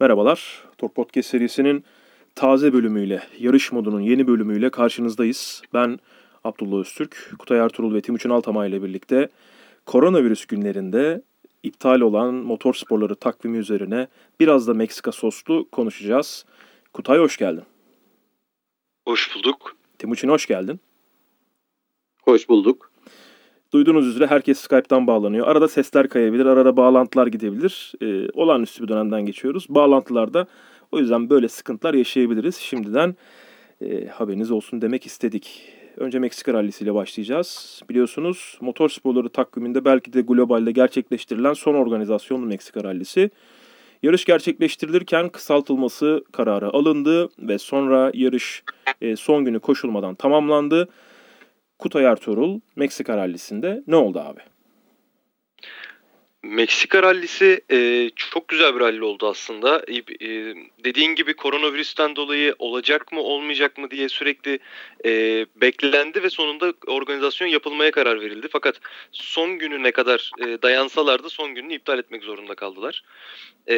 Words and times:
Merhabalar. 0.00 0.64
Tor 0.78 0.88
Podcast 0.88 1.30
serisinin 1.30 1.84
taze 2.34 2.72
bölümüyle, 2.72 3.22
yarış 3.38 3.72
modunun 3.72 4.00
yeni 4.00 4.26
bölümüyle 4.26 4.70
karşınızdayız. 4.70 5.62
Ben 5.74 5.98
Abdullah 6.44 6.78
Öztürk, 6.80 7.34
Kutay 7.38 7.58
Ertuğrul 7.58 7.94
ve 7.94 8.00
Timuçin 8.00 8.30
Altamay 8.30 8.68
ile 8.68 8.82
birlikte 8.82 9.28
koronavirüs 9.86 10.46
günlerinde 10.46 11.22
iptal 11.62 12.00
olan 12.00 12.34
motor 12.34 12.74
sporları 12.74 13.14
takvimi 13.14 13.58
üzerine 13.58 14.08
biraz 14.40 14.68
da 14.68 14.74
Meksika 14.74 15.12
soslu 15.12 15.68
konuşacağız. 15.72 16.44
Kutay 16.92 17.18
hoş 17.18 17.36
geldin. 17.36 17.64
Hoş 19.08 19.36
bulduk. 19.36 19.76
Timuçin 19.98 20.28
hoş 20.28 20.46
geldin. 20.46 20.80
Hoş 22.22 22.48
bulduk. 22.48 22.89
Duyduğunuz 23.72 24.06
üzere 24.06 24.26
herkes 24.26 24.58
Skype'tan 24.58 25.06
bağlanıyor. 25.06 25.48
Arada 25.48 25.68
sesler 25.68 26.08
kayabilir, 26.08 26.46
arada 26.46 26.76
bağlantılar 26.76 27.26
gidebilir. 27.26 27.92
Ee, 28.02 28.28
olağanüstü 28.32 28.82
bir 28.82 28.88
dönemden 28.88 29.26
geçiyoruz. 29.26 29.66
Bağlantılarda 29.68 30.46
o 30.92 30.98
yüzden 30.98 31.30
böyle 31.30 31.48
sıkıntılar 31.48 31.94
yaşayabiliriz. 31.94 32.56
Şimdiden 32.56 33.16
e, 33.80 34.06
haberiniz 34.06 34.50
olsun 34.50 34.82
demek 34.82 35.06
istedik. 35.06 35.62
Önce 35.96 36.18
Meksika 36.18 36.52
Rallisi 36.52 36.84
ile 36.84 36.94
başlayacağız. 36.94 37.82
Biliyorsunuz 37.90 38.58
motor 38.60 38.88
sporları 38.88 39.28
takviminde 39.28 39.84
belki 39.84 40.12
de 40.12 40.20
globalde 40.20 40.72
gerçekleştirilen 40.72 41.52
son 41.52 41.74
organizasyonlu 41.74 42.46
Meksika 42.46 42.84
Rallisi. 42.84 43.30
Yarış 44.02 44.24
gerçekleştirilirken 44.24 45.28
kısaltılması 45.28 46.24
kararı 46.32 46.66
alındı 46.66 47.28
ve 47.38 47.58
sonra 47.58 48.10
yarış 48.14 48.62
e, 49.00 49.16
son 49.16 49.44
günü 49.44 49.60
koşulmadan 49.60 50.14
tamamlandı. 50.14 50.88
Kutay 51.80 52.04
Ertuğrul 52.04 52.60
Meksika 52.76 53.16
rallisinde 53.16 53.82
ne 53.86 53.96
oldu 53.96 54.20
abi? 54.20 54.40
Meksika 56.42 57.02
rallisi 57.02 57.60
e, 57.70 58.10
çok 58.16 58.48
güzel 58.48 58.74
bir 58.74 58.80
ralli 58.80 59.04
oldu 59.04 59.28
aslında. 59.28 59.82
E, 59.88 59.96
e, 59.96 60.54
dediğin 60.84 61.14
gibi 61.14 61.34
koronavirüsten 61.34 62.16
dolayı 62.16 62.54
olacak 62.58 63.12
mı 63.12 63.20
olmayacak 63.20 63.78
mı 63.78 63.90
diye 63.90 64.08
sürekli 64.08 64.58
e, 65.04 65.10
beklendi 65.56 66.22
ve 66.22 66.30
sonunda 66.30 66.72
organizasyon 66.86 67.48
yapılmaya 67.48 67.90
karar 67.90 68.20
verildi. 68.20 68.48
Fakat 68.50 68.80
son 69.12 69.58
gününe 69.58 69.92
kadar 69.92 70.30
e, 70.38 70.62
dayansalardı 70.62 71.30
son 71.30 71.54
gününü 71.54 71.74
iptal 71.74 71.98
etmek 71.98 72.24
zorunda 72.24 72.54
kaldılar. 72.54 73.02
E, 73.68 73.76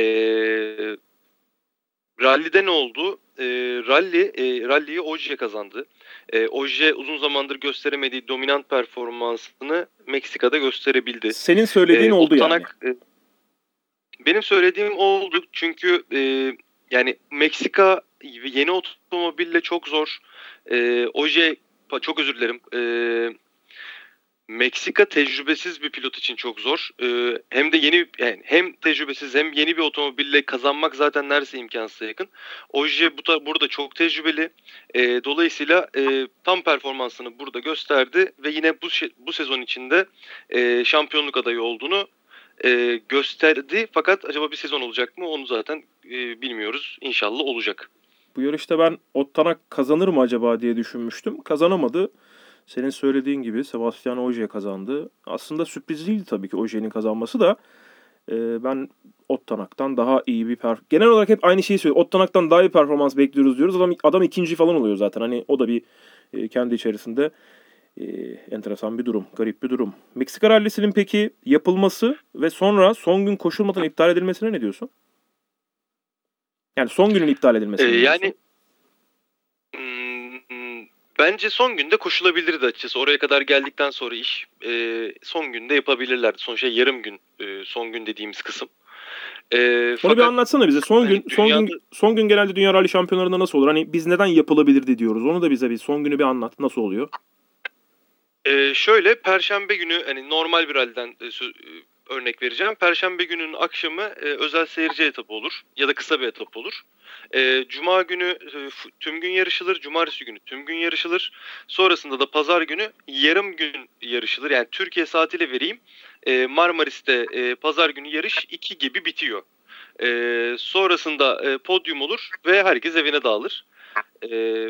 rallide 2.21 2.65
ne 2.65 2.71
oldu? 2.71 3.19
E, 3.39 3.45
rally, 3.89 4.21
e, 4.21 4.69
rally'yi 4.69 5.01
Ogier 5.01 5.37
kazandı. 5.37 5.87
E, 6.33 6.49
Oje 6.49 6.95
uzun 6.95 7.19
zamandır 7.19 7.57
gösteremediği 7.57 8.29
dominant 8.29 8.69
performansını 8.71 9.87
Meksika'da 10.07 10.59
gösterebildi. 10.59 11.35
Senin 11.35 11.65
söylediğin 11.65 12.11
e, 12.11 12.15
oldu 12.15 12.35
Otanak, 12.35 12.77
yani. 12.83 12.95
E, 12.95 12.97
benim 14.27 14.43
söylediğim 14.43 14.99
oldu 14.99 15.45
çünkü 15.53 16.03
e, 16.13 16.53
yani 16.91 17.17
Meksika 17.31 18.01
yeni 18.45 18.71
otomobille 18.71 19.61
çok 19.61 19.89
zor. 19.89 20.19
E, 20.71 21.07
Oje 21.15 21.57
çok 22.03 22.21
özür 22.21 22.37
dilerim. 22.37 22.61
E, 22.75 22.79
Meksika 24.53 25.05
tecrübesiz 25.05 25.83
bir 25.83 25.91
pilot 25.91 26.19
için 26.19 26.37
çok 26.37 26.61
zor. 26.61 26.89
Ee, 27.03 27.39
hem 27.51 27.73
de 27.73 27.77
yeni 27.77 28.07
yani 28.19 28.41
hem 28.45 28.73
tecrübesiz 28.73 29.35
hem 29.35 29.53
yeni 29.53 29.77
bir 29.77 29.83
otomobille 29.83 30.43
kazanmak 30.43 30.97
zaten 30.97 31.29
neredeyse 31.29 31.59
imkansıza 31.59 32.05
yakın. 32.05 32.29
Oje 32.73 33.11
bu 33.17 33.47
burada 33.47 33.69
çok 33.69 33.95
tecrübeli. 33.95 34.51
Ee, 34.95 35.25
dolayısıyla 35.25 35.89
e, 35.97 36.27
tam 36.45 36.63
performansını 36.63 37.39
burada 37.39 37.59
gösterdi 37.59 38.33
ve 38.39 38.51
yine 38.51 38.83
bu 38.83 38.87
bu 39.19 39.33
sezon 39.33 39.61
içinde 39.61 40.07
e, 40.51 40.85
şampiyonluk 40.85 41.37
adayı 41.37 41.63
olduğunu 41.63 42.09
e, 42.65 43.01
gösterdi. 43.09 43.87
Fakat 43.93 44.25
acaba 44.25 44.51
bir 44.51 44.57
sezon 44.57 44.81
olacak 44.81 45.19
mı 45.19 45.29
onu 45.29 45.47
zaten 45.47 45.83
e, 46.05 46.43
bilmiyoruz. 46.43 46.99
İnşallah 47.01 47.41
olacak. 47.41 47.91
Bu 48.37 48.43
yarışta 48.43 48.79
ben 48.79 48.99
Ottanak 49.15 49.71
kazanır 49.71 50.09
mı 50.09 50.21
acaba 50.21 50.61
diye 50.61 50.77
düşünmüştüm. 50.77 51.43
Kazanamadı. 51.43 52.11
Senin 52.67 52.91
söylediğin 52.91 53.43
gibi 53.43 53.65
Sebastian 53.65 54.19
Ogier 54.19 54.49
kazandı. 54.49 55.11
Aslında 55.27 55.65
sürpriz 55.65 56.07
değildi 56.07 56.25
tabii 56.27 56.49
ki 56.49 56.57
Ogier'in 56.57 56.91
kazanması 56.91 57.41
da. 57.41 57.57
E, 58.31 58.65
ben 58.65 58.89
Ottanak'tan 59.29 59.97
daha 59.97 60.23
iyi 60.27 60.49
bir 60.49 60.57
per 60.57 60.79
genel 60.89 61.09
olarak 61.09 61.29
hep 61.29 61.45
aynı 61.45 61.63
şeyi 61.63 61.79
söylüyor. 61.79 62.05
Ottanak'tan 62.05 62.51
daha 62.51 62.63
iyi 62.63 62.69
performans 62.69 63.17
bekliyoruz 63.17 63.59
diyoruz. 63.59 63.77
Adam 63.77 63.93
adam 64.03 64.23
ikinci 64.23 64.57
falan 64.57 64.77
oluyor 64.77 64.97
zaten. 64.97 65.21
Hani 65.21 65.45
o 65.49 65.59
da 65.59 65.69
bir 65.69 65.83
e, 66.33 66.49
kendi 66.49 66.75
içerisinde 66.75 67.31
e, 68.01 68.05
enteresan 68.51 68.99
bir 68.99 69.05
durum, 69.05 69.27
garip 69.37 69.63
bir 69.63 69.71
durum. 69.71 69.95
Meksika 70.15 70.51
rallisinin 70.51 70.93
peki 70.93 71.31
yapılması 71.45 72.17
ve 72.35 72.51
sonra 72.51 72.95
son 72.95 73.27
gün 73.27 73.37
koşulmadan 73.37 73.85
iptal 73.85 74.11
edilmesine 74.11 74.53
ne 74.53 74.61
diyorsun? 74.61 74.91
Yani 76.77 76.89
son 76.89 77.15
günün 77.15 77.29
iptal 77.29 77.57
edilmesi. 77.57 77.85
Ee, 77.85 77.97
yani 77.97 78.35
Bence 81.23 81.51
son 81.51 81.77
günde 81.77 81.97
koşulabilirdi 81.97 82.67
açıkçası. 82.67 82.99
Oraya 82.99 83.19
kadar 83.19 83.43
geldikten 83.43 83.91
sonra 83.91 84.15
iş 84.15 84.47
e, 84.65 85.15
son 85.23 85.53
günde 85.53 85.75
yapabilirlerdi. 85.75 86.39
Sonuçta 86.39 86.69
yarım 86.69 87.03
gün 87.03 87.21
e, 87.41 87.65
son 87.65 87.93
gün 87.93 88.07
dediğimiz 88.07 88.43
kısım. 88.43 88.69
E, 89.51 89.89
Onu 89.91 89.97
fakat, 89.97 90.17
bir 90.17 90.23
anlatsana 90.23 90.69
bize. 90.69 90.81
Son 90.81 91.09
gün 91.09 91.15
hani 91.15 91.25
son 91.31 91.47
dünyada... 91.47 91.61
gün 91.61 91.83
son 91.93 92.17
gün 92.17 92.29
genelde 92.29 92.57
Dünya 92.57 92.75
Rally 92.75 92.89
Şampiyonlarında 92.89 93.39
nasıl 93.39 93.59
olur? 93.59 93.67
Hani 93.67 93.93
biz 93.93 94.07
neden 94.07 94.27
yapılabilirdi 94.27 94.99
diyoruz. 94.99 95.27
Onu 95.27 95.43
da 95.43 95.51
bize 95.51 95.71
bir 95.71 95.79
son 95.79 96.05
günü 96.05 96.19
bir 96.19 96.25
anlat. 96.25 96.59
Nasıl 96.59 96.81
oluyor? 96.81 97.09
E, 98.45 98.75
şöyle 98.75 99.15
perşembe 99.15 99.77
günü 99.77 100.03
hani 100.07 100.31
normal 100.31 100.69
bir 100.69 100.75
ralliden 100.75 101.17
e, 101.21 101.31
örnek 102.09 102.43
vereceğim. 102.43 102.75
Perşembe 102.75 103.25
gününün 103.25 103.53
akşamı 103.53 104.03
e, 104.03 104.25
özel 104.25 104.67
seyirci 104.67 105.05
etabı 105.05 105.33
olur 105.33 105.63
ya 105.77 105.89
da 105.89 105.95
kısa 105.95 106.21
bir 106.21 106.27
etap 106.27 106.57
olur. 106.57 106.83
E, 107.35 107.65
Cuma 107.69 108.03
günü 108.03 108.39
e, 108.55 108.59
tüm 109.01 109.21
gün 109.21 109.31
yarışılır, 109.31 109.81
cumartesi 109.81 110.25
günü 110.25 110.39
tüm 110.47 110.65
gün 110.65 110.75
yarışılır. 110.75 111.33
Sonrasında 111.69 112.21
da 112.21 112.31
pazar 112.31 112.63
günü 112.63 112.93
yarım 113.09 113.57
gün 113.57 113.89
yarışılır. 114.03 114.51
Yani 114.51 114.67
Türkiye 114.73 115.07
saatiyle 115.07 115.51
vereyim. 115.51 115.81
E, 116.27 116.47
Marmaris'te 116.47 117.27
e, 117.33 117.55
pazar 117.55 117.91
günü 117.91 118.09
yarış 118.09 118.47
2 118.51 118.79
gibi 118.79 119.05
bitiyor. 119.05 119.43
E, 120.03 120.09
sonrasında 120.59 121.51
e, 121.51 121.59
podyum 121.59 122.03
olur 122.03 122.29
ve 122.47 122.63
herkes 122.63 122.97
evine 122.97 123.23
dağılır. 123.23 123.65
E, 124.31 124.69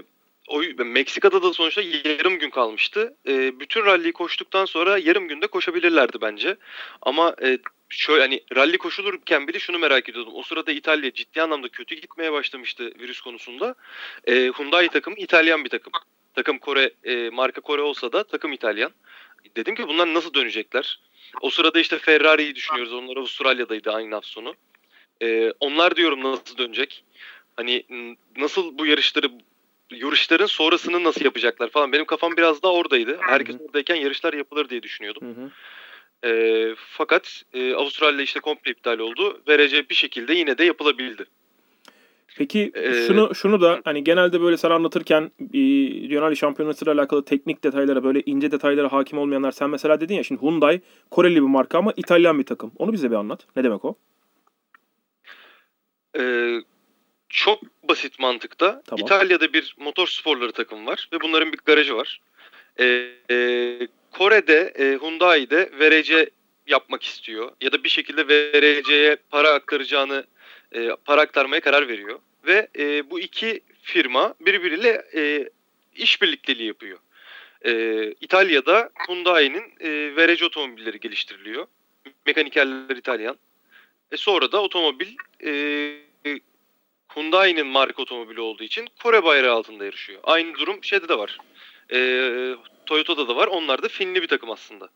o, 0.52 0.84
Meksika'da 0.84 1.42
da 1.42 1.52
sonuçta 1.52 1.82
yarım 1.82 2.38
gün 2.38 2.50
kalmıştı. 2.50 3.16
E, 3.28 3.60
bütün 3.60 3.84
rally'yi 3.84 4.12
koştuktan 4.12 4.64
sonra 4.64 4.98
yarım 4.98 5.28
günde 5.28 5.46
koşabilirlerdi 5.46 6.20
bence. 6.20 6.56
Ama 7.02 7.36
e, 7.42 7.58
şöyle 7.88 8.22
hani 8.22 8.40
rally 8.56 8.78
koşulurken 8.78 9.48
bile 9.48 9.58
şunu 9.58 9.78
merak 9.78 10.08
ediyordum. 10.08 10.32
O 10.36 10.42
sırada 10.42 10.72
İtalya 10.72 11.12
ciddi 11.12 11.42
anlamda 11.42 11.68
kötü 11.68 11.94
gitmeye 11.94 12.32
başlamıştı 12.32 12.92
virüs 13.00 13.20
konusunda. 13.20 13.74
E, 14.26 14.34
Hyundai 14.34 14.88
takımı 14.88 15.16
İtalyan 15.18 15.64
bir 15.64 15.70
takım. 15.70 15.92
Takım 16.34 16.58
Kore, 16.58 16.90
e, 17.04 17.30
marka 17.30 17.60
Kore 17.60 17.82
olsa 17.82 18.12
da 18.12 18.24
takım 18.24 18.52
İtalyan. 18.52 18.90
Dedim 19.56 19.74
ki 19.74 19.88
bunlar 19.88 20.14
nasıl 20.14 20.34
dönecekler? 20.34 21.00
O 21.40 21.50
sırada 21.50 21.80
işte 21.80 21.98
Ferrari'yi 21.98 22.54
düşünüyoruz. 22.54 22.92
Onlar 22.92 23.16
Avustralya'daydı 23.16 23.92
aynı 23.92 24.14
hafta 24.14 24.30
sonu. 24.30 24.54
E, 25.22 25.52
onlar 25.60 25.96
diyorum 25.96 26.22
nasıl 26.22 26.58
dönecek? 26.58 27.04
Hani 27.56 27.84
nasıl 28.36 28.78
bu 28.78 28.86
yarışları 28.86 29.30
yarışların 29.92 30.46
sonrasını 30.46 31.04
nasıl 31.04 31.24
yapacaklar 31.24 31.70
falan. 31.70 31.92
Benim 31.92 32.04
kafam 32.04 32.36
biraz 32.36 32.62
daha 32.62 32.72
oradaydı. 32.72 33.18
Herkes 33.20 33.56
Hı-hı. 33.56 33.64
oradayken 33.64 33.96
yarışlar 33.96 34.32
yapılır 34.32 34.68
diye 34.68 34.82
düşünüyordum. 34.82 35.52
E, 36.24 36.74
fakat 36.76 37.42
e, 37.54 37.74
Avustralya 37.74 38.22
işte 38.22 38.40
komple 38.40 38.70
iptal 38.70 38.98
oldu. 38.98 39.42
Verece 39.48 39.88
bir 39.88 39.94
şekilde 39.94 40.34
yine 40.34 40.58
de 40.58 40.64
yapılabildi. 40.64 41.24
Peki 42.36 42.72
ee, 42.74 42.92
şunu 43.06 43.34
şunu 43.34 43.60
da 43.60 43.80
hani 43.84 44.04
genelde 44.04 44.40
böyle 44.40 44.56
sen 44.56 44.70
anlatırken 44.70 45.30
Dünya 45.52 46.34
Şampiyonası 46.34 46.84
ile 46.84 46.90
alakalı 46.90 47.24
teknik 47.24 47.64
detaylara 47.64 48.04
böyle 48.04 48.22
ince 48.26 48.50
detaylara 48.50 48.92
hakim 48.92 49.18
olmayanlar 49.18 49.52
sen 49.52 49.70
mesela 49.70 50.00
dedin 50.00 50.14
ya 50.14 50.22
şimdi 50.22 50.42
Hyundai 50.42 50.80
Koreli 51.10 51.34
bir 51.34 51.40
marka 51.40 51.78
ama 51.78 51.92
İtalyan 51.96 52.38
bir 52.38 52.44
takım. 52.46 52.72
Onu 52.78 52.92
bize 52.92 53.10
bir 53.10 53.16
anlat. 53.16 53.46
Ne 53.56 53.64
demek 53.64 53.84
o? 53.84 53.94
Ee, 56.18 56.58
çok 57.32 57.62
basit 57.82 58.18
mantıkta 58.18 58.82
tamam. 58.86 59.06
İtalya'da 59.06 59.52
bir 59.52 59.74
motor 59.78 60.06
sporları 60.06 60.52
takım 60.52 60.86
var 60.86 61.08
ve 61.12 61.20
bunların 61.20 61.52
bir 61.52 61.58
garajı 61.64 61.96
var. 61.96 62.20
Ee, 62.80 63.08
e, 63.30 63.88
Kore'de 64.10 64.72
e, 64.78 64.98
Hyundai'de 64.98 65.70
VRC 65.80 66.30
yapmak 66.66 67.02
istiyor 67.02 67.52
ya 67.60 67.72
da 67.72 67.84
bir 67.84 67.88
şekilde 67.88 68.28
VRC'ye 68.28 69.16
para 69.30 69.50
aktaracağını 69.50 70.26
e, 70.72 70.90
para 71.04 71.20
aktarmaya 71.20 71.60
karar 71.60 71.88
veriyor 71.88 72.18
ve 72.46 72.68
e, 72.78 73.10
bu 73.10 73.20
iki 73.20 73.60
firma 73.82 74.34
birbiriyle 74.40 75.04
e, 75.14 75.48
işbirlikteliği 75.96 76.68
yapıyor. 76.68 76.98
E, 77.64 78.04
İtalya'da 78.20 78.90
Hyundai'nin 79.08 79.64
e, 79.80 80.16
VRC 80.16 80.44
otomobilleri 80.44 81.00
geliştiriliyor. 81.00 81.66
Mekanikerler 82.26 82.96
İtalyan. 82.96 83.38
E 84.12 84.16
sonra 84.16 84.52
da 84.52 84.62
otomobil 84.62 85.08
e, 85.44 86.11
Hyundai'nin 87.16 87.66
marka 87.66 88.02
otomobili 88.02 88.40
olduğu 88.40 88.64
için 88.64 88.86
Kore 89.02 89.24
bayrağı 89.24 89.54
altında 89.54 89.84
yarışıyor. 89.84 90.20
Aynı 90.24 90.54
durum 90.54 90.84
şeyde 90.84 91.08
de 91.08 91.18
var. 91.18 91.38
Ee, 91.92 92.54
Toyota'da 92.86 93.28
da 93.28 93.36
var. 93.36 93.46
Onlar 93.46 93.82
da 93.82 93.88
Finli 93.88 94.22
bir 94.22 94.28
takım 94.28 94.50
aslında. 94.50 94.88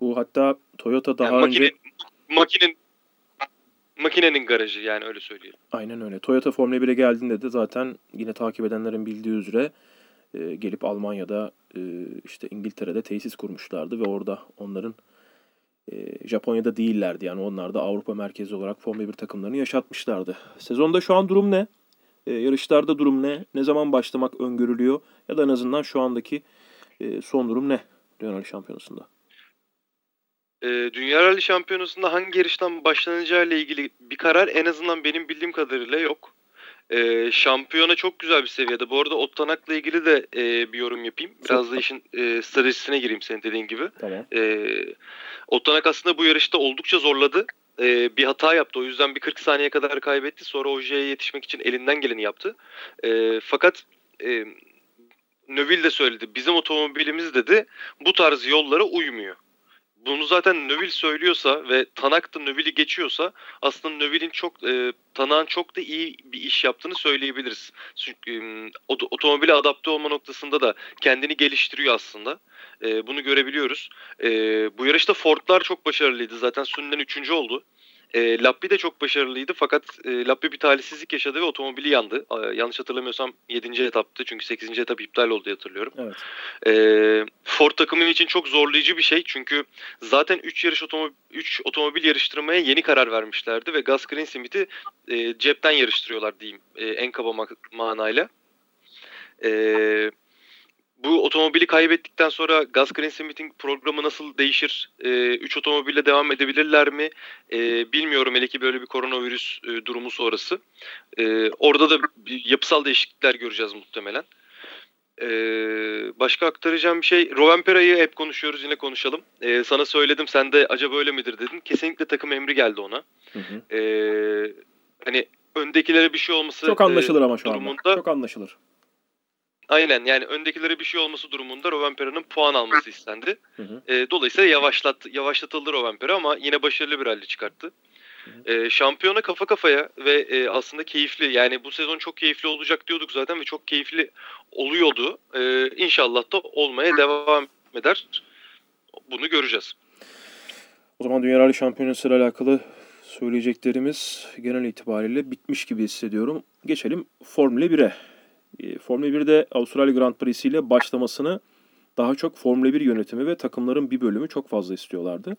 Bu 0.00 0.16
hatta 0.16 0.56
Toyota 0.78 1.18
daha 1.18 1.34
yani 1.34 1.44
önce... 1.44 1.60
Makine, 1.60 1.78
makinin 2.28 2.76
makinenin 4.02 4.46
garajı 4.46 4.80
yani 4.80 5.04
öyle 5.04 5.20
söyleyelim. 5.20 5.58
Aynen 5.72 6.00
öyle. 6.00 6.18
Toyota 6.18 6.50
Formula 6.50 6.76
1'e 6.76 6.94
geldiğinde 6.94 7.42
de 7.42 7.50
zaten 7.50 7.98
yine 8.14 8.32
takip 8.32 8.66
edenlerin 8.66 9.06
bildiği 9.06 9.34
üzere 9.34 9.70
e, 10.34 10.54
gelip 10.54 10.84
Almanya'da 10.84 11.52
e, 11.76 11.80
işte 12.24 12.48
İngiltere'de 12.50 13.02
tesis 13.02 13.36
kurmuşlardı 13.36 14.00
ve 14.00 14.04
orada 14.04 14.42
onların 14.56 14.94
Japonya'da 16.24 16.76
değillerdi. 16.76 17.24
Yani 17.24 17.40
onlar 17.40 17.74
da 17.74 17.80
Avrupa 17.80 18.14
merkezi 18.14 18.54
olarak 18.54 18.80
Formula 18.80 19.08
1 19.08 19.12
takımlarını 19.12 19.56
yaşatmışlardı. 19.56 20.38
Sezonda 20.58 21.00
şu 21.00 21.14
an 21.14 21.28
durum 21.28 21.50
ne? 21.50 21.66
E, 22.26 22.32
yarışlarda 22.32 22.98
durum 22.98 23.22
ne? 23.22 23.44
Ne 23.54 23.64
zaman 23.64 23.92
başlamak 23.92 24.40
öngörülüyor? 24.40 25.00
Ya 25.28 25.36
da 25.36 25.42
en 25.42 25.48
azından 25.48 25.82
şu 25.82 26.00
andaki 26.00 26.42
e, 27.00 27.22
son 27.22 27.48
durum 27.48 27.68
ne? 27.68 27.80
Dünya 28.20 28.44
Şampiyonası'nda. 28.44 29.08
E, 30.62 30.68
Dünya 30.68 31.22
Rally 31.22 31.40
Şampiyonası'nda 31.40 32.12
hangi 32.12 32.38
yarıştan 32.38 32.84
başlanacağı 32.84 33.46
ile 33.46 33.60
ilgili 33.60 33.90
bir 34.00 34.16
karar 34.16 34.48
en 34.48 34.64
azından 34.64 35.04
benim 35.04 35.28
bildiğim 35.28 35.52
kadarıyla 35.52 35.98
yok. 35.98 36.34
E, 36.90 37.30
şampiyona 37.32 37.94
çok 37.94 38.18
güzel 38.18 38.42
bir 38.42 38.48
seviyede. 38.48 38.90
Bu 38.90 39.00
arada 39.00 39.14
Ottanak'la 39.14 39.74
ilgili 39.74 40.04
de 40.04 40.26
e, 40.36 40.72
bir 40.72 40.78
yorum 40.78 41.04
yapayım. 41.04 41.32
Biraz 41.44 41.72
da 41.72 41.76
işin 41.76 42.02
e, 42.12 42.42
stratejisine 42.42 42.98
gireyim 42.98 43.22
senin 43.22 43.42
dediğin 43.42 43.66
gibi. 43.66 43.88
Tamam. 44.00 44.26
E, 44.34 44.66
Ottanak 45.46 45.86
aslında 45.86 46.18
bu 46.18 46.24
yarışta 46.24 46.58
oldukça 46.58 46.98
zorladı. 46.98 47.46
E, 47.80 48.16
bir 48.16 48.24
hata 48.24 48.54
yaptı. 48.54 48.78
O 48.78 48.82
yüzden 48.82 49.14
bir 49.14 49.20
40 49.20 49.40
saniye 49.40 49.68
kadar 49.70 50.00
kaybetti. 50.00 50.44
Sonra 50.44 50.68
Oje'ye 50.68 51.04
yetişmek 51.04 51.44
için 51.44 51.60
elinden 51.64 52.00
geleni 52.00 52.22
yaptı. 52.22 52.56
E, 53.04 53.40
fakat 53.40 53.84
e, 54.24 54.44
Növille 55.48 55.82
de 55.82 55.90
söyledi. 55.90 56.34
Bizim 56.34 56.54
otomobilimiz 56.54 57.34
dedi 57.34 57.66
bu 58.00 58.12
tarz 58.12 58.46
yollara 58.46 58.84
uymuyor 58.84 59.36
bunu 60.06 60.24
zaten 60.24 60.68
Növil 60.68 60.90
söylüyorsa 60.90 61.68
ve 61.68 61.86
Tanak 61.94 62.34
da 62.34 62.38
Növille'i 62.38 62.74
geçiyorsa 62.74 63.32
aslında 63.62 63.94
Növille'in 63.94 64.30
çok 64.30 64.64
e, 64.64 64.92
Tanak'ın 65.14 65.46
çok 65.46 65.76
da 65.76 65.80
iyi 65.80 66.16
bir 66.24 66.40
iş 66.40 66.64
yaptığını 66.64 66.94
söyleyebiliriz. 66.94 67.70
Çünkü 67.96 68.32
e, 68.32 68.70
otomobile 68.88 69.54
adapte 69.54 69.90
olma 69.90 70.08
noktasında 70.08 70.60
da 70.60 70.74
kendini 71.00 71.36
geliştiriyor 71.36 71.94
aslında. 71.94 72.40
E, 72.84 73.06
bunu 73.06 73.22
görebiliyoruz. 73.22 73.90
E, 74.22 74.28
bu 74.78 74.86
yarışta 74.86 75.14
Ford'lar 75.14 75.60
çok 75.60 75.86
başarılıydı. 75.86 76.38
Zaten 76.38 76.64
Sün'den 76.64 76.98
3. 76.98 77.30
oldu. 77.30 77.64
E, 78.14 78.42
Lappi 78.42 78.70
de 78.70 78.78
çok 78.78 79.00
başarılıydı 79.00 79.52
fakat 79.52 79.82
e, 80.04 80.24
Lappi 80.24 80.52
bir 80.52 80.58
talihsizlik 80.58 81.12
yaşadı 81.12 81.40
ve 81.40 81.44
otomobili 81.44 81.88
yandı. 81.88 82.26
E, 82.30 82.54
yanlış 82.54 82.78
hatırlamıyorsam 82.78 83.32
7. 83.48 83.82
etaptı 83.82 84.24
çünkü 84.24 84.44
8. 84.46 84.78
etap 84.78 85.00
iptal 85.00 85.30
oldu 85.30 85.50
hatırlıyorum. 85.50 85.92
Evet. 85.98 86.14
E, 86.66 86.72
Ford 87.44 87.70
takımı 87.70 88.04
için 88.04 88.26
çok 88.26 88.48
zorlayıcı 88.48 88.96
bir 88.96 89.02
şey 89.02 89.22
çünkü 89.26 89.64
zaten 90.02 90.40
3 90.42 90.64
yarış 90.64 90.82
otomobil 90.82 91.14
3 91.30 91.60
otomobil 91.64 92.04
yarıştırmaya 92.04 92.60
yeni 92.60 92.82
karar 92.82 93.10
vermişlerdi 93.10 93.74
ve 93.74 93.80
Gus 93.80 94.06
Greensmith'i 94.06 94.66
e, 95.08 95.38
cepten 95.38 95.70
yarıştırıyorlar 95.70 96.40
diyeyim 96.40 96.60
e, 96.76 96.86
en 96.86 97.10
kaba 97.10 97.28
ma- 97.28 97.56
manayla. 97.72 98.28
Eee 99.44 100.10
bu 101.04 101.24
otomobili 101.24 101.66
kaybettikten 101.66 102.28
sonra 102.28 102.62
Gus 102.62 102.92
Greensmith'in 102.92 103.52
programı 103.58 104.02
nasıl 104.02 104.38
değişir? 104.38 104.90
3 104.98 105.56
e, 105.56 105.58
otomobille 105.58 106.06
devam 106.06 106.32
edebilirler 106.32 106.90
mi? 106.92 107.10
E, 107.52 107.92
bilmiyorum 107.92 108.34
hele 108.34 108.46
ki 108.46 108.60
böyle 108.60 108.80
bir 108.80 108.86
koronavirüs 108.86 109.60
e, 109.64 109.84
durumu 109.84 110.10
sonrası. 110.10 110.58
E, 111.18 111.50
orada 111.50 111.90
da 111.90 111.98
yapısal 112.26 112.84
değişiklikler 112.84 113.34
göreceğiz 113.34 113.74
muhtemelen. 113.74 114.24
E, 115.22 115.28
başka 116.20 116.46
aktaracağım 116.46 117.00
bir 117.00 117.06
şey. 117.06 117.30
Rovenpera'yı 117.36 117.96
hep 117.96 118.16
konuşuyoruz 118.16 118.62
yine 118.62 118.76
konuşalım. 118.76 119.20
E, 119.40 119.64
sana 119.64 119.84
söyledim 119.84 120.28
sen 120.28 120.52
de 120.52 120.66
acaba 120.66 120.96
öyle 120.96 121.10
midir 121.10 121.38
dedin. 121.38 121.60
Kesinlikle 121.64 122.04
takım 122.04 122.32
emri 122.32 122.54
geldi 122.54 122.80
ona. 122.80 123.02
Hı 123.32 123.38
hı. 123.38 123.76
E, 123.76 123.80
hani 125.04 125.26
öndekilere 125.54 126.12
bir 126.12 126.18
şey 126.18 126.34
olması 126.34 126.66
Çok 126.66 126.80
anlaşılır 126.80 127.20
e, 127.20 127.24
ama 127.24 127.38
şu 127.38 127.44
durumunda, 127.44 127.82
anda. 127.84 127.94
Çok 127.94 128.08
anlaşılır. 128.08 128.56
Aynen 129.70 130.04
yani 130.04 130.24
öndekilere 130.24 130.78
bir 130.78 130.84
şey 130.84 131.00
olması 131.00 131.30
durumunda 131.30 131.70
Rovanpera'nın 131.72 132.22
puan 132.22 132.54
alması 132.54 132.90
istendi. 132.90 133.36
Hı 133.56 133.62
hı. 133.62 133.82
E, 133.88 134.10
dolayısıyla 134.10 134.50
yavaşlat, 134.50 134.96
yavaşlatıldı 135.12 135.72
Rovanpera 135.72 136.14
ama 136.14 136.36
yine 136.40 136.62
başarılı 136.62 137.00
bir 137.00 137.06
rally 137.06 137.26
çıkarttı. 137.26 137.72
E, 138.46 138.70
şampiyona 138.70 139.20
kafa 139.20 139.44
kafaya 139.46 139.88
ve 139.98 140.12
e, 140.12 140.48
aslında 140.48 140.84
keyifli 140.84 141.32
yani 141.32 141.64
bu 141.64 141.70
sezon 141.70 141.98
çok 141.98 142.16
keyifli 142.16 142.48
olacak 142.48 142.86
diyorduk 142.86 143.12
zaten 143.12 143.40
ve 143.40 143.44
çok 143.44 143.66
keyifli 143.66 144.10
oluyordu. 144.52 145.18
E, 145.34 145.70
inşallah 145.76 146.32
da 146.32 146.40
olmaya 146.40 146.96
devam 146.96 147.46
eder. 147.74 148.08
Bunu 149.10 149.28
göreceğiz. 149.28 149.72
O 150.98 151.04
zaman 151.04 151.22
Dünya 151.22 151.38
Rally 151.38 151.54
Şampiyonası 151.54 152.08
ile 152.08 152.14
alakalı 152.14 152.60
söyleyeceklerimiz 153.02 154.26
genel 154.40 154.64
itibariyle 154.64 155.30
bitmiş 155.30 155.64
gibi 155.64 155.82
hissediyorum. 155.82 156.42
Geçelim 156.66 157.06
Formula 157.24 157.64
1'e. 157.64 158.09
E, 158.58 158.78
Formula 158.78 159.08
1'de 159.08 159.46
Avustralya 159.52 159.94
Grand 159.94 160.14
Prix'si 160.14 160.48
ile 160.48 160.70
başlamasını 160.70 161.40
daha 161.96 162.14
çok 162.14 162.36
Formula 162.36 162.72
1 162.72 162.80
yönetimi 162.80 163.26
ve 163.26 163.36
takımların 163.36 163.90
bir 163.90 164.00
bölümü 164.00 164.28
çok 164.28 164.48
fazla 164.48 164.74
istiyorlardı. 164.74 165.36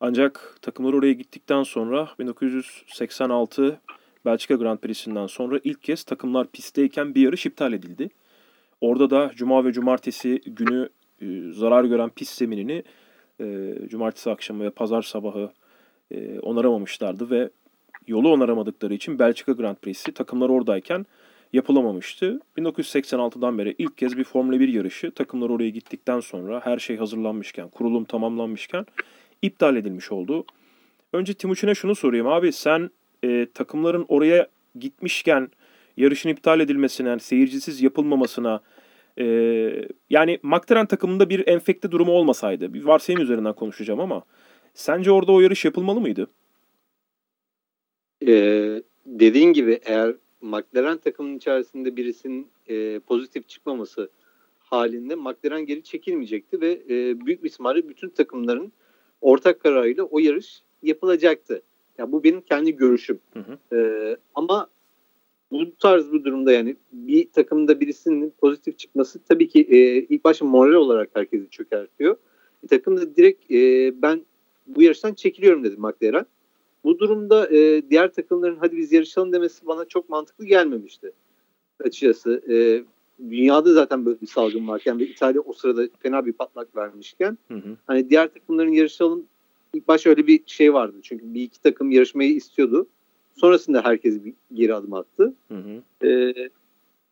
Ancak 0.00 0.58
takımlar 0.62 0.92
oraya 0.92 1.12
gittikten 1.12 1.62
sonra 1.62 2.08
1986 2.18 3.80
Belçika 4.24 4.54
Grand 4.54 4.78
Prix'sinden 4.78 5.26
sonra 5.26 5.60
ilk 5.64 5.82
kez 5.82 6.04
takımlar 6.04 6.46
pistteyken 6.46 7.14
bir 7.14 7.22
yarış 7.22 7.46
iptal 7.46 7.72
edildi. 7.72 8.08
Orada 8.80 9.10
da 9.10 9.30
cuma 9.34 9.64
ve 9.64 9.72
cumartesi 9.72 10.40
günü 10.46 10.88
e, 11.20 11.26
zarar 11.52 11.84
gören 11.84 12.10
pist 12.10 12.34
zeminini 12.34 12.82
e, 13.40 13.74
cumartesi 13.88 14.30
akşamı 14.30 14.64
ve 14.64 14.70
pazar 14.70 15.02
sabahı 15.02 15.50
e, 16.10 16.38
onaramamışlardı 16.38 17.30
ve 17.30 17.50
yolu 18.06 18.32
onaramadıkları 18.32 18.94
için 18.94 19.18
Belçika 19.18 19.52
Grand 19.52 19.76
Prix'si 19.76 20.12
takımlar 20.12 20.48
oradayken 20.48 21.06
yapılamamıştı. 21.54 22.40
1986'dan 22.58 23.58
beri 23.58 23.74
ilk 23.78 23.98
kez 23.98 24.16
bir 24.18 24.24
Formula 24.24 24.60
1 24.60 24.68
yarışı 24.68 25.10
takımlar 25.10 25.50
oraya 25.50 25.70
gittikten 25.70 26.20
sonra 26.20 26.60
her 26.64 26.78
şey 26.78 26.96
hazırlanmışken, 26.96 27.68
kurulum 27.68 28.04
tamamlanmışken 28.04 28.86
iptal 29.42 29.76
edilmiş 29.76 30.12
oldu. 30.12 30.44
Önce 31.12 31.34
Timuçin'e 31.34 31.74
şunu 31.74 31.94
sorayım. 31.94 32.26
Abi 32.26 32.52
sen 32.52 32.90
e, 33.24 33.46
takımların 33.54 34.04
oraya 34.08 34.46
gitmişken 34.78 35.48
yarışın 35.96 36.28
iptal 36.28 36.60
edilmesine, 36.60 37.18
seyircisiz 37.18 37.82
yapılmamasına 37.82 38.60
e, 39.18 39.24
yani 40.10 40.38
McLaren 40.42 40.86
takımında 40.86 41.30
bir 41.30 41.48
enfekte 41.48 41.90
durumu 41.90 42.12
olmasaydı, 42.12 42.74
bir 42.74 42.84
varsayım 42.84 43.20
üzerinden 43.20 43.52
konuşacağım 43.52 44.00
ama 44.00 44.22
sence 44.74 45.10
orada 45.10 45.32
o 45.32 45.40
yarış 45.40 45.64
yapılmalı 45.64 46.00
mıydı? 46.00 46.26
Ee, 48.26 48.82
dediğin 49.06 49.52
gibi 49.52 49.80
eğer 49.84 50.14
McLaren 50.44 50.98
takımının 50.98 51.36
içerisinde 51.36 51.96
birisinin 51.96 52.48
e, 52.66 52.98
pozitif 52.98 53.48
çıkmaması 53.48 54.10
halinde 54.58 55.14
McLaren 55.14 55.66
geri 55.66 55.82
çekilmeyecekti 55.82 56.60
ve 56.60 56.82
e, 56.88 57.26
büyük 57.26 57.44
bir 57.44 57.50
ihtimalle 57.50 57.88
bütün 57.88 58.08
takımların 58.08 58.72
ortak 59.20 59.60
kararıyla 59.60 60.04
o 60.04 60.18
yarış 60.18 60.62
yapılacaktı. 60.82 61.62
Ya 61.98 62.12
bu 62.12 62.24
benim 62.24 62.40
kendi 62.40 62.76
görüşüm. 62.76 63.20
Hı 63.32 63.40
hı. 63.40 63.76
E, 63.76 64.16
ama 64.34 64.68
bu 65.50 65.76
tarz 65.76 66.12
bir 66.12 66.24
durumda 66.24 66.52
yani 66.52 66.76
bir 66.92 67.30
takımda 67.30 67.80
birisinin 67.80 68.34
pozitif 68.40 68.78
çıkması 68.78 69.18
tabii 69.28 69.48
ki 69.48 69.60
e, 69.70 69.78
ilk 69.98 70.24
başta 70.24 70.44
moral 70.44 70.74
olarak 70.74 71.10
herkesi 71.14 71.50
çökertiyor. 71.50 72.16
E, 72.64 72.66
takım 72.66 72.96
da 72.96 73.16
direkt 73.16 73.50
e, 73.50 73.92
ben 74.02 74.24
bu 74.66 74.82
yarıştan 74.82 75.14
çekiliyorum 75.14 75.64
dedi 75.64 75.76
McLaren. 75.78 76.26
Bu 76.84 76.98
durumda 76.98 77.48
e, 77.56 77.82
diğer 77.90 78.12
takımların 78.12 78.56
hadi 78.56 78.76
biz 78.76 78.92
yarışalım 78.92 79.32
demesi 79.32 79.66
bana 79.66 79.84
çok 79.84 80.08
mantıklı 80.08 80.44
gelmemişti. 80.44 81.12
Açıkçası 81.84 82.42
e, 82.50 82.84
dünyada 83.30 83.72
zaten 83.72 84.06
böyle 84.06 84.20
bir 84.20 84.26
salgın 84.26 84.68
varken 84.68 84.98
ve 84.98 85.04
İtalya 85.04 85.40
o 85.40 85.52
sırada 85.52 85.88
fena 86.00 86.26
bir 86.26 86.32
patlak 86.32 86.76
vermişken 86.76 87.38
hı 87.48 87.54
hı. 87.54 87.76
hani 87.86 88.10
diğer 88.10 88.28
takımların 88.28 88.72
yarışalım 88.72 89.26
ilk 89.74 89.88
baş 89.88 90.06
öyle 90.06 90.26
bir 90.26 90.40
şey 90.46 90.74
vardı. 90.74 90.96
Çünkü 91.02 91.34
bir 91.34 91.42
iki 91.42 91.62
takım 91.62 91.90
yarışmayı 91.90 92.34
istiyordu. 92.34 92.86
Sonrasında 93.36 93.84
herkes 93.84 94.24
bir 94.24 94.34
geri 94.52 94.74
adım 94.74 94.92
attı. 94.92 95.34
Hı 95.48 95.54
hı. 95.54 96.06
E, 96.08 96.34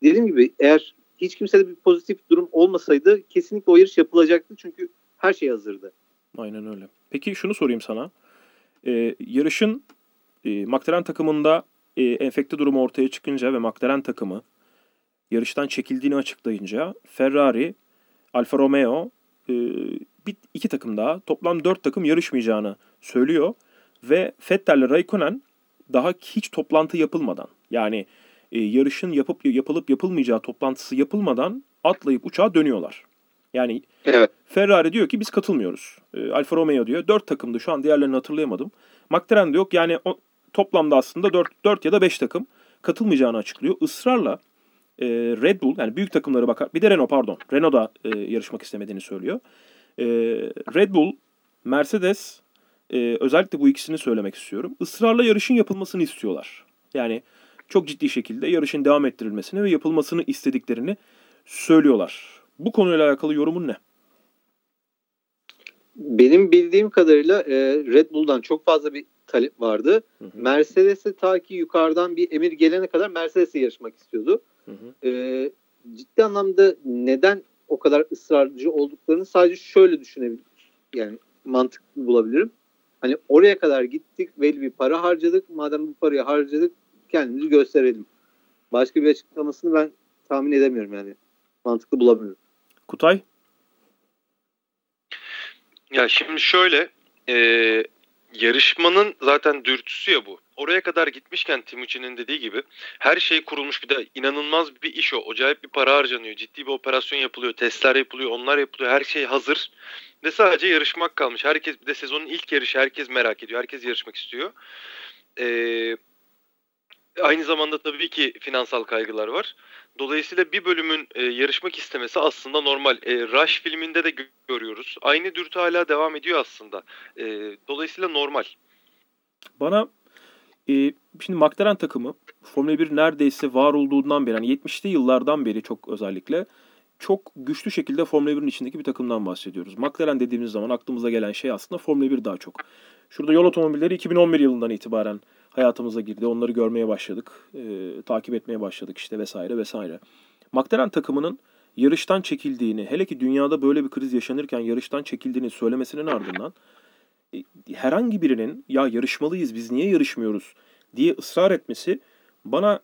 dediğim 0.03 0.27
gibi 0.27 0.53
eğer 0.59 0.95
hiç 1.17 1.35
kimsede 1.35 1.67
bir 1.67 1.75
pozitif 1.75 2.29
durum 2.29 2.49
olmasaydı 2.51 3.21
kesinlikle 3.29 3.71
o 3.71 3.77
yarış 3.77 3.97
yapılacaktı. 3.97 4.55
Çünkü 4.57 4.89
her 5.17 5.33
şey 5.33 5.49
hazırdı. 5.49 5.91
Aynen 6.37 6.67
öyle. 6.67 6.87
Peki 7.09 7.35
şunu 7.35 7.53
sorayım 7.53 7.81
sana. 7.81 8.11
E, 8.87 9.15
yarışın 9.19 9.83
e, 10.43 10.65
McLaren 10.65 11.03
takımında 11.03 11.63
e, 11.97 12.03
enfekte 12.03 12.57
durumu 12.57 12.81
ortaya 12.81 13.07
çıkınca 13.07 13.53
ve 13.53 13.59
McLaren 13.59 14.01
takımı 14.01 14.41
yarıştan 15.31 15.67
çekildiğini 15.67 16.15
açıklayınca 16.15 16.93
Ferrari, 17.05 17.75
Alfa 18.33 18.57
Romeo 18.57 19.11
e, 19.49 19.53
bir, 20.27 20.35
iki 20.53 20.67
takım 20.67 20.97
daha 20.97 21.19
toplam 21.19 21.63
dört 21.63 21.83
takım 21.83 22.05
yarışmayacağını 22.05 22.75
söylüyor 23.01 23.53
ve 24.03 24.33
Vettel 24.51 24.77
ile 24.77 24.89
Raikkonen 24.89 25.43
daha 25.93 26.13
hiç 26.21 26.49
toplantı 26.49 26.97
yapılmadan 26.97 27.47
yani 27.71 28.05
e, 28.51 28.59
yarışın 28.59 29.11
yapıp 29.11 29.45
yapılıp 29.45 29.89
yapılmayacağı 29.89 30.39
toplantısı 30.39 30.95
yapılmadan 30.95 31.63
atlayıp 31.83 32.25
uçağa 32.25 32.53
dönüyorlar. 32.53 33.03
Yani 33.53 33.81
evet. 34.05 34.31
Ferrari 34.45 34.93
diyor 34.93 35.09
ki 35.09 35.19
biz 35.19 35.29
katılmıyoruz. 35.29 35.97
E, 36.13 36.31
Alfa 36.31 36.55
Romeo 36.55 36.87
diyor. 36.87 37.07
Dört 37.07 37.27
takımdı 37.27 37.59
şu 37.59 37.71
an 37.71 37.83
diğerlerini 37.83 38.15
hatırlayamadım. 38.15 38.71
McLaren 39.09 39.53
de 39.53 39.57
yok 39.57 39.73
yani 39.73 39.99
o, 40.05 40.17
toplamda 40.53 40.97
aslında 40.97 41.33
4, 41.33 41.47
4 41.65 41.85
ya 41.85 41.91
da 41.91 42.01
5 42.01 42.17
takım 42.17 42.47
katılmayacağını 42.81 43.37
açıklıyor. 43.37 43.75
Israrla 43.81 44.39
e, 44.99 45.07
Red 45.41 45.61
Bull 45.61 45.75
yani 45.77 45.95
büyük 45.95 46.11
takımları 46.11 46.47
bakar. 46.47 46.69
Bir 46.73 46.81
de 46.81 46.89
Renault 46.89 47.09
pardon. 47.09 47.37
Renault 47.53 47.73
da 47.73 47.91
e, 48.03 48.19
yarışmak 48.19 48.61
istemediğini 48.61 49.01
söylüyor. 49.01 49.39
E, 49.99 50.05
Red 50.75 50.93
Bull, 50.93 51.11
Mercedes 51.65 52.41
e, 52.89 53.17
özellikle 53.19 53.59
bu 53.59 53.69
ikisini 53.69 53.97
söylemek 53.97 54.35
istiyorum. 54.35 54.75
Israrla 54.79 55.23
yarışın 55.23 55.53
yapılmasını 55.53 56.03
istiyorlar. 56.03 56.65
Yani 56.93 57.23
çok 57.69 57.87
ciddi 57.87 58.09
şekilde 58.09 58.47
yarışın 58.47 58.85
devam 58.85 59.05
ettirilmesini 59.05 59.63
ve 59.63 59.69
yapılmasını 59.69 60.23
istediklerini 60.27 60.97
söylüyorlar. 61.45 62.42
Bu 62.59 62.71
konuyla 62.71 63.09
alakalı 63.09 63.33
yorumun 63.33 63.67
ne? 63.67 63.75
Benim 65.95 66.51
bildiğim 66.51 66.89
kadarıyla 66.89 67.41
e, 67.41 67.55
Red 67.85 68.11
Bull'dan 68.11 68.41
çok 68.41 68.65
fazla 68.65 68.93
bir 68.93 69.05
talep 69.27 69.61
vardı. 69.61 70.03
Mercedes'e 70.33 71.13
ta 71.13 71.39
ki 71.39 71.55
yukarıdan 71.55 72.15
bir 72.15 72.31
emir 72.31 72.51
gelene 72.51 72.87
kadar 72.87 73.09
Mercedes'e 73.09 73.59
yarışmak 73.59 73.97
istiyordu. 73.97 74.41
Hı 74.65 74.71
hı. 74.71 75.07
E, 75.07 75.51
ciddi 75.93 76.23
anlamda 76.23 76.75
neden 76.85 77.43
o 77.67 77.79
kadar 77.79 78.05
ısrarcı 78.11 78.71
olduklarını 78.71 79.25
sadece 79.25 79.55
şöyle 79.55 79.99
düşünebilirim. 79.99 80.45
Yani 80.95 81.17
mantıklı 81.45 82.07
bulabilirim. 82.07 82.51
Hani 83.01 83.17
oraya 83.29 83.59
kadar 83.59 83.83
gittik, 83.83 84.29
belli 84.37 84.61
bir 84.61 84.69
para 84.69 85.03
harcadık. 85.03 85.49
Madem 85.49 85.87
bu 85.87 85.93
parayı 85.93 86.21
harcadık, 86.21 86.71
kendimizi 87.09 87.49
gösterelim. 87.49 88.05
Başka 88.71 89.01
bir 89.01 89.09
açıklamasını 89.09 89.73
ben 89.73 89.91
tahmin 90.29 90.51
edemiyorum 90.51 90.93
yani. 90.93 91.15
Mantıklı 91.65 91.99
bulamıyorum. 91.99 92.37
Kutay? 92.93 93.21
Ya 95.91 96.07
şimdi 96.07 96.41
şöyle, 96.41 96.89
e, 97.29 97.35
yarışmanın 98.33 99.15
zaten 99.21 99.65
dürtüsü 99.65 100.11
ya 100.11 100.25
bu. 100.25 100.39
Oraya 100.55 100.81
kadar 100.81 101.07
gitmişken 101.07 101.61
Timuçin'in 101.61 102.17
dediği 102.17 102.39
gibi 102.39 102.61
her 102.99 103.17
şey 103.17 103.45
kurulmuş 103.45 103.83
bir 103.83 103.89
de 103.89 104.07
inanılmaz 104.15 104.81
bir 104.81 104.93
iş 104.93 105.13
o. 105.13 105.31
Acayip 105.31 105.63
bir 105.63 105.69
para 105.69 105.95
harcanıyor. 105.95 106.35
Ciddi 106.35 106.65
bir 106.65 106.71
operasyon 106.71 107.19
yapılıyor. 107.19 107.53
Testler 107.53 107.95
yapılıyor. 107.95 108.29
Onlar 108.29 108.57
yapılıyor. 108.57 108.91
Her 108.91 109.03
şey 109.03 109.25
hazır. 109.25 109.71
Ve 110.23 110.31
sadece 110.31 110.67
yarışmak 110.67 111.15
kalmış. 111.15 111.45
Herkes 111.45 111.81
bir 111.81 111.85
de 111.85 111.93
sezonun 111.93 112.25
ilk 112.25 112.51
yarışı 112.51 112.79
herkes 112.79 113.09
merak 113.09 113.43
ediyor. 113.43 113.59
Herkes 113.59 113.85
yarışmak 113.85 114.15
istiyor. 114.15 114.51
Ee, 115.39 115.97
aynı 117.21 117.43
zamanda 117.43 117.77
tabii 117.77 118.09
ki 118.09 118.33
finansal 118.39 118.83
kaygılar 118.83 119.27
var. 119.27 119.55
Dolayısıyla 119.99 120.51
bir 120.51 120.65
bölümün 120.65 121.07
e, 121.15 121.23
yarışmak 121.23 121.77
istemesi 121.77 122.19
aslında 122.19 122.61
normal. 122.61 122.97
E, 123.03 123.27
Rush 123.27 123.61
filminde 123.61 124.03
de 124.03 124.13
görüyoruz. 124.47 124.95
Aynı 125.01 125.35
dürtü 125.35 125.59
hala 125.59 125.87
devam 125.87 126.15
ediyor 126.15 126.39
aslında. 126.39 126.83
E, 127.17 127.23
dolayısıyla 127.67 128.09
normal. 128.09 128.43
Bana 129.59 129.87
e, 130.69 130.93
şimdi 131.19 131.39
McLaren 131.39 131.75
takımı 131.75 132.13
Formula 132.43 132.79
1 132.79 132.95
neredeyse 132.95 133.53
var 133.53 133.73
olduğundan 133.73 134.27
beri, 134.27 134.35
yani 134.35 134.53
70'li 134.53 134.89
yıllardan 134.89 135.45
beri 135.45 135.61
çok 135.61 135.87
özellikle 135.87 136.45
çok 136.99 137.31
güçlü 137.35 137.71
şekilde 137.71 138.05
Formula 138.05 138.31
1'in 138.31 138.47
içindeki 138.47 138.79
bir 138.79 138.83
takımdan 138.83 139.25
bahsediyoruz. 139.25 139.77
McLaren 139.77 140.19
dediğimiz 140.19 140.51
zaman 140.51 140.69
aklımıza 140.69 141.09
gelen 141.09 141.31
şey 141.31 141.51
aslında 141.51 141.79
Formula 141.79 142.11
1 142.11 142.25
daha 142.25 142.37
çok. 142.37 142.55
Şurada 143.09 143.33
yol 143.33 143.45
otomobilleri 143.45 143.93
2011 143.93 144.39
yılından 144.39 144.69
itibaren 144.69 145.21
hayatımıza 145.53 146.01
girdi. 146.01 146.27
Onları 146.27 146.51
görmeye 146.51 146.87
başladık. 146.87 147.31
E, 147.53 148.01
takip 148.01 148.35
etmeye 148.35 148.61
başladık 148.61 148.97
işte 148.97 149.19
vesaire 149.19 149.57
vesaire. 149.57 149.99
McLaren 150.51 150.89
takımının 150.89 151.39
yarıştan 151.77 152.21
çekildiğini, 152.21 152.85
hele 152.85 153.05
ki 153.05 153.19
dünyada 153.19 153.61
böyle 153.61 153.83
bir 153.83 153.89
kriz 153.89 154.13
yaşanırken 154.13 154.59
yarıştan 154.59 155.03
çekildiğini 155.03 155.49
söylemesinin 155.49 156.05
ardından 156.05 156.53
e, 157.33 157.43
herhangi 157.73 158.21
birinin 158.21 158.65
ya 158.69 158.87
yarışmalıyız 158.87 159.55
biz 159.55 159.71
niye 159.71 159.89
yarışmıyoruz 159.89 160.53
diye 160.95 161.13
ısrar 161.13 161.51
etmesi 161.51 161.99
bana 162.45 162.79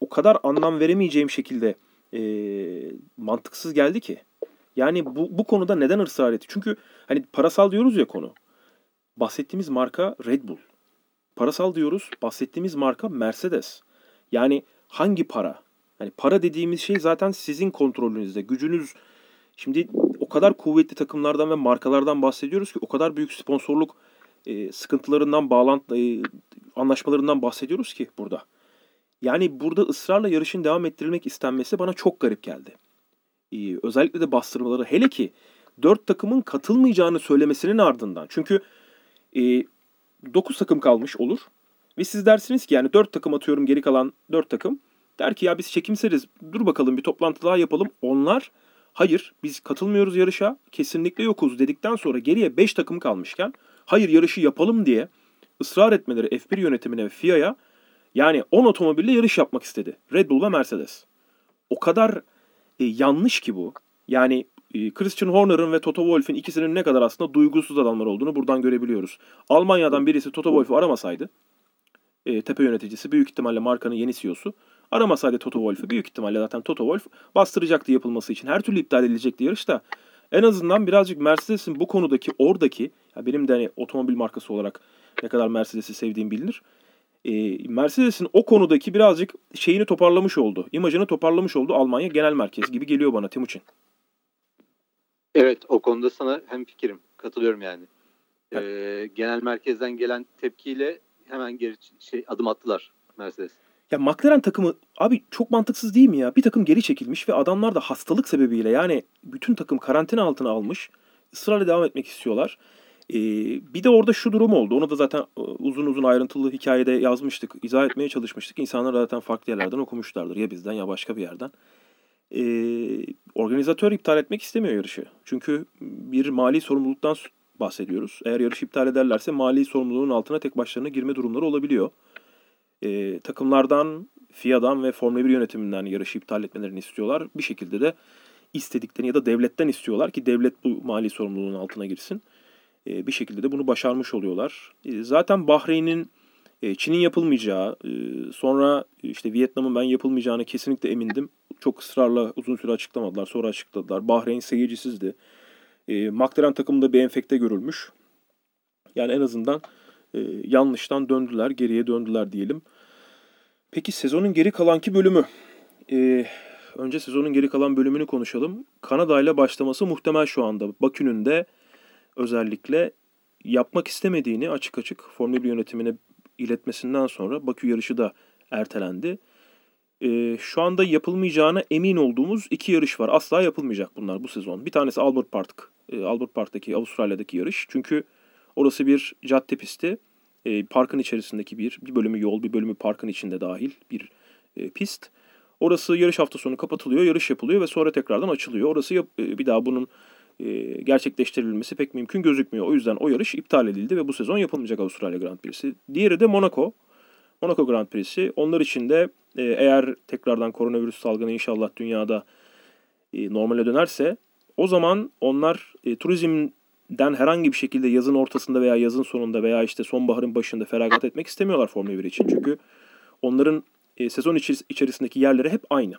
o 0.00 0.08
kadar 0.08 0.38
anlam 0.42 0.80
veremeyeceğim 0.80 1.30
şekilde 1.30 1.74
e, 2.14 2.20
mantıksız 3.16 3.74
geldi 3.74 4.00
ki. 4.00 4.18
Yani 4.76 5.06
bu, 5.06 5.38
bu 5.38 5.44
konuda 5.44 5.76
neden 5.76 5.98
ısrar 5.98 6.32
etti? 6.32 6.46
Çünkü 6.50 6.76
hani 7.06 7.24
parasal 7.32 7.70
diyoruz 7.70 7.96
ya 7.96 8.04
konu. 8.04 8.34
Bahsettiğimiz 9.16 9.68
marka 9.68 10.16
Red 10.26 10.42
Bull. 10.42 10.56
Parasal 11.36 11.74
diyoruz. 11.74 12.10
Bahsettiğimiz 12.22 12.74
marka 12.74 13.08
Mercedes. 13.08 13.80
Yani 14.32 14.62
hangi 14.88 15.24
para? 15.24 15.62
Yani 16.00 16.10
para 16.16 16.42
dediğimiz 16.42 16.80
şey 16.80 17.00
zaten 17.00 17.30
sizin 17.30 17.70
kontrolünüzde. 17.70 18.40
Gücünüz 18.40 18.94
şimdi 19.56 19.88
o 20.20 20.28
kadar 20.28 20.56
kuvvetli 20.56 20.94
takımlardan 20.94 21.50
ve 21.50 21.54
markalardan 21.54 22.22
bahsediyoruz 22.22 22.72
ki 22.72 22.78
o 22.82 22.88
kadar 22.88 23.16
büyük 23.16 23.32
sponsorluk 23.32 23.96
e, 24.46 24.72
sıkıntılarından, 24.72 25.50
bağlantı 25.50 25.96
e, 25.96 26.22
anlaşmalarından 26.76 27.42
bahsediyoruz 27.42 27.94
ki 27.94 28.08
burada. 28.18 28.42
Yani 29.22 29.60
burada 29.60 29.82
ısrarla 29.82 30.28
yarışın 30.28 30.64
devam 30.64 30.84
ettirilmek 30.84 31.26
istenmesi 31.26 31.78
bana 31.78 31.92
çok 31.92 32.20
garip 32.20 32.42
geldi. 32.42 32.74
Ee, 33.52 33.76
özellikle 33.82 34.20
de 34.20 34.32
bastırmaları 34.32 34.84
hele 34.84 35.08
ki 35.08 35.32
dört 35.82 36.06
takımın 36.06 36.40
katılmayacağını 36.40 37.18
söylemesinin 37.18 37.78
ardından. 37.78 38.26
Çünkü 38.28 38.60
e, 39.36 39.64
9 40.34 40.58
takım 40.58 40.80
kalmış 40.80 41.16
olur. 41.16 41.38
Ve 41.98 42.04
siz 42.04 42.26
dersiniz 42.26 42.66
ki 42.66 42.74
yani 42.74 42.92
4 42.92 43.12
takım 43.12 43.34
atıyorum 43.34 43.66
geri 43.66 43.80
kalan 43.80 44.12
4 44.32 44.50
takım. 44.50 44.80
Der 45.18 45.34
ki 45.34 45.46
ya 45.46 45.58
biz 45.58 45.70
çekimseriz 45.70 46.26
dur 46.52 46.66
bakalım 46.66 46.96
bir 46.96 47.02
toplantı 47.02 47.42
daha 47.42 47.56
yapalım. 47.56 47.88
Onlar 48.02 48.50
hayır 48.92 49.34
biz 49.42 49.60
katılmıyoruz 49.60 50.16
yarışa 50.16 50.58
kesinlikle 50.72 51.24
yokuz 51.24 51.58
dedikten 51.58 51.96
sonra 51.96 52.18
geriye 52.18 52.56
5 52.56 52.74
takım 52.74 53.00
kalmışken 53.00 53.52
hayır 53.84 54.08
yarışı 54.08 54.40
yapalım 54.40 54.86
diye 54.86 55.08
ısrar 55.60 55.92
etmeleri 55.92 56.26
F1 56.26 56.60
yönetimine 56.60 57.04
ve 57.04 57.08
FIA'ya 57.08 57.56
yani 58.14 58.44
10 58.50 58.64
otomobille 58.64 59.12
yarış 59.12 59.38
yapmak 59.38 59.62
istedi. 59.62 59.96
Red 60.12 60.30
Bull 60.30 60.42
ve 60.42 60.48
Mercedes. 60.48 61.04
O 61.70 61.80
kadar 61.80 62.20
e, 62.80 62.84
yanlış 62.84 63.40
ki 63.40 63.56
bu. 63.56 63.74
Yani 64.08 64.46
Christian 64.94 65.28
Horner'ın 65.28 65.72
ve 65.72 65.80
Toto 65.80 66.02
Wolff'in 66.02 66.34
ikisinin 66.34 66.74
ne 66.74 66.82
kadar 66.82 67.02
aslında 67.02 67.34
duygusuz 67.34 67.78
adamlar 67.78 68.06
olduğunu 68.06 68.36
buradan 68.36 68.62
görebiliyoruz. 68.62 69.18
Almanya'dan 69.48 70.06
birisi 70.06 70.30
Toto 70.30 70.50
Wolff'u 70.50 70.76
aramasaydı, 70.76 71.28
e, 72.26 72.42
tepe 72.42 72.64
yöneticisi 72.64 73.12
büyük 73.12 73.30
ihtimalle 73.30 73.58
markanın 73.58 73.94
yeni 73.94 74.14
CEO'su 74.14 74.52
aramasaydı 74.90 75.38
Toto 75.38 75.58
Wolff'u 75.58 75.90
büyük 75.90 76.08
ihtimalle 76.08 76.38
zaten 76.38 76.60
Toto 76.60 76.84
Wolff 76.84 77.34
bastıracaktı 77.34 77.92
yapılması 77.92 78.32
için. 78.32 78.48
Her 78.48 78.60
türlü 78.60 78.80
iptal 78.80 79.04
edilecekti 79.04 79.44
yarışta. 79.44 79.80
En 80.32 80.42
azından 80.42 80.86
birazcık 80.86 81.20
Mercedes'in 81.20 81.80
bu 81.80 81.86
konudaki 81.86 82.30
oradaki, 82.38 82.90
ya 83.16 83.26
benim 83.26 83.48
de 83.48 83.52
hani 83.52 83.70
otomobil 83.76 84.14
markası 84.14 84.52
olarak 84.52 84.80
ne 85.22 85.28
kadar 85.28 85.48
Mercedes'i 85.48 85.94
sevdiğim 85.94 86.30
bilinir 86.30 86.62
e, 87.24 87.58
Mercedes'in 87.68 88.28
o 88.32 88.44
konudaki 88.44 88.94
birazcık 88.94 89.34
şeyini 89.54 89.84
toparlamış 89.84 90.38
oldu. 90.38 90.66
İmajını 90.72 91.06
toparlamış 91.06 91.56
oldu 91.56 91.74
Almanya 91.74 92.08
genel 92.08 92.32
merkez 92.32 92.70
gibi 92.70 92.86
geliyor 92.86 93.12
bana 93.12 93.28
Timuçin. 93.28 93.62
Evet 95.34 95.58
o 95.68 95.78
konuda 95.78 96.10
sana 96.10 96.40
hem 96.46 96.64
fikrim 96.64 96.98
katılıyorum 97.16 97.62
yani. 97.62 97.84
Evet. 98.52 98.64
Ee, 98.64 99.06
genel 99.14 99.42
merkezden 99.42 99.96
gelen 99.96 100.26
tepkiyle 100.40 101.00
hemen 101.24 101.58
geri 101.58 101.74
şey 101.98 102.24
adım 102.26 102.48
attılar 102.48 102.92
Mercedes. 103.18 103.52
Ya 103.90 103.98
McLaren 103.98 104.40
takımı 104.40 104.74
abi 104.98 105.22
çok 105.30 105.50
mantıksız 105.50 105.94
değil 105.94 106.08
mi 106.08 106.18
ya? 106.18 106.36
Bir 106.36 106.42
takım 106.42 106.64
geri 106.64 106.82
çekilmiş 106.82 107.28
ve 107.28 107.34
adamlar 107.34 107.74
da 107.74 107.80
hastalık 107.80 108.28
sebebiyle 108.28 108.70
yani 108.70 109.02
bütün 109.24 109.54
takım 109.54 109.78
karantina 109.78 110.22
altına 110.22 110.50
almış. 110.50 110.90
ısrarla 111.34 111.66
devam 111.66 111.84
etmek 111.84 112.06
istiyorlar. 112.06 112.58
Ee, 113.10 113.14
bir 113.74 113.82
de 113.82 113.88
orada 113.88 114.12
şu 114.12 114.32
durum 114.32 114.52
oldu. 114.52 114.76
Onu 114.76 114.90
da 114.90 114.96
zaten 114.96 115.20
e, 115.20 115.40
uzun 115.40 115.86
uzun 115.86 116.02
ayrıntılı 116.02 116.52
hikayede 116.52 116.92
yazmıştık. 116.92 117.54
izah 117.62 117.84
etmeye 117.84 118.08
çalışmıştık. 118.08 118.58
İnsanlar 118.58 118.92
zaten 118.92 119.20
farklı 119.20 119.50
yerlerden 119.50 119.78
okumuşlardır. 119.78 120.36
Ya 120.36 120.50
bizden 120.50 120.72
ya 120.72 120.88
başka 120.88 121.16
bir 121.16 121.22
yerden. 121.22 121.50
Ee, 122.36 123.06
organizatör 123.34 123.92
iptal 123.92 124.18
etmek 124.18 124.42
istemiyor 124.42 124.74
yarışı. 124.74 125.04
Çünkü 125.24 125.64
bir 125.80 126.28
mali 126.28 126.60
sorumluluktan 126.60 127.16
bahsediyoruz. 127.60 128.20
Eğer 128.24 128.40
yarış 128.40 128.62
iptal 128.62 128.86
ederlerse 128.86 129.30
mali 129.30 129.64
sorumluluğun 129.64 130.10
altına 130.10 130.38
tek 130.38 130.56
başlarına 130.56 130.88
girme 130.88 131.14
durumları 131.14 131.44
olabiliyor. 131.44 131.90
Ee, 132.82 133.20
takımlardan, 133.20 134.08
FIA'dan 134.32 134.82
ve 134.82 134.92
Formula 134.92 135.24
1 135.24 135.30
yönetiminden 135.30 135.86
yarışı 135.86 136.18
iptal 136.18 136.44
etmelerini 136.44 136.78
istiyorlar. 136.78 137.28
Bir 137.36 137.42
şekilde 137.42 137.80
de 137.80 137.94
istediklerini 138.52 139.08
ya 139.08 139.14
da 139.14 139.26
devletten 139.26 139.68
istiyorlar 139.68 140.10
ki 140.10 140.26
devlet 140.26 140.64
bu 140.64 140.82
mali 140.84 141.10
sorumluluğun 141.10 141.54
altına 141.54 141.86
girsin. 141.86 142.22
E, 142.86 143.06
bir 143.06 143.12
şekilde 143.12 143.42
de 143.42 143.52
bunu 143.52 143.66
başarmış 143.66 144.14
oluyorlar. 144.14 144.72
E, 144.84 145.02
zaten 145.02 145.48
Bahreyn'in 145.48 146.02
e, 146.02 146.06
Çin'in 146.78 146.98
yapılmayacağı, 146.98 147.76
sonra 148.34 148.84
işte 149.02 149.32
Vietnam'ın 149.32 149.74
ben 149.74 149.82
yapılmayacağını 149.82 150.44
kesinlikle 150.44 150.90
emindim. 150.90 151.28
Çok 151.60 151.80
ısrarla 151.80 152.32
uzun 152.36 152.56
süre 152.56 152.72
açıklamadılar. 152.72 153.26
Sonra 153.26 153.48
açıkladılar. 153.48 154.08
Bahreyn 154.08 154.40
seyircisizdi. 154.40 155.14
E, 155.88 156.10
McLaren 156.10 156.52
takımında 156.52 156.92
bir 156.92 157.00
enfekte 157.00 157.36
görülmüş. 157.36 157.92
Yani 158.96 159.12
en 159.12 159.20
azından 159.20 159.60
yanlıştan 160.44 161.08
döndüler, 161.08 161.50
geriye 161.50 161.86
döndüler 161.86 162.32
diyelim. 162.32 162.62
Peki 163.70 163.92
sezonun 163.92 164.32
geri 164.32 164.50
kalanki 164.50 164.94
bölümü. 164.94 165.24
Ee, 165.92 166.26
önce 166.76 167.00
sezonun 167.00 167.32
geri 167.32 167.48
kalan 167.48 167.76
bölümünü 167.76 168.06
konuşalım. 168.06 168.64
Kanada 168.80 169.20
ile 169.20 169.36
başlaması 169.36 169.86
muhtemel 169.86 170.26
şu 170.26 170.44
anda. 170.44 170.68
Bakü'nün 170.80 171.24
de 171.24 171.46
özellikle 172.16 172.92
yapmak 173.44 173.88
istemediğini 173.88 174.50
açık 174.50 174.78
açık 174.78 175.02
Formula 175.16 175.42
1 175.42 175.48
yönetimine 175.48 175.94
iletmesinden 176.38 177.06
sonra 177.06 177.46
Bakü 177.46 177.68
yarışı 177.68 177.96
da 177.96 178.12
ertelendi. 178.50 179.18
E, 180.00 180.36
şu 180.38 180.62
anda 180.62 180.84
yapılmayacağına 180.84 181.64
emin 181.70 181.96
olduğumuz 181.96 182.46
iki 182.50 182.72
yarış 182.72 183.00
var. 183.00 183.10
Asla 183.12 183.42
yapılmayacak 183.42 183.90
bunlar 183.96 184.22
bu 184.22 184.28
sezon. 184.28 184.66
Bir 184.66 184.70
tanesi 184.70 185.00
Albert 185.00 185.32
Park. 185.32 185.70
E, 185.92 186.02
Albert 186.02 186.34
Park'taki 186.34 186.76
Avustralya'daki 186.76 187.36
yarış. 187.36 187.66
Çünkü 187.68 188.04
orası 188.56 188.86
bir 188.86 189.14
cadde 189.24 189.56
pisti. 189.56 189.98
E, 190.44 190.64
parkın 190.64 190.98
içerisindeki 190.98 191.58
bir, 191.58 191.78
bir 191.82 191.94
bölümü 191.94 192.20
yol, 192.20 192.42
bir 192.42 192.52
bölümü 192.52 192.74
parkın 192.74 193.08
içinde 193.08 193.40
dahil 193.40 193.70
bir 193.90 194.08
e, 194.56 194.70
pist. 194.70 195.10
Orası 195.60 195.96
yarış 195.96 196.18
hafta 196.18 196.38
sonu 196.38 196.56
kapatılıyor, 196.56 197.04
yarış 197.04 197.30
yapılıyor 197.30 197.60
ve 197.60 197.66
sonra 197.66 197.92
tekrardan 197.92 198.28
açılıyor. 198.28 198.68
Orası 198.68 198.94
yap, 198.94 199.06
e, 199.18 199.38
bir 199.38 199.46
daha 199.46 199.66
bunun 199.66 199.88
gerçekleştirilmesi 200.82 201.74
pek 201.74 201.94
mümkün 201.94 202.22
gözükmüyor. 202.22 202.66
O 202.66 202.74
yüzden 202.74 202.96
o 202.96 203.08
yarış 203.08 203.34
iptal 203.34 203.68
edildi 203.68 203.96
ve 203.96 204.08
bu 204.08 204.12
sezon 204.12 204.38
yapılmayacak 204.38 204.80
Avustralya 204.80 205.18
Grand 205.18 205.38
Prix'si. 205.38 205.74
Diğeri 205.94 206.20
de 206.20 206.26
Monaco. 206.26 206.72
Monaco 207.42 207.66
Grand 207.66 207.86
Prix'si. 207.86 208.32
Onlar 208.36 208.60
için 208.60 208.88
de 208.88 209.08
e, 209.36 209.42
eğer 209.42 209.94
tekrardan 210.06 210.52
koronavirüs 210.52 210.98
salgını 210.98 211.32
inşallah 211.32 211.70
dünyada 211.76 212.24
e, 213.12 213.32
normale 213.32 213.66
dönerse 213.66 214.16
o 214.56 214.66
zaman 214.66 215.10
onlar 215.20 215.72
e, 215.84 215.96
turizmden 215.96 217.14
herhangi 217.14 217.52
bir 217.52 217.56
şekilde 217.56 217.88
yazın 217.88 218.14
ortasında 218.14 218.60
veya 218.60 218.76
yazın 218.76 219.02
sonunda 219.02 219.42
veya 219.42 219.62
işte 219.62 219.84
sonbaharın 219.84 220.34
başında 220.34 220.64
feragat 220.64 221.04
etmek 221.04 221.26
istemiyorlar 221.26 221.66
Formula 221.66 221.98
1 221.98 222.04
için. 222.04 222.28
Çünkü 222.28 222.58
onların 223.22 223.64
e, 223.96 224.10
sezon 224.10 224.34
içerisindeki 224.68 225.20
yerleri 225.20 225.50
hep 225.50 225.62
aynı. 225.70 225.94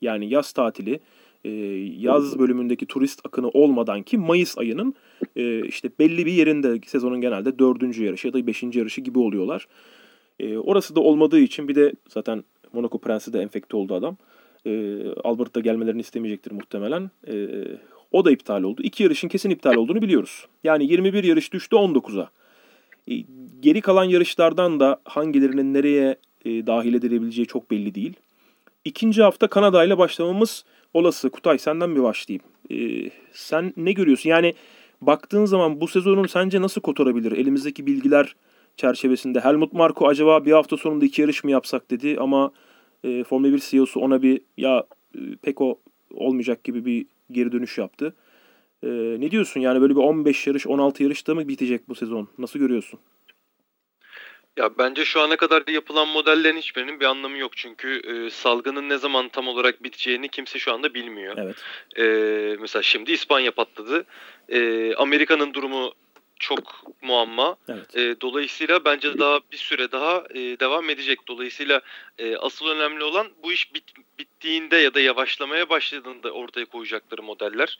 Yani 0.00 0.28
yaz 0.28 0.52
tatili, 0.52 1.00
e, 1.44 1.50
yaz 1.98 2.38
bölümündeki 2.38 2.86
turist 2.86 3.20
akını 3.26 3.48
olmadan 3.48 4.02
ki 4.02 4.18
Mayıs 4.18 4.58
ayının 4.58 4.94
e, 5.36 5.66
işte 5.66 5.90
belli 5.98 6.26
bir 6.26 6.32
yerinde 6.32 6.80
sezonun 6.86 7.20
genelde 7.20 7.58
dördüncü 7.58 8.04
yarışı 8.04 8.26
ya 8.26 8.32
da 8.32 8.46
beşinci 8.46 8.78
yarışı 8.78 9.00
gibi 9.00 9.18
oluyorlar. 9.18 9.68
E, 10.40 10.58
orası 10.58 10.96
da 10.96 11.00
olmadığı 11.00 11.38
için 11.38 11.68
bir 11.68 11.74
de 11.74 11.92
zaten 12.08 12.44
Monaco 12.72 12.98
Prensi 12.98 13.32
de 13.32 13.40
enfekte 13.40 13.76
oldu 13.76 13.94
adam. 13.94 14.16
Albert 15.24 15.54
da 15.54 15.60
gelmelerini 15.60 16.00
istemeyecektir 16.00 16.52
muhtemelen. 16.52 17.10
O 18.12 18.24
da 18.24 18.30
iptal 18.30 18.62
oldu. 18.62 18.82
İki 18.82 19.02
yarışın 19.02 19.28
kesin 19.28 19.50
iptal 19.50 19.74
olduğunu 19.74 20.02
biliyoruz. 20.02 20.46
Yani 20.64 20.92
21 20.92 21.24
yarış 21.24 21.52
düştü 21.52 21.76
19'a. 21.76 22.30
E, 23.10 23.24
geri 23.60 23.80
kalan 23.80 24.04
yarışlardan 24.04 24.80
da 24.80 25.00
hangilerinin 25.04 25.74
nereye 25.74 26.16
dahil 26.44 26.94
edilebileceği 26.94 27.46
çok 27.46 27.70
belli 27.70 27.94
değil. 27.94 28.12
İkinci 28.84 29.22
hafta 29.22 29.46
Kanada 29.46 29.84
ile 29.84 29.98
başlamamız 29.98 30.64
olası. 30.94 31.30
Kutay 31.30 31.58
senden 31.58 31.96
bir 31.96 32.02
başlayayım. 32.02 32.44
E, 32.70 33.10
sen 33.32 33.72
ne 33.76 33.92
görüyorsun? 33.92 34.30
Yani 34.30 34.54
baktığın 35.00 35.44
zaman 35.44 35.80
bu 35.80 35.88
sezonun 35.88 36.26
sence 36.26 36.62
nasıl 36.62 36.80
kotarabilir? 36.80 37.32
Elimizdeki 37.32 37.86
bilgiler 37.86 38.36
çerçevesinde. 38.76 39.40
Helmut 39.40 39.72
Marko 39.72 40.08
acaba 40.08 40.44
bir 40.44 40.52
hafta 40.52 40.76
sonunda 40.76 41.04
iki 41.04 41.20
yarış 41.20 41.44
mı 41.44 41.50
yapsak 41.50 41.90
dedi 41.90 42.16
ama 42.20 42.52
e, 43.04 43.24
Formula 43.24 43.52
1 43.52 43.58
CEO'su 43.58 44.00
ona 44.00 44.22
bir 44.22 44.40
ya 44.56 44.84
e, 45.14 45.20
pek 45.42 45.60
o 45.60 45.78
olmayacak 46.14 46.64
gibi 46.64 46.84
bir 46.84 47.06
geri 47.30 47.52
dönüş 47.52 47.78
yaptı. 47.78 48.14
E, 48.82 48.88
ne 49.20 49.30
diyorsun 49.30 49.60
yani 49.60 49.80
böyle 49.80 49.96
bir 49.96 50.00
15 50.00 50.46
yarış 50.46 50.66
16 50.66 51.02
yarışta 51.02 51.34
mı 51.34 51.48
bitecek 51.48 51.88
bu 51.88 51.94
sezon? 51.94 52.28
Nasıl 52.38 52.58
görüyorsun? 52.58 53.00
Ya 54.58 54.70
bence 54.78 55.04
şu 55.04 55.20
ana 55.20 55.36
kadar 55.36 55.62
yapılan 55.66 56.08
modellerin 56.08 56.56
hiçbirinin 56.56 57.00
bir 57.00 57.04
anlamı 57.04 57.38
yok. 57.38 57.56
Çünkü 57.56 58.00
e, 58.00 58.30
salgının 58.30 58.88
ne 58.88 58.98
zaman 58.98 59.28
tam 59.28 59.48
olarak 59.48 59.84
biteceğini 59.84 60.28
kimse 60.28 60.58
şu 60.58 60.72
anda 60.72 60.94
bilmiyor. 60.94 61.36
Evet. 61.38 61.56
E, 61.96 62.56
mesela 62.60 62.82
şimdi 62.82 63.12
İspanya 63.12 63.50
patladı. 63.50 64.04
E, 64.48 64.94
Amerika'nın 64.94 65.54
durumu 65.54 65.92
çok 66.38 66.82
muamma. 67.02 67.56
Evet. 67.68 67.96
E, 67.96 68.20
dolayısıyla 68.20 68.84
bence 68.84 69.18
daha 69.18 69.40
bir 69.52 69.56
süre 69.56 69.92
daha 69.92 70.24
e, 70.30 70.38
devam 70.38 70.90
edecek. 70.90 71.18
Dolayısıyla 71.28 71.80
e, 72.18 72.36
asıl 72.36 72.66
önemli 72.66 73.04
olan 73.04 73.26
bu 73.42 73.52
iş 73.52 73.74
bit, 73.74 73.84
bittiğinde 74.18 74.76
ya 74.76 74.94
da 74.94 75.00
yavaşlamaya 75.00 75.68
başladığında 75.68 76.30
ortaya 76.30 76.64
koyacakları 76.64 77.22
modeller. 77.22 77.78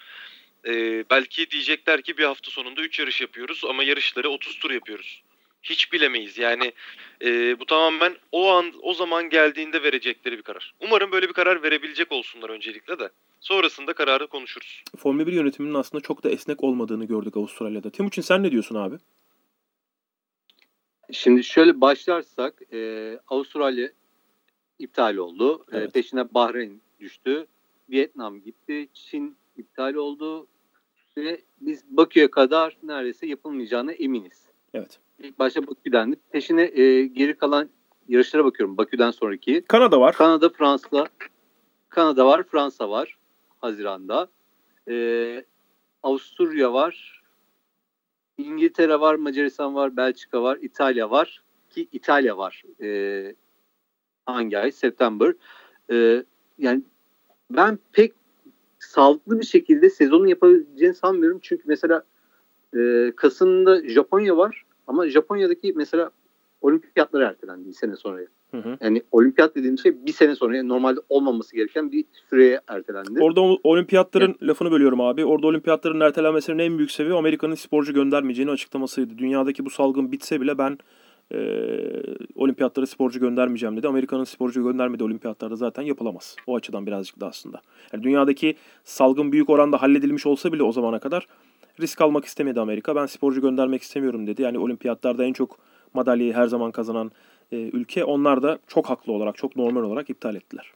E, 0.67 1.05
belki 1.11 1.51
diyecekler 1.51 2.03
ki 2.03 2.19
bir 2.19 2.25
hafta 2.25 2.51
sonunda 2.51 2.81
3 2.81 2.99
yarış 2.99 3.21
yapıyoruz 3.21 3.63
ama 3.69 3.83
yarışları 3.83 4.31
30 4.31 4.59
tur 4.59 4.71
yapıyoruz 4.71 5.23
hiç 5.71 5.93
bilemeyiz. 5.93 6.39
Yani 6.39 6.73
e, 7.23 7.61
bu 7.61 7.67
tamamen 7.67 8.17
o 8.33 8.51
an 8.51 8.73
o 8.83 8.95
zaman 8.95 9.31
geldiğinde 9.31 9.83
verecekleri 9.83 10.39
bir 10.39 10.43
karar. 10.43 10.75
Umarım 10.81 11.13
böyle 11.13 11.29
bir 11.29 11.33
karar 11.33 11.63
verebilecek 11.63 12.13
olsunlar 12.13 12.51
öncelikle 12.51 12.99
de. 12.99 13.11
Sonrasında 13.41 13.93
kararı 13.93 14.27
konuşuruz. 14.27 14.83
Formula 14.99 15.27
1 15.27 15.33
yönetiminin 15.33 15.75
aslında 15.75 16.03
çok 16.03 16.25
da 16.25 16.31
esnek 16.31 16.65
olmadığını 16.65 17.05
gördük 17.05 17.37
Avustralya'da. 17.37 17.91
Timuçin 17.91 18.23
sen 18.23 18.43
ne 18.43 18.51
diyorsun 18.51 18.75
abi? 18.75 18.97
Şimdi 21.13 21.45
şöyle 21.45 21.81
başlarsak 21.81 22.63
e, 22.73 23.13
Avustralya 23.29 23.89
iptal 24.79 25.17
oldu. 25.17 25.65
E, 25.73 25.77
evet. 25.77 25.89
E, 25.89 25.93
peşine 25.93 26.35
Bahreyn 26.35 26.81
düştü. 27.01 27.47
Vietnam 27.91 28.41
gitti. 28.41 28.89
Çin 28.95 29.37
iptal 29.57 29.95
oldu. 29.95 30.47
Ve 31.17 31.41
biz 31.61 31.85
Bakü'ye 31.91 32.31
kadar 32.31 32.77
neredeyse 32.83 33.27
yapılmayacağına 33.27 33.93
eminiz. 33.93 34.48
Evet. 34.75 34.99
İlk 35.19 35.39
başta 35.39 35.67
Bakü'dendi. 35.67 36.17
Peşine 36.31 36.63
e, 36.63 37.07
geri 37.07 37.37
kalan 37.37 37.69
yarışlara 38.09 38.45
bakıyorum. 38.45 38.79
Bakü'den 38.79 39.11
sonraki. 39.11 39.65
Kanada 39.69 40.01
var. 40.01 40.15
Kanada, 40.15 40.49
Fransa. 40.49 41.09
Kanada 41.89 42.27
var, 42.27 42.43
Fransa 42.43 42.91
var. 42.91 43.19
Haziranda. 43.61 44.29
E, 44.89 45.45
Avusturya 46.03 46.73
var. 46.73 47.23
İngiltere 48.39 49.01
var, 49.01 49.15
Macaristan 49.15 49.75
var, 49.75 49.97
Belçika 49.97 50.43
var, 50.43 50.59
İtalya 50.63 51.11
var. 51.11 51.43
Ki 51.71 51.89
İtalya 51.93 52.39
var. 52.39 52.63
E, 52.83 53.35
hangi 54.27 54.59
ay? 54.59 54.73
September. 54.73 55.35
E, 55.91 56.25
yani 56.59 56.83
ben 57.51 57.79
pek 57.93 58.13
sağlıklı 58.79 59.41
bir 59.41 59.47
şekilde 59.47 59.91
sezonu 59.91 60.29
yapabileceğini 60.29 60.95
sanmıyorum. 60.95 61.39
Çünkü 61.43 61.63
mesela 61.67 62.03
e, 62.77 63.13
Kasım'da 63.17 63.89
Japonya 63.89 64.37
var. 64.37 64.65
Ama 64.87 65.09
Japonya'daki 65.09 65.73
mesela 65.77 66.11
olimpiyatlar 66.63 67.21
ertelendi 67.21 67.69
bir 67.69 67.73
sene 67.73 67.97
sonraya. 67.97 68.27
Hı 68.51 68.57
hı. 68.57 68.79
Yani 68.81 69.03
olimpiyat 69.13 69.55
dediğim 69.55 69.79
şey 69.79 70.07
bir 70.07 70.13
sene 70.13 70.35
sonra 70.35 70.63
normalde 70.63 71.01
olmaması 71.09 71.57
gereken 71.57 71.93
bir 71.93 72.05
süreye 72.31 72.61
ertelendi. 72.69 73.21
Orada 73.21 73.41
olimpiyatların 73.41 74.31
evet. 74.31 74.43
lafını 74.43 74.71
bölüyorum 74.71 75.01
abi. 75.01 75.25
Orada 75.25 75.47
olimpiyatların 75.47 76.01
ertelenmesinin 76.01 76.59
en 76.59 76.79
büyük 76.79 76.91
sebebi 76.91 77.15
Amerika'nın 77.15 77.55
sporcu 77.55 77.95
göndermeyeceğini 77.95 78.51
açıklamasıydı. 78.51 79.19
Dünyadaki 79.19 79.65
bu 79.65 79.71
salgın 79.71 80.13
bitse 80.13 80.41
bile 80.41 80.59
ben 80.59 80.79
e, 81.35 81.39
olimpiyatlara 82.35 82.87
sporcu 82.87 83.21
göndermeyeceğim 83.21 83.77
dedi. 83.77 83.89
Amerika'nın 83.89 84.25
sporcu 84.25 84.63
göndermedi 84.63 85.05
olimpiyatlarda 85.05 85.57
zaten 85.57 85.83
yapılamaz. 85.83 86.37
O 86.47 86.57
açıdan 86.57 86.87
birazcık 86.87 87.21
da 87.21 87.27
aslında. 87.27 87.61
Yani 87.93 88.03
dünyadaki 88.03 88.57
salgın 88.85 89.33
büyük 89.33 89.51
oranda 89.51 89.83
halledilmiş 89.83 90.27
olsa 90.27 90.53
bile 90.53 90.63
o 90.63 90.73
zamana 90.73 90.99
kadar 90.99 91.27
risk 91.81 92.01
almak 92.01 92.25
istemedi 92.25 92.61
Amerika. 92.61 92.97
Ben 92.97 93.07
sporcu 93.07 93.41
göndermek 93.41 93.83
istemiyorum 93.83 94.27
dedi. 94.27 94.43
Yani 94.43 94.59
olimpiyatlarda 94.59 95.25
en 95.25 95.33
çok 95.33 95.59
madalyayı 95.95 96.33
her 96.33 96.47
zaman 96.47 96.73
kazanan 96.73 97.11
e, 97.53 97.57
ülke. 97.57 98.05
Onlar 98.05 98.43
da 98.43 98.59
çok 98.67 98.87
haklı 98.87 99.13
olarak, 99.13 99.37
çok 99.37 99.57
normal 99.57 99.83
olarak 99.83 100.11
iptal 100.11 100.35
ettiler. 100.35 100.73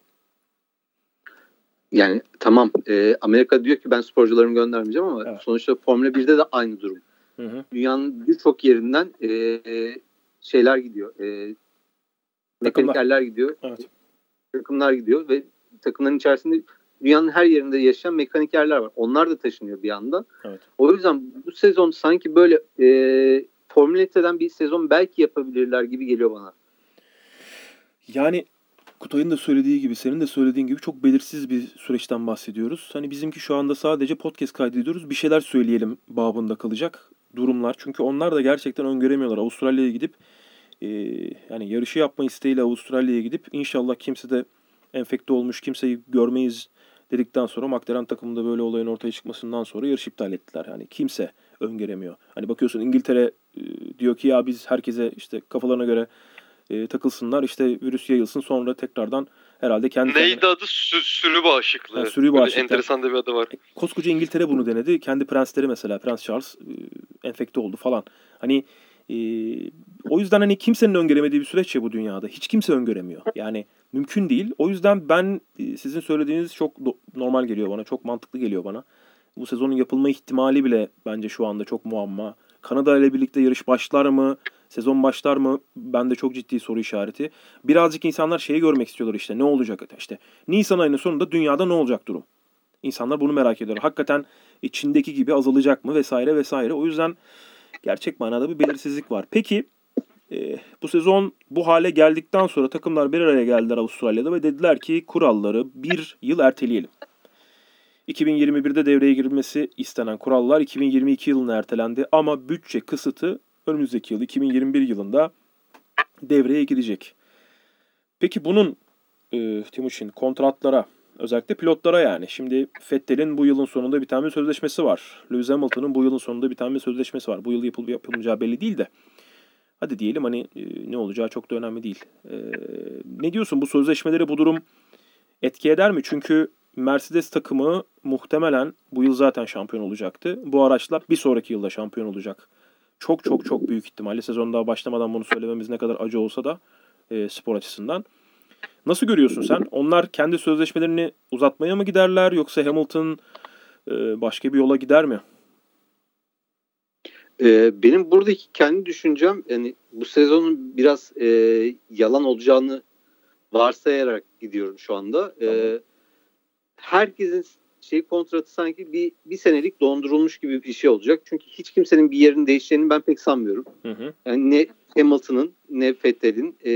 Yani 1.93 2.23
tamam 2.41 2.71
e, 2.89 3.17
Amerika 3.21 3.65
diyor 3.65 3.77
ki 3.77 3.91
ben 3.91 4.01
sporcularımı 4.01 4.55
göndermeyeceğim 4.55 5.09
ama 5.09 5.25
evet. 5.29 5.41
sonuçta 5.43 5.75
Formula 5.75 6.09
1'de 6.09 6.39
de 6.39 6.43
aynı 6.53 6.81
durum. 6.81 6.99
Hı 7.37 7.47
hı. 7.47 7.65
Dünyanın 7.73 8.27
birçok 8.27 8.65
yerinden 8.65 9.15
e, 9.21 9.29
e, 9.33 9.97
şeyler 10.41 10.77
gidiyor. 10.77 11.21
E, 11.21 11.57
mekanikerler 12.61 13.21
gidiyor. 13.21 13.57
Evet. 13.63 13.89
Takımlar 14.53 14.93
gidiyor 14.93 15.29
ve 15.29 15.45
takımların 15.81 16.17
içerisinde 16.17 16.63
dünyanın 17.05 17.29
her 17.29 17.45
yerinde 17.45 17.79
yaşayan 17.79 18.15
mekanikerler 18.15 18.77
var. 18.77 18.91
Onlar 18.97 19.31
da 19.31 19.37
taşınıyor 19.37 19.83
bir 19.83 19.91
anda. 19.91 20.25
Evet. 20.45 20.61
O 20.79 20.93
yüzden 20.93 21.23
bu 21.47 21.53
sezon 21.53 21.91
sanki 21.91 22.35
böyle 22.35 22.55
e, 22.81 22.87
Formula 23.69 24.03
1'den 24.03 24.41
bir 24.41 24.49
sezon 24.49 24.91
belki 24.91 25.23
yapabilirler 25.23 25.83
gibi 25.83 26.07
geliyor 26.07 26.31
bana. 26.31 26.53
Yani 28.15 28.45
Kutay'ın 29.03 29.31
da 29.31 29.37
söylediği 29.37 29.81
gibi, 29.81 29.95
senin 29.95 30.21
de 30.21 30.27
söylediğin 30.27 30.67
gibi 30.67 30.81
çok 30.81 31.05
belirsiz 31.05 31.51
bir 31.51 31.63
süreçten 31.79 32.27
bahsediyoruz. 32.27 32.91
Hani 32.93 33.11
bizimki 33.11 33.41
şu 33.41 33.55
anda 33.55 33.75
sadece 33.75 34.15
podcast 34.15 34.53
kaydediyoruz. 34.53 35.11
Bir 35.11 35.15
şeyler 35.15 35.41
söyleyelim 35.41 35.99
babında 36.09 36.55
kalacak 36.55 37.11
durumlar. 37.37 37.75
Çünkü 37.79 38.03
onlar 38.03 38.33
da 38.33 38.41
gerçekten 38.41 38.87
öngöremiyorlar. 38.87 39.39
Avustralya'ya 39.39 39.91
gidip 39.91 40.15
e, 40.83 40.89
yani 41.51 41.69
yarışı 41.69 41.99
yapma 41.99 42.25
isteğiyle 42.25 42.63
Avustralya'ya 42.63 43.21
gidip 43.21 43.47
inşallah 43.53 43.95
kimse 43.95 44.31
de 44.31 44.45
enfekte 44.95 45.33
olmuş 45.33 45.61
kimseyi 45.61 46.01
görmeyiz 46.09 46.69
dedikten 47.13 47.47
sonra 47.47 47.69
McLaren 47.69 48.05
takımında 48.05 48.45
böyle 48.45 48.63
olayın 48.63 48.87
ortaya 48.87 49.13
çıkmasından 49.13 49.65
sonra 49.65 49.87
yarış 49.87 50.07
iptal 50.07 50.33
ettiler. 50.33 50.65
Yani 50.69 50.87
kimse 50.87 51.33
öngöremiyor. 51.61 52.17
Hani 52.35 52.49
bakıyorsun 52.49 52.81
İngiltere 52.81 53.31
e, 53.57 53.63
diyor 53.99 54.17
ki 54.17 54.29
ya 54.29 54.47
biz 54.47 54.71
herkese 54.71 55.13
işte 55.17 55.43
kafalarına 55.49 55.85
göre 55.85 56.07
e, 56.71 56.87
takılsınlar 56.87 57.43
işte 57.43 57.65
virüs 57.65 58.11
yayılsın 58.11 58.41
sonra 58.41 58.75
tekrardan 58.75 59.27
herhalde 59.61 59.89
kendi 59.89 60.15
Neydi 60.15 60.31
kendine... 60.31 60.51
adı? 60.51 60.65
Sü 60.67 61.01
sürü 61.01 61.45
bağışıklığı. 61.45 61.99
Yani 61.99 62.11
sürü 62.11 62.33
bağışıklığı. 62.33 62.63
enteresan 62.63 63.03
da 63.03 63.11
bir 63.11 63.15
adı 63.15 63.35
var. 63.35 63.49
E, 63.53 63.57
koskoca 63.75 64.11
İngiltere 64.11 64.49
bunu 64.49 64.67
denedi. 64.67 65.01
Kendi 65.01 65.25
prensleri 65.25 65.67
mesela 65.67 65.99
Prens 65.99 66.23
Charles 66.23 66.55
e, 66.55 67.29
enfekte 67.29 67.61
oldu 67.61 67.77
falan. 67.77 68.05
Hani 68.39 68.65
E, 69.11 69.17
o 70.11 70.21
yüzden 70.21 70.41
hani 70.41 70.59
kimsenin 70.59 70.95
öngöremediği 70.95 71.41
bir 71.41 71.47
süreç 71.47 71.75
ya 71.75 71.83
bu 71.83 71.93
dünyada. 71.93 72.27
Hiç 72.27 72.49
kimse 72.49 72.73
öngöremiyor. 72.73 73.23
Yani 73.35 73.67
mümkün 73.93 74.29
değil. 74.29 74.53
O 74.59 74.69
yüzden 74.69 75.09
ben 75.09 75.41
e, 75.59 75.77
sizin 75.77 76.01
söylediğiniz 76.01 76.55
çok 76.55 76.73
normal 77.17 77.45
geliyor 77.45 77.71
bana. 77.71 77.85
Çok 77.85 78.05
mantıklı 78.05 78.39
geliyor 78.39 78.65
bana. 78.65 78.85
Bu 79.37 79.47
sezonun 79.47 79.73
yapılma 79.73 80.11
ihtimali 80.11 80.65
bile 80.65 80.89
bence 81.07 81.29
şu 81.29 81.47
anda 81.47 81.65
çok 81.65 81.85
muamma. 81.85 82.35
Kanada 82.61 82.99
ile 82.99 83.13
birlikte 83.13 83.41
yarış 83.41 83.69
başlar 83.69 84.07
mı? 84.07 84.37
Sezon 84.69 85.03
başlar 85.03 85.37
mı? 85.37 85.61
Bende 85.77 86.15
çok 86.15 86.35
ciddi 86.35 86.61
soru 86.61 86.81
işareti. 86.81 87.31
Birazcık 87.65 88.05
insanlar 88.05 88.39
şeyi 88.39 88.61
görmek 88.61 88.89
istiyorlar 88.89 89.15
işte. 89.15 89.39
Ne 89.39 89.45
olacak 89.45 89.83
işte. 89.99 90.19
Nisan 90.49 90.79
ayının 90.79 90.97
sonunda 90.97 91.31
dünyada 91.31 91.67
ne 91.67 91.73
olacak 91.73 92.09
durum? 92.09 92.23
İnsanlar 92.83 93.21
bunu 93.21 93.33
merak 93.33 93.63
ediyorlar. 93.63 93.83
Hakikaten 93.83 94.25
içindeki 94.63 95.15
gibi 95.15 95.35
azalacak 95.35 95.85
mı 95.85 95.95
vesaire 95.95 96.37
vesaire. 96.37 96.73
O 96.73 96.87
yüzden 96.87 97.17
gerçek 97.83 98.21
manada 98.21 98.51
bir 98.51 98.59
belirsizlik 98.59 99.11
var. 99.11 99.25
Peki 99.31 99.65
e, 100.33 100.57
bu 100.83 100.89
sezon 100.89 101.33
bu 101.51 101.67
hale 101.67 101.91
geldikten 101.91 102.47
sonra 102.47 102.69
takımlar 102.71 103.13
bir 103.13 103.21
araya 103.21 103.45
geldiler 103.45 103.79
Avustralya'da 103.79 104.33
ve 104.33 104.43
dediler 104.43 104.79
ki 104.79 105.05
kuralları 105.07 105.65
bir 105.75 106.19
yıl 106.23 106.39
erteleyelim. 106.39 106.91
2021'de 108.09 108.87
devreye 108.87 109.15
girilmesi 109.15 109.71
istenen 109.77 110.17
kurallar 110.17 110.61
2022 110.61 111.31
yılına 111.31 111.57
ertelendi 111.57 112.07
ama 112.13 112.49
bütçe 112.49 112.81
kısıtı 112.81 113.41
önümüzdeki 113.67 114.15
yıl 114.15 114.21
2021 114.21 114.81
yılında 114.81 115.33
devreye 116.23 116.65
girecek. 116.65 117.15
Peki 118.21 118.45
bunun 118.45 118.77
e, 119.33 119.63
Timuçin 119.73 120.09
kontratlara 120.09 120.87
özellikle 121.19 121.55
pilotlara 121.55 122.01
yani. 122.01 122.29
Şimdi 122.29 122.67
Fettel'in 122.81 123.39
bu 123.39 123.47
yılın 123.47 123.65
sonunda 123.65 124.01
bir 124.01 124.07
tane 124.07 124.31
sözleşmesi 124.31 124.85
var. 124.85 125.25
Lewis 125.33 125.51
Hamilton'ın 125.51 125.95
bu 125.95 126.05
yılın 126.05 126.19
sonunda 126.19 126.51
bir 126.51 126.57
tane 126.57 126.79
sözleşmesi 126.79 127.31
var. 127.31 127.45
Bu 127.45 127.53
yıl 127.53 127.65
yapıl 127.65 127.89
yapılmayacağı 127.89 128.41
belli 128.41 128.61
değil 128.61 128.79
de. 128.79 128.89
Hadi 129.81 129.99
diyelim 129.99 130.25
hani 130.25 130.41
e, 130.57 130.91
ne 130.91 130.97
olacağı 130.97 131.29
çok 131.29 131.51
da 131.51 131.55
önemli 131.55 131.83
değil. 131.83 132.05
E, 132.25 132.35
ne 133.21 133.33
diyorsun 133.33 133.63
bu 133.63 133.67
sözleşmeleri 133.67 134.29
bu 134.29 134.39
durum 134.39 134.59
etki 135.43 135.71
eder 135.71 135.91
mi? 135.91 136.01
Çünkü 136.05 136.49
Mercedes 136.77 137.31
takımı 137.31 137.83
muhtemelen 138.05 138.75
bu 138.93 139.05
yıl 139.05 139.15
zaten 139.15 139.45
şampiyon 139.45 139.83
olacaktı. 139.83 140.39
Bu 140.45 140.65
araçlar 140.65 141.03
bir 141.11 141.17
sonraki 141.17 141.53
yılda 141.53 141.71
şampiyon 141.71 142.07
olacak. 142.07 142.49
Çok 142.99 143.25
çok 143.25 143.45
çok 143.45 143.69
büyük 143.69 143.87
ihtimalle 143.87 144.23
sezon 144.23 144.53
daha 144.53 144.67
başlamadan 144.67 145.15
bunu 145.15 145.25
söylememiz 145.25 145.69
ne 145.69 145.79
kadar 145.79 145.97
acı 146.01 146.21
olsa 146.21 146.45
da 146.45 146.61
e, 147.11 147.29
spor 147.29 147.57
açısından. 147.57 148.05
Nasıl 148.87 149.07
görüyorsun 149.07 149.43
sen? 149.43 149.67
Onlar 149.71 150.13
kendi 150.13 150.39
sözleşmelerini 150.39 151.13
uzatmaya 151.31 151.77
mı 151.77 151.85
giderler 151.85 152.33
yoksa 152.33 152.67
Hamilton 152.67 153.19
e, 153.91 154.21
başka 154.21 154.53
bir 154.53 154.59
yola 154.59 154.77
gider 154.77 155.05
mi? 155.05 155.21
Ee, 157.41 157.83
benim 157.83 158.11
buradaki 158.11 158.53
kendi 158.53 158.87
düşüncem 158.87 159.43
yani 159.49 159.75
bu 159.93 160.05
sezonun 160.05 160.77
biraz 160.77 161.13
e, 161.21 161.27
yalan 161.91 162.25
olacağını 162.25 162.83
varsayarak 163.53 164.25
gidiyorum 164.41 164.79
şu 164.79 164.95
anda. 164.95 165.35
Tamam. 165.41 165.55
Ee, 165.55 165.81
herkesin 166.77 167.45
şey 167.81 168.03
kontratı 168.03 168.53
sanki 168.53 168.93
bir 168.93 169.13
bir 169.27 169.37
senelik 169.37 169.81
dondurulmuş 169.81 170.39
gibi 170.39 170.63
bir 170.63 170.73
şey 170.73 170.91
olacak. 170.91 171.23
Çünkü 171.25 171.47
hiç 171.47 171.71
kimsenin 171.71 172.11
bir 172.11 172.19
yerini 172.19 172.47
değişeceğini 172.47 172.91
ben 172.91 173.01
pek 173.01 173.21
sanmıyorum. 173.21 173.65
Hı 173.83 173.93
hı. 173.93 174.15
Yani 174.27 174.51
ne 174.51 174.67
Hamilton'ın 174.97 175.53
ne 175.71 175.95
Vettel'in 176.05 176.57
e, 176.67 176.73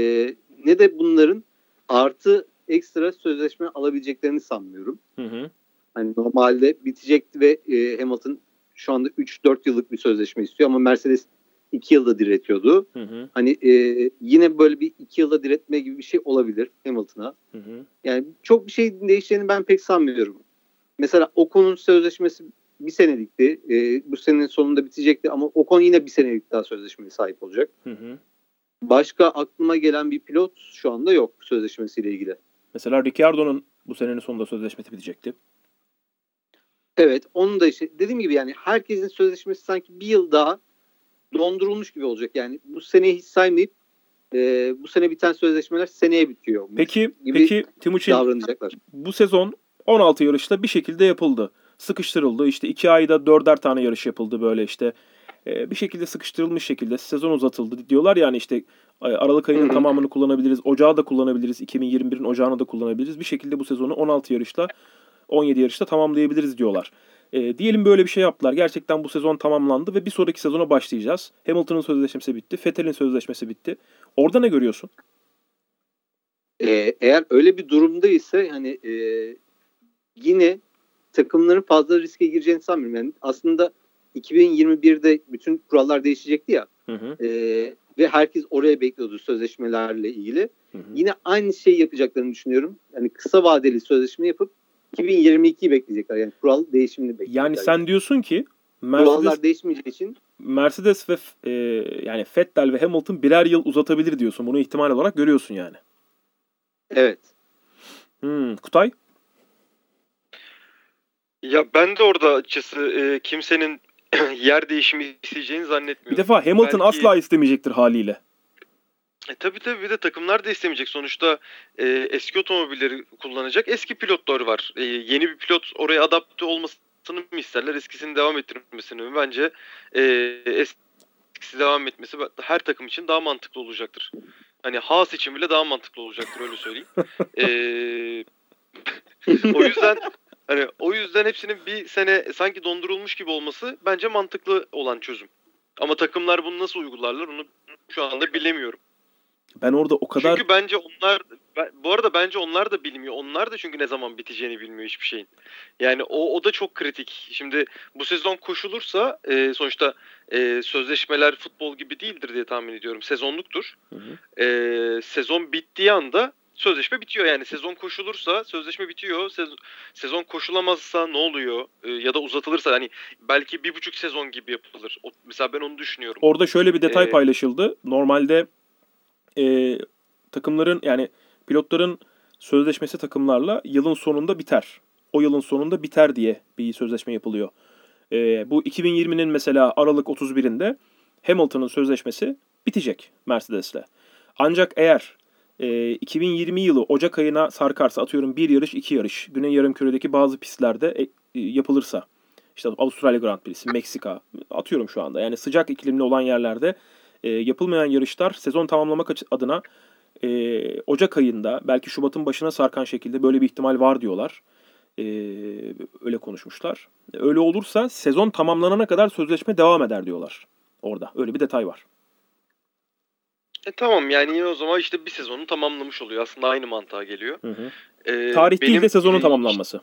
ne 0.65 0.79
de 0.79 0.99
bunların 0.99 1.45
artı 1.89 2.47
ekstra 2.69 3.13
sözleşme 3.13 3.67
alabileceklerini 3.75 4.41
sanmıyorum. 4.41 4.99
Hı 5.17 5.23
hı. 5.23 5.51
Hani 5.95 6.13
normalde 6.17 6.77
bitecekti 6.85 7.41
ve 7.41 7.59
e, 7.69 8.01
Hamilton 8.01 8.39
şu 8.75 8.93
anda 8.93 9.09
3-4 9.09 9.59
yıllık 9.67 9.93
bir 9.93 9.97
sözleşme 9.97 10.43
istiyor 10.43 10.71
ama 10.71 10.79
Mercedes 10.79 11.27
2 11.73 11.95
yılda 11.95 12.19
diretiyordu. 12.19 12.87
Hı 12.93 13.03
hı. 13.03 13.29
Hani 13.35 13.57
e, 13.63 13.71
yine 14.21 14.59
böyle 14.59 14.81
bir 14.81 14.93
2 14.99 15.21
yılda 15.21 15.43
diretme 15.43 15.79
gibi 15.79 15.99
bir 15.99 16.03
şey 16.03 16.21
olabilir 16.25 16.71
Hamilton'a. 16.87 17.35
Hı 17.53 17.59
hı. 17.59 17.85
Yani 18.05 18.25
çok 18.43 18.67
bir 18.67 18.73
şey 18.73 19.01
değişeceğini 19.01 19.49
ben 19.49 19.63
pek 19.63 19.81
sanmıyorum. 19.81 20.43
Mesela 20.99 21.31
Ocon'un 21.35 21.75
sözleşmesi 21.75 22.45
bir 22.81 22.91
senelikti. 22.91 23.61
E, 23.71 24.03
bu 24.11 24.17
senenin 24.17 24.47
sonunda 24.47 24.87
bitecekti 24.87 25.31
ama 25.31 25.47
Ocon 25.47 25.81
yine 25.81 26.05
bir 26.05 26.11
senelik 26.11 26.51
daha 26.51 26.65
sözleşmeye 26.65 27.11
sahip 27.11 27.43
olacak. 27.43 27.71
Hı 27.85 27.91
hı. 27.91 28.19
Başka 28.91 29.29
aklıma 29.29 29.77
gelen 29.77 30.11
bir 30.11 30.21
pilot 30.21 30.53
şu 30.59 30.93
anda 30.93 31.13
yok 31.13 31.35
sözleşmesiyle 31.41 32.11
ilgili. 32.11 32.37
Mesela 32.75 33.05
Ricciardo'nun 33.05 33.65
bu 33.87 33.95
senenin 33.95 34.21
sonunda 34.21 34.47
sözleşmesi 34.47 34.93
bitecekti. 34.93 35.33
Evet 36.97 37.25
onun 37.35 37.61
da 37.61 37.67
işte 37.67 37.89
dediğim 37.99 38.21
gibi 38.21 38.35
yani 38.35 38.53
herkesin 38.57 39.09
sözleşmesi 39.09 39.65
sanki 39.65 40.01
bir 40.01 40.07
yıl 40.07 40.33
daha 40.33 40.61
dondurulmuş 41.35 41.91
gibi 41.91 42.05
olacak. 42.05 42.31
Yani 42.35 42.61
bu 42.65 42.81
seneyi 42.81 43.17
hiç 43.17 43.25
saymayıp 43.25 43.71
e, 44.35 44.75
bu 44.83 44.89
sene 44.89 45.11
biten 45.11 45.33
sözleşmeler 45.33 45.87
seneye 45.87 46.29
bitiyor. 46.29 46.69
Peki 46.77 47.15
peki 47.33 47.65
Timuçin 47.81 48.13
davranacaklar. 48.13 48.73
Bu 48.93 49.13
sezon 49.13 49.53
16 49.87 50.25
yarışta 50.25 50.63
bir 50.63 50.69
şekilde 50.69 51.05
yapıldı. 51.05 51.53
Sıkıştırıldı. 51.79 52.47
İşte 52.47 52.69
2 52.69 52.91
ayda 52.91 53.27
dörder 53.27 53.57
tane 53.57 53.83
yarış 53.83 54.07
yapıldı 54.07 54.41
böyle 54.41 54.65
işte. 54.65 54.93
Ee, 55.47 55.71
bir 55.71 55.77
şekilde 55.77 56.07
sıkıştırılmış 56.07 56.65
şekilde 56.65 56.99
sezon 56.99 57.31
uzatıldı. 57.31 57.89
Diyorlar 57.89 58.17
yani 58.17 58.37
işte 58.37 58.65
Aralık 59.01 59.49
ayının 59.49 59.69
tamamını 59.69 60.09
kullanabiliriz. 60.09 60.61
Ocağı 60.65 60.97
da 60.97 61.03
kullanabiliriz. 61.03 61.61
2021'in 61.61 62.25
ocağını 62.25 62.59
da 62.59 62.65
kullanabiliriz. 62.65 63.21
Bir 63.21 63.25
şekilde 63.25 63.59
bu 63.59 63.65
sezonu 63.65 63.95
16 63.95 64.33
yarışta 64.33 64.69
17 65.29 65.61
yarışta 65.61 65.85
tamamlayabiliriz 65.85 66.59
diyorlar. 66.59 66.93
E, 67.33 67.59
diyelim 67.59 67.85
böyle 67.85 68.05
bir 68.05 68.11
şey 68.11 68.23
yaptılar. 68.23 68.53
Gerçekten 68.53 69.05
bu 69.05 69.09
sezon 69.09 69.37
tamamlandı 69.37 69.95
ve 69.95 70.07
bir 70.07 70.11
sonraki 70.11 70.41
sezona 70.41 70.71
başlayacağız. 70.71 71.33
Hamilton'ın 71.47 71.81
sözleşmesi 71.81 72.35
bitti. 72.35 72.59
Vettel'in 72.67 72.93
sözleşmesi 72.93 73.49
bitti. 73.49 73.77
Orada 74.17 74.41
ne 74.41 74.49
görüyorsun? 74.49 74.91
Ee, 76.61 76.95
eğer 77.01 77.25
öyle 77.31 77.59
bir 77.59 77.69
durumda 77.69 78.09
ise 78.09 78.49
hani 78.49 78.69
e, 78.69 78.93
yine 80.17 80.59
takımların 81.13 81.63
fazla 81.63 82.01
riske 82.01 82.27
gireceğini 82.27 82.63
sanmıyorum. 82.63 82.97
Yani 82.97 83.13
aslında 83.23 83.73
2021'de 84.17 85.21
bütün 85.29 85.63
kurallar 85.69 86.05
değişecekti 86.05 86.53
ya. 86.53 86.67
Hı 86.87 86.95
hı. 86.95 87.27
E, 87.27 87.29
ve 87.99 88.09
herkes 88.09 88.45
oraya 88.51 88.81
bekliyordu 88.81 89.19
sözleşmelerle 89.19 90.09
ilgili. 90.09 90.49
Hı 90.73 90.79
hı. 90.79 90.83
Yine 90.95 91.15
aynı 91.25 91.55
şeyi 91.55 91.81
yapacaklarını 91.81 92.31
düşünüyorum. 92.31 92.77
Yani 92.95 93.09
kısa 93.09 93.45
vadeli 93.45 93.81
sözleşme 93.81 94.27
yapıp 94.27 94.53
2022'yi 94.97 95.71
bekleyecekler. 95.71 96.17
Yani 96.17 96.33
kural 96.41 96.65
değişimini 96.73 97.13
bekleyecekler. 97.13 97.43
Yani 97.45 97.57
sen 97.57 97.87
diyorsun 97.87 98.23
ki 98.23 98.45
Mercedes, 98.83 99.15
kurallar 99.15 99.43
değişmeyeceği 99.43 99.89
için 99.89 100.17
Mercedes 100.39 101.09
ve 101.09 101.17
e, 101.45 101.51
yani 102.03 102.25
Vettel 102.37 102.73
ve 102.73 102.79
Hamilton 102.79 103.23
birer 103.23 103.47
yıl 103.47 103.63
uzatabilir 103.65 104.19
diyorsun. 104.19 104.47
Bunu 104.47 104.59
ihtimal 104.59 104.91
olarak 104.91 105.17
görüyorsun 105.17 105.55
yani. 105.55 105.77
Evet. 106.91 107.19
Hmm, 108.21 108.57
Kutay? 108.57 108.91
Ya 111.43 111.65
ben 111.75 111.97
de 111.97 112.03
orada 112.03 112.33
açıkçası 112.35 112.81
e, 112.81 113.21
kimsenin 113.21 113.81
yer 114.41 114.69
değişimi 114.69 115.17
isteyeceğini 115.23 115.65
zannetmiyorum. 115.65 116.13
Bir 116.13 116.17
defa 116.17 116.47
Hamilton 116.47 116.81
Belki... 116.81 116.99
asla 116.99 117.17
istemeyecektir 117.17 117.71
haliyle. 117.71 118.21
E, 119.29 119.35
tabii 119.35 119.59
tabii 119.59 119.83
bir 119.83 119.91
de 119.91 119.97
takımlar 119.97 120.45
da 120.45 120.51
istemeyecek. 120.51 120.89
Sonuçta 120.89 121.39
e, 121.79 122.09
eski 122.11 122.39
otomobilleri 122.39 123.05
kullanacak 123.05 123.69
eski 123.69 123.95
pilotlar 123.95 124.41
var. 124.41 124.73
E, 124.77 124.85
yeni 124.85 125.29
bir 125.29 125.37
pilot 125.37 125.73
oraya 125.75 126.05
adapte 126.05 126.45
olmasını 126.45 127.21
mı 127.33 127.39
isterler? 127.39 127.75
Eskisini 127.75 128.17
devam 128.17 128.39
ettirmesini 128.39 129.03
mi? 129.03 129.15
Bence 129.15 129.51
e, 129.93 130.03
eskisi 130.47 131.59
devam 131.59 131.87
etmesi 131.87 132.17
her 132.43 132.59
takım 132.59 132.87
için 132.87 133.09
daha 133.09 133.21
mantıklı 133.21 133.61
olacaktır. 133.61 134.11
Hani 134.63 134.79
Haas 134.79 135.15
için 135.15 135.35
bile 135.35 135.51
daha 135.51 135.65
mantıklı 135.65 136.03
olacaktır 136.03 136.41
öyle 136.41 136.57
söyleyeyim. 136.57 136.89
e, 137.39 137.47
o 139.55 139.63
yüzden 139.63 139.99
hani 140.47 140.67
o 140.79 140.95
yüzden 140.95 141.25
hepsinin 141.25 141.67
bir 141.67 141.89
sene 141.89 142.25
sanki 142.35 142.65
dondurulmuş 142.65 143.15
gibi 143.15 143.31
olması 143.31 143.79
bence 143.85 144.09
mantıklı 144.09 144.67
olan 144.73 144.99
çözüm. 144.99 145.29
Ama 145.81 145.95
takımlar 145.95 146.45
bunu 146.45 146.59
nasıl 146.59 146.81
uygularlar 146.81 147.29
onu 147.29 147.45
şu 147.89 148.05
anda 148.05 148.33
bilemiyorum. 148.33 148.79
Ben 149.63 149.73
orada 149.73 149.95
o 149.95 150.09
kadar... 150.09 150.37
Çünkü 150.37 150.49
bence 150.49 150.77
onlar... 150.77 151.23
Bu 151.75 151.93
arada 151.93 152.15
bence 152.15 152.39
onlar 152.39 152.71
da 152.71 152.85
bilmiyor. 152.85 153.15
Onlar 153.15 153.51
da 153.51 153.57
çünkü 153.57 153.79
ne 153.79 153.87
zaman 153.87 154.19
biteceğini 154.19 154.61
bilmiyor 154.61 154.89
hiçbir 154.89 155.07
şeyin. 155.07 155.29
Yani 155.81 156.03
o, 156.03 156.37
o 156.37 156.45
da 156.45 156.51
çok 156.51 156.75
kritik. 156.75 157.29
Şimdi 157.33 157.65
bu 157.95 158.05
sezon 158.05 158.37
koşulursa 158.37 159.19
e, 159.25 159.55
sonuçta 159.55 159.95
e, 160.33 160.63
sözleşmeler 160.63 161.37
futbol 161.37 161.77
gibi 161.77 162.01
değildir 162.01 162.35
diye 162.35 162.45
tahmin 162.45 162.73
ediyorum. 162.73 163.03
Sezonluktur. 163.03 163.75
Hı 163.91 163.97
hı. 163.97 164.43
E, 164.43 165.03
sezon 165.03 165.53
bittiği 165.53 165.93
anda 165.93 166.33
sözleşme 166.57 167.01
bitiyor. 167.01 167.27
Yani 167.27 167.45
sezon 167.45 167.75
koşulursa 167.75 168.45
sözleşme 168.45 168.89
bitiyor. 168.89 169.31
Sezon, 169.31 169.57
sezon 169.95 170.23
koşulamazsa 170.23 171.07
ne 171.07 171.17
oluyor? 171.17 171.65
E, 171.83 171.91
ya 171.91 172.15
da 172.15 172.19
uzatılırsa 172.19 172.73
hani 172.73 172.91
belki 173.29 173.65
bir 173.65 173.75
buçuk 173.75 173.95
sezon 173.95 174.31
gibi 174.31 174.53
yapılır. 174.53 174.99
O, 175.03 175.11
mesela 175.25 175.53
ben 175.53 175.61
onu 175.61 175.79
düşünüyorum. 175.79 176.19
Orada 176.23 176.47
şöyle 176.47 176.75
bir 176.75 176.83
detay 176.83 177.05
ee, 177.05 177.11
paylaşıldı. 177.11 177.77
Normalde 177.85 178.47
e, 179.39 179.79
takımların 180.33 180.81
yani 180.83 181.09
pilotların 181.47 181.99
sözleşmesi 182.39 182.99
takımlarla 182.99 183.61
yılın 183.65 183.95
sonunda 183.95 184.39
biter. 184.39 184.81
O 185.13 185.21
yılın 185.21 185.41
sonunda 185.41 185.83
biter 185.83 186.17
diye 186.17 186.41
bir 186.59 186.73
sözleşme 186.73 187.13
yapılıyor. 187.13 187.49
E, 188.13 188.51
bu 188.51 188.63
2020'nin 188.63 189.29
mesela 189.29 189.73
Aralık 189.77 190.07
31'inde 190.07 190.77
Hamilton'ın 191.23 191.67
sözleşmesi 191.67 192.37
bitecek 192.67 193.11
Mercedes'le. 193.27 193.85
Ancak 194.39 194.73
eğer 194.77 195.17
e, 195.61 195.91
2020 195.93 196.61
yılı 196.61 196.83
Ocak 196.83 197.19
ayına 197.19 197.51
sarkarsa 197.51 198.03
atıyorum 198.03 198.37
bir 198.37 198.51
yarış 198.51 198.75
iki 198.75 198.95
yarış 198.95 199.29
Güney 199.35 199.53
Yarımküre'deki 199.53 200.13
bazı 200.13 200.39
pistlerde 200.39 200.89
e, 200.89 201.03
e, 201.03 201.41
yapılırsa 201.41 202.07
işte 202.57 202.69
Avustralya 202.79 203.19
Grand 203.19 203.41
Prix'si, 203.41 203.71
Meksika 203.71 204.21
atıyorum 204.51 204.89
şu 204.89 205.03
anda. 205.03 205.21
Yani 205.21 205.37
sıcak 205.37 205.71
iklimli 205.71 206.03
olan 206.03 206.21
yerlerde 206.21 206.75
e, 207.25 207.31
yapılmayan 207.31 207.87
yarışlar 207.87 208.31
sezon 208.31 208.67
tamamlamak 208.67 209.11
adına 209.31 209.63
e, 210.25 210.81
Ocak 210.81 211.17
ayında 211.17 211.61
belki 211.65 211.91
Şubat'ın 211.91 212.27
başına 212.27 212.51
sarkan 212.51 212.85
şekilde 212.85 213.23
böyle 213.23 213.41
bir 213.41 213.47
ihtimal 213.47 213.81
var 213.81 214.01
diyorlar. 214.01 214.43
E, 214.99 215.05
öyle 216.01 216.19
konuşmuşlar. 216.19 216.89
Öyle 217.15 217.41
olursa 217.41 217.89
sezon 217.89 218.31
tamamlanana 218.31 218.87
kadar 218.87 219.09
sözleşme 219.09 219.57
devam 219.57 219.83
eder 219.83 220.07
diyorlar. 220.07 220.47
Orada 220.83 221.11
öyle 221.15 221.35
bir 221.35 221.41
detay 221.41 221.67
var. 221.67 221.85
E 223.67 223.73
tamam 223.73 224.11
yani 224.11 224.37
yine 224.37 224.47
o 224.47 224.55
zaman 224.55 224.81
işte 224.81 225.07
bir 225.07 225.11
sezonu 225.11 225.47
tamamlamış 225.47 226.03
oluyor. 226.03 226.23
Aslında 226.23 226.49
aynı 226.49 226.67
mantığa 226.67 227.05
geliyor. 227.05 227.39
Hı 227.41 227.51
hı. 227.51 227.73
Ee, 228.05 228.33
Tarih 228.33 228.61
değil 228.61 228.73
benim- 228.73 228.83
de 228.83 228.89
sezonun 228.89 229.21
tamamlanması. 229.21 229.81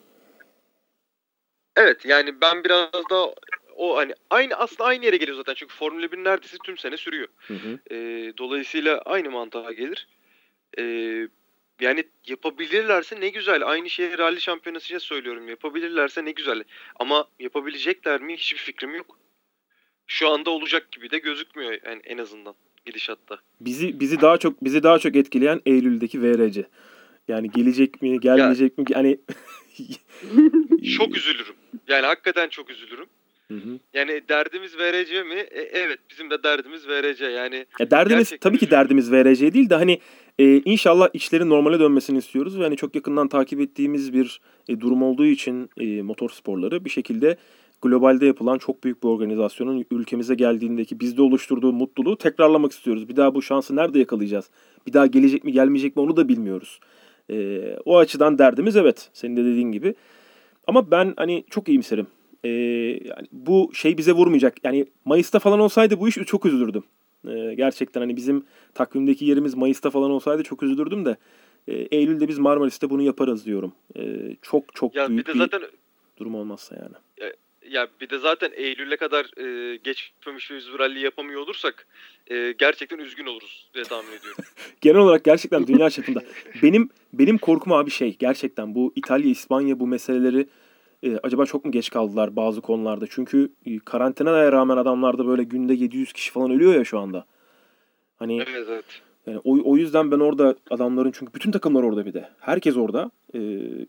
Evet 1.76 2.06
yani 2.06 2.42
ben 2.42 2.64
biraz 2.64 2.94
da 3.10 3.36
o 3.76 3.98
hani 3.98 4.14
aynı 4.30 4.56
aslında 4.56 4.84
aynı 4.84 5.06
yere 5.06 5.18
geliyor 5.18 5.38
zaten 5.38 5.54
çünkü 5.54 5.76
Formula 5.76 6.12
1 6.12 6.18
neredeyse 6.18 6.58
tüm 6.64 6.78
sene 6.78 6.98
sürüyor. 6.98 7.28
Hı 7.38 7.54
hı. 7.54 7.80
Ee, 7.92 8.34
dolayısıyla 8.38 8.98
aynı 8.98 9.32
mantığa 9.32 9.72
gelir. 9.72 10.08
Ee, 10.80 11.28
yani 11.82 12.04
yapabilirlerse 12.28 13.20
ne 13.20 13.30
güzel. 13.30 13.68
Aynı 13.68 13.90
şeyi 13.90 14.18
rally 14.18 14.42
şampiyonası 14.42 14.86
için 14.86 14.98
söylüyorum. 14.98 15.48
Yapabilirlerse 15.50 16.26
ne 16.26 16.32
güzel. 16.32 16.64
Ama 16.96 17.28
yapabilecekler 17.40 18.22
mi 18.22 18.34
hiçbir 18.38 18.60
fikrim 18.60 18.96
yok. 18.96 19.20
Şu 20.08 20.30
anda 20.30 20.50
olacak 20.50 20.92
gibi 20.92 21.12
de 21.12 21.18
gözükmüyor 21.18 21.80
yani 21.86 22.02
en 22.04 22.18
azından 22.18 22.56
gidişatta. 22.86 23.38
Bizi 23.62 24.00
bizi 24.00 24.22
daha 24.22 24.38
çok 24.38 24.64
bizi 24.64 24.84
daha 24.84 25.00
çok 25.00 25.16
etkileyen 25.16 25.62
Eylül'deki 25.66 26.22
VRC. 26.22 26.66
Yani 27.28 27.52
gelecek 27.52 28.02
mi, 28.02 28.20
gelmeyecek 28.20 28.78
mi? 28.78 28.86
Yani 28.90 29.18
Çok 30.98 31.18
üzülürüm. 31.18 31.56
Yani 31.88 32.06
hakikaten 32.06 32.50
çok 32.50 32.70
üzülürüm. 32.70 33.06
Hı 33.48 33.54
hı. 33.54 33.80
Yani 33.94 34.22
derdimiz 34.30 34.78
VRC 34.78 35.24
mi? 35.24 35.34
E, 35.36 35.62
evet 35.62 36.00
bizim 36.10 36.30
de 36.30 36.44
derdimiz 36.44 36.88
VRC. 36.88 37.26
Yani 37.26 37.66
Ya 37.80 37.92
derdimiz 37.92 38.20
Gerçekten 38.30 38.50
tabii 38.50 38.58
ki 38.60 38.66
üzüldüm. 38.66 38.78
derdimiz 38.80 39.12
VRC 39.12 39.54
değil 39.54 39.70
de 39.70 39.76
hani 39.76 40.00
e, 40.40 40.62
inşallah 40.66 41.10
işlerin 41.14 41.50
normale 41.50 41.80
dönmesini 41.80 42.18
istiyoruz 42.18 42.60
ve 42.60 42.64
hani 42.64 42.78
çok 42.78 42.96
yakından 42.96 43.28
takip 43.28 43.60
ettiğimiz 43.62 44.14
bir 44.14 44.42
e, 44.70 44.80
durum 44.80 45.04
olduğu 45.04 45.26
için 45.26 45.70
e, 45.80 46.02
motor 46.02 46.30
sporları 46.30 46.86
bir 46.86 46.90
şekilde 46.90 47.38
globalde 47.84 48.26
yapılan 48.26 48.58
çok 48.58 48.84
büyük 48.84 49.04
bir 49.04 49.08
organizasyonun 49.08 49.86
ülkemize 49.92 50.36
geldiğindeki 50.36 51.00
bizde 51.00 51.22
oluşturduğu 51.22 51.74
mutluluğu 51.74 52.18
tekrarlamak 52.18 52.72
istiyoruz. 52.72 53.10
Bir 53.10 53.16
daha 53.16 53.36
bu 53.36 53.42
şansı 53.42 53.76
nerede 53.76 54.00
yakalayacağız? 54.00 54.50
Bir 54.88 54.94
daha 54.94 55.08
gelecek 55.08 55.44
mi 55.44 55.52
gelmeyecek 55.52 55.96
mi 55.96 56.02
onu 56.02 56.18
da 56.18 56.28
bilmiyoruz. 56.30 56.80
E, 57.30 57.60
o 57.86 57.98
açıdan 57.98 58.38
derdimiz 58.38 58.76
evet 58.76 59.10
senin 59.14 59.38
de 59.38 59.46
dediğin 59.46 59.72
gibi. 59.72 59.96
Ama 60.68 60.92
ben 60.92 61.14
hani 61.18 61.44
çok 61.50 61.70
iyimserim. 61.70 62.08
E, 62.44 62.50
yani 62.50 63.28
bu 63.32 63.72
şey 63.74 63.98
bize 63.98 64.12
vurmayacak. 64.12 64.58
Yani 64.64 64.86
Mayıs'ta 65.06 65.40
falan 65.40 65.60
olsaydı 65.60 66.00
bu 66.00 66.08
iş 66.08 66.16
çok 66.16 66.46
üzülürdüm. 66.46 66.84
E, 67.28 67.54
gerçekten 67.54 68.02
hani 68.02 68.16
bizim 68.16 68.44
takvimdeki 68.74 69.26
yerimiz 69.26 69.56
Mayıs'ta 69.56 69.90
falan 69.90 70.12
olsaydı 70.12 70.44
çok 70.44 70.64
üzülürdüm 70.64 71.06
de 71.06 71.18
e, 71.68 71.74
Eylül'de 71.74 72.28
biz 72.28 72.40
Marmaris'te 72.40 72.90
bunu 72.90 73.02
yaparız 73.02 73.46
diyorum. 73.46 73.74
E, 73.96 74.36
çok 74.42 74.76
çok 74.76 74.96
ya 74.96 75.06
bir 75.06 75.10
büyük 75.10 75.28
de 75.28 75.34
bir 75.34 75.40
zaten 75.40 75.62
durum 76.18 76.36
olmazsa 76.36 76.76
yani. 76.76 76.96
Ya 77.70 77.88
bir 78.02 78.10
de 78.10 78.20
zaten 78.20 78.52
Eylül'e 78.54 78.98
kadar 78.98 79.26
e, 79.38 79.76
geçmemiş 79.76 80.50
bir 80.50 80.56
yüz 80.56 80.80
rally 80.80 81.00
yapamıyor 81.00 81.42
olursak 81.42 81.88
e, 82.28 82.52
gerçekten 82.52 82.98
üzgün 82.98 83.26
oluruz 83.26 83.70
diye 83.74 83.84
tahmin 83.84 84.12
ediyorum. 84.12 84.44
Genel 84.82 84.98
olarak 84.98 85.24
gerçekten 85.24 85.68
dünya 85.68 85.90
çapında 85.90 86.24
benim 86.64 86.90
benim 87.14 87.38
korkum 87.38 87.74
abi 87.74 87.92
şey 87.92 88.18
gerçekten 88.18 88.76
bu 88.76 88.94
İtalya, 88.96 89.32
İspanya 89.32 89.80
bu 89.80 89.88
meseleleri 89.88 90.48
e, 91.04 91.18
acaba 91.24 91.46
çok 91.46 91.66
mu 91.66 91.72
geç 91.72 91.90
kaldılar 91.90 92.36
bazı 92.36 92.62
konularda? 92.62 93.06
Çünkü 93.10 93.52
e, 93.66 93.80
karantinaya 93.80 94.52
rağmen 94.52 94.78
adamlarda 94.78 95.28
böyle 95.28 95.44
günde 95.44 95.74
700 95.74 96.14
kişi 96.14 96.32
falan 96.32 96.52
ölüyor 96.52 96.76
ya 96.76 96.86
şu 96.86 97.00
anda. 97.00 97.26
Hani 98.20 98.38
evet 98.38 98.68
evet. 98.70 98.86
Yani 99.28 99.42
o, 99.44 99.72
o 99.72 99.78
yüzden 99.78 100.12
ben 100.12 100.20
orada 100.20 100.56
adamların 100.70 101.12
çünkü 101.12 101.34
bütün 101.34 101.52
takımlar 101.52 101.84
orada 101.84 102.06
bir 102.06 102.14
de. 102.14 102.30
Herkes 102.40 102.78
orada. 102.78 103.12
Ee, 103.34 103.40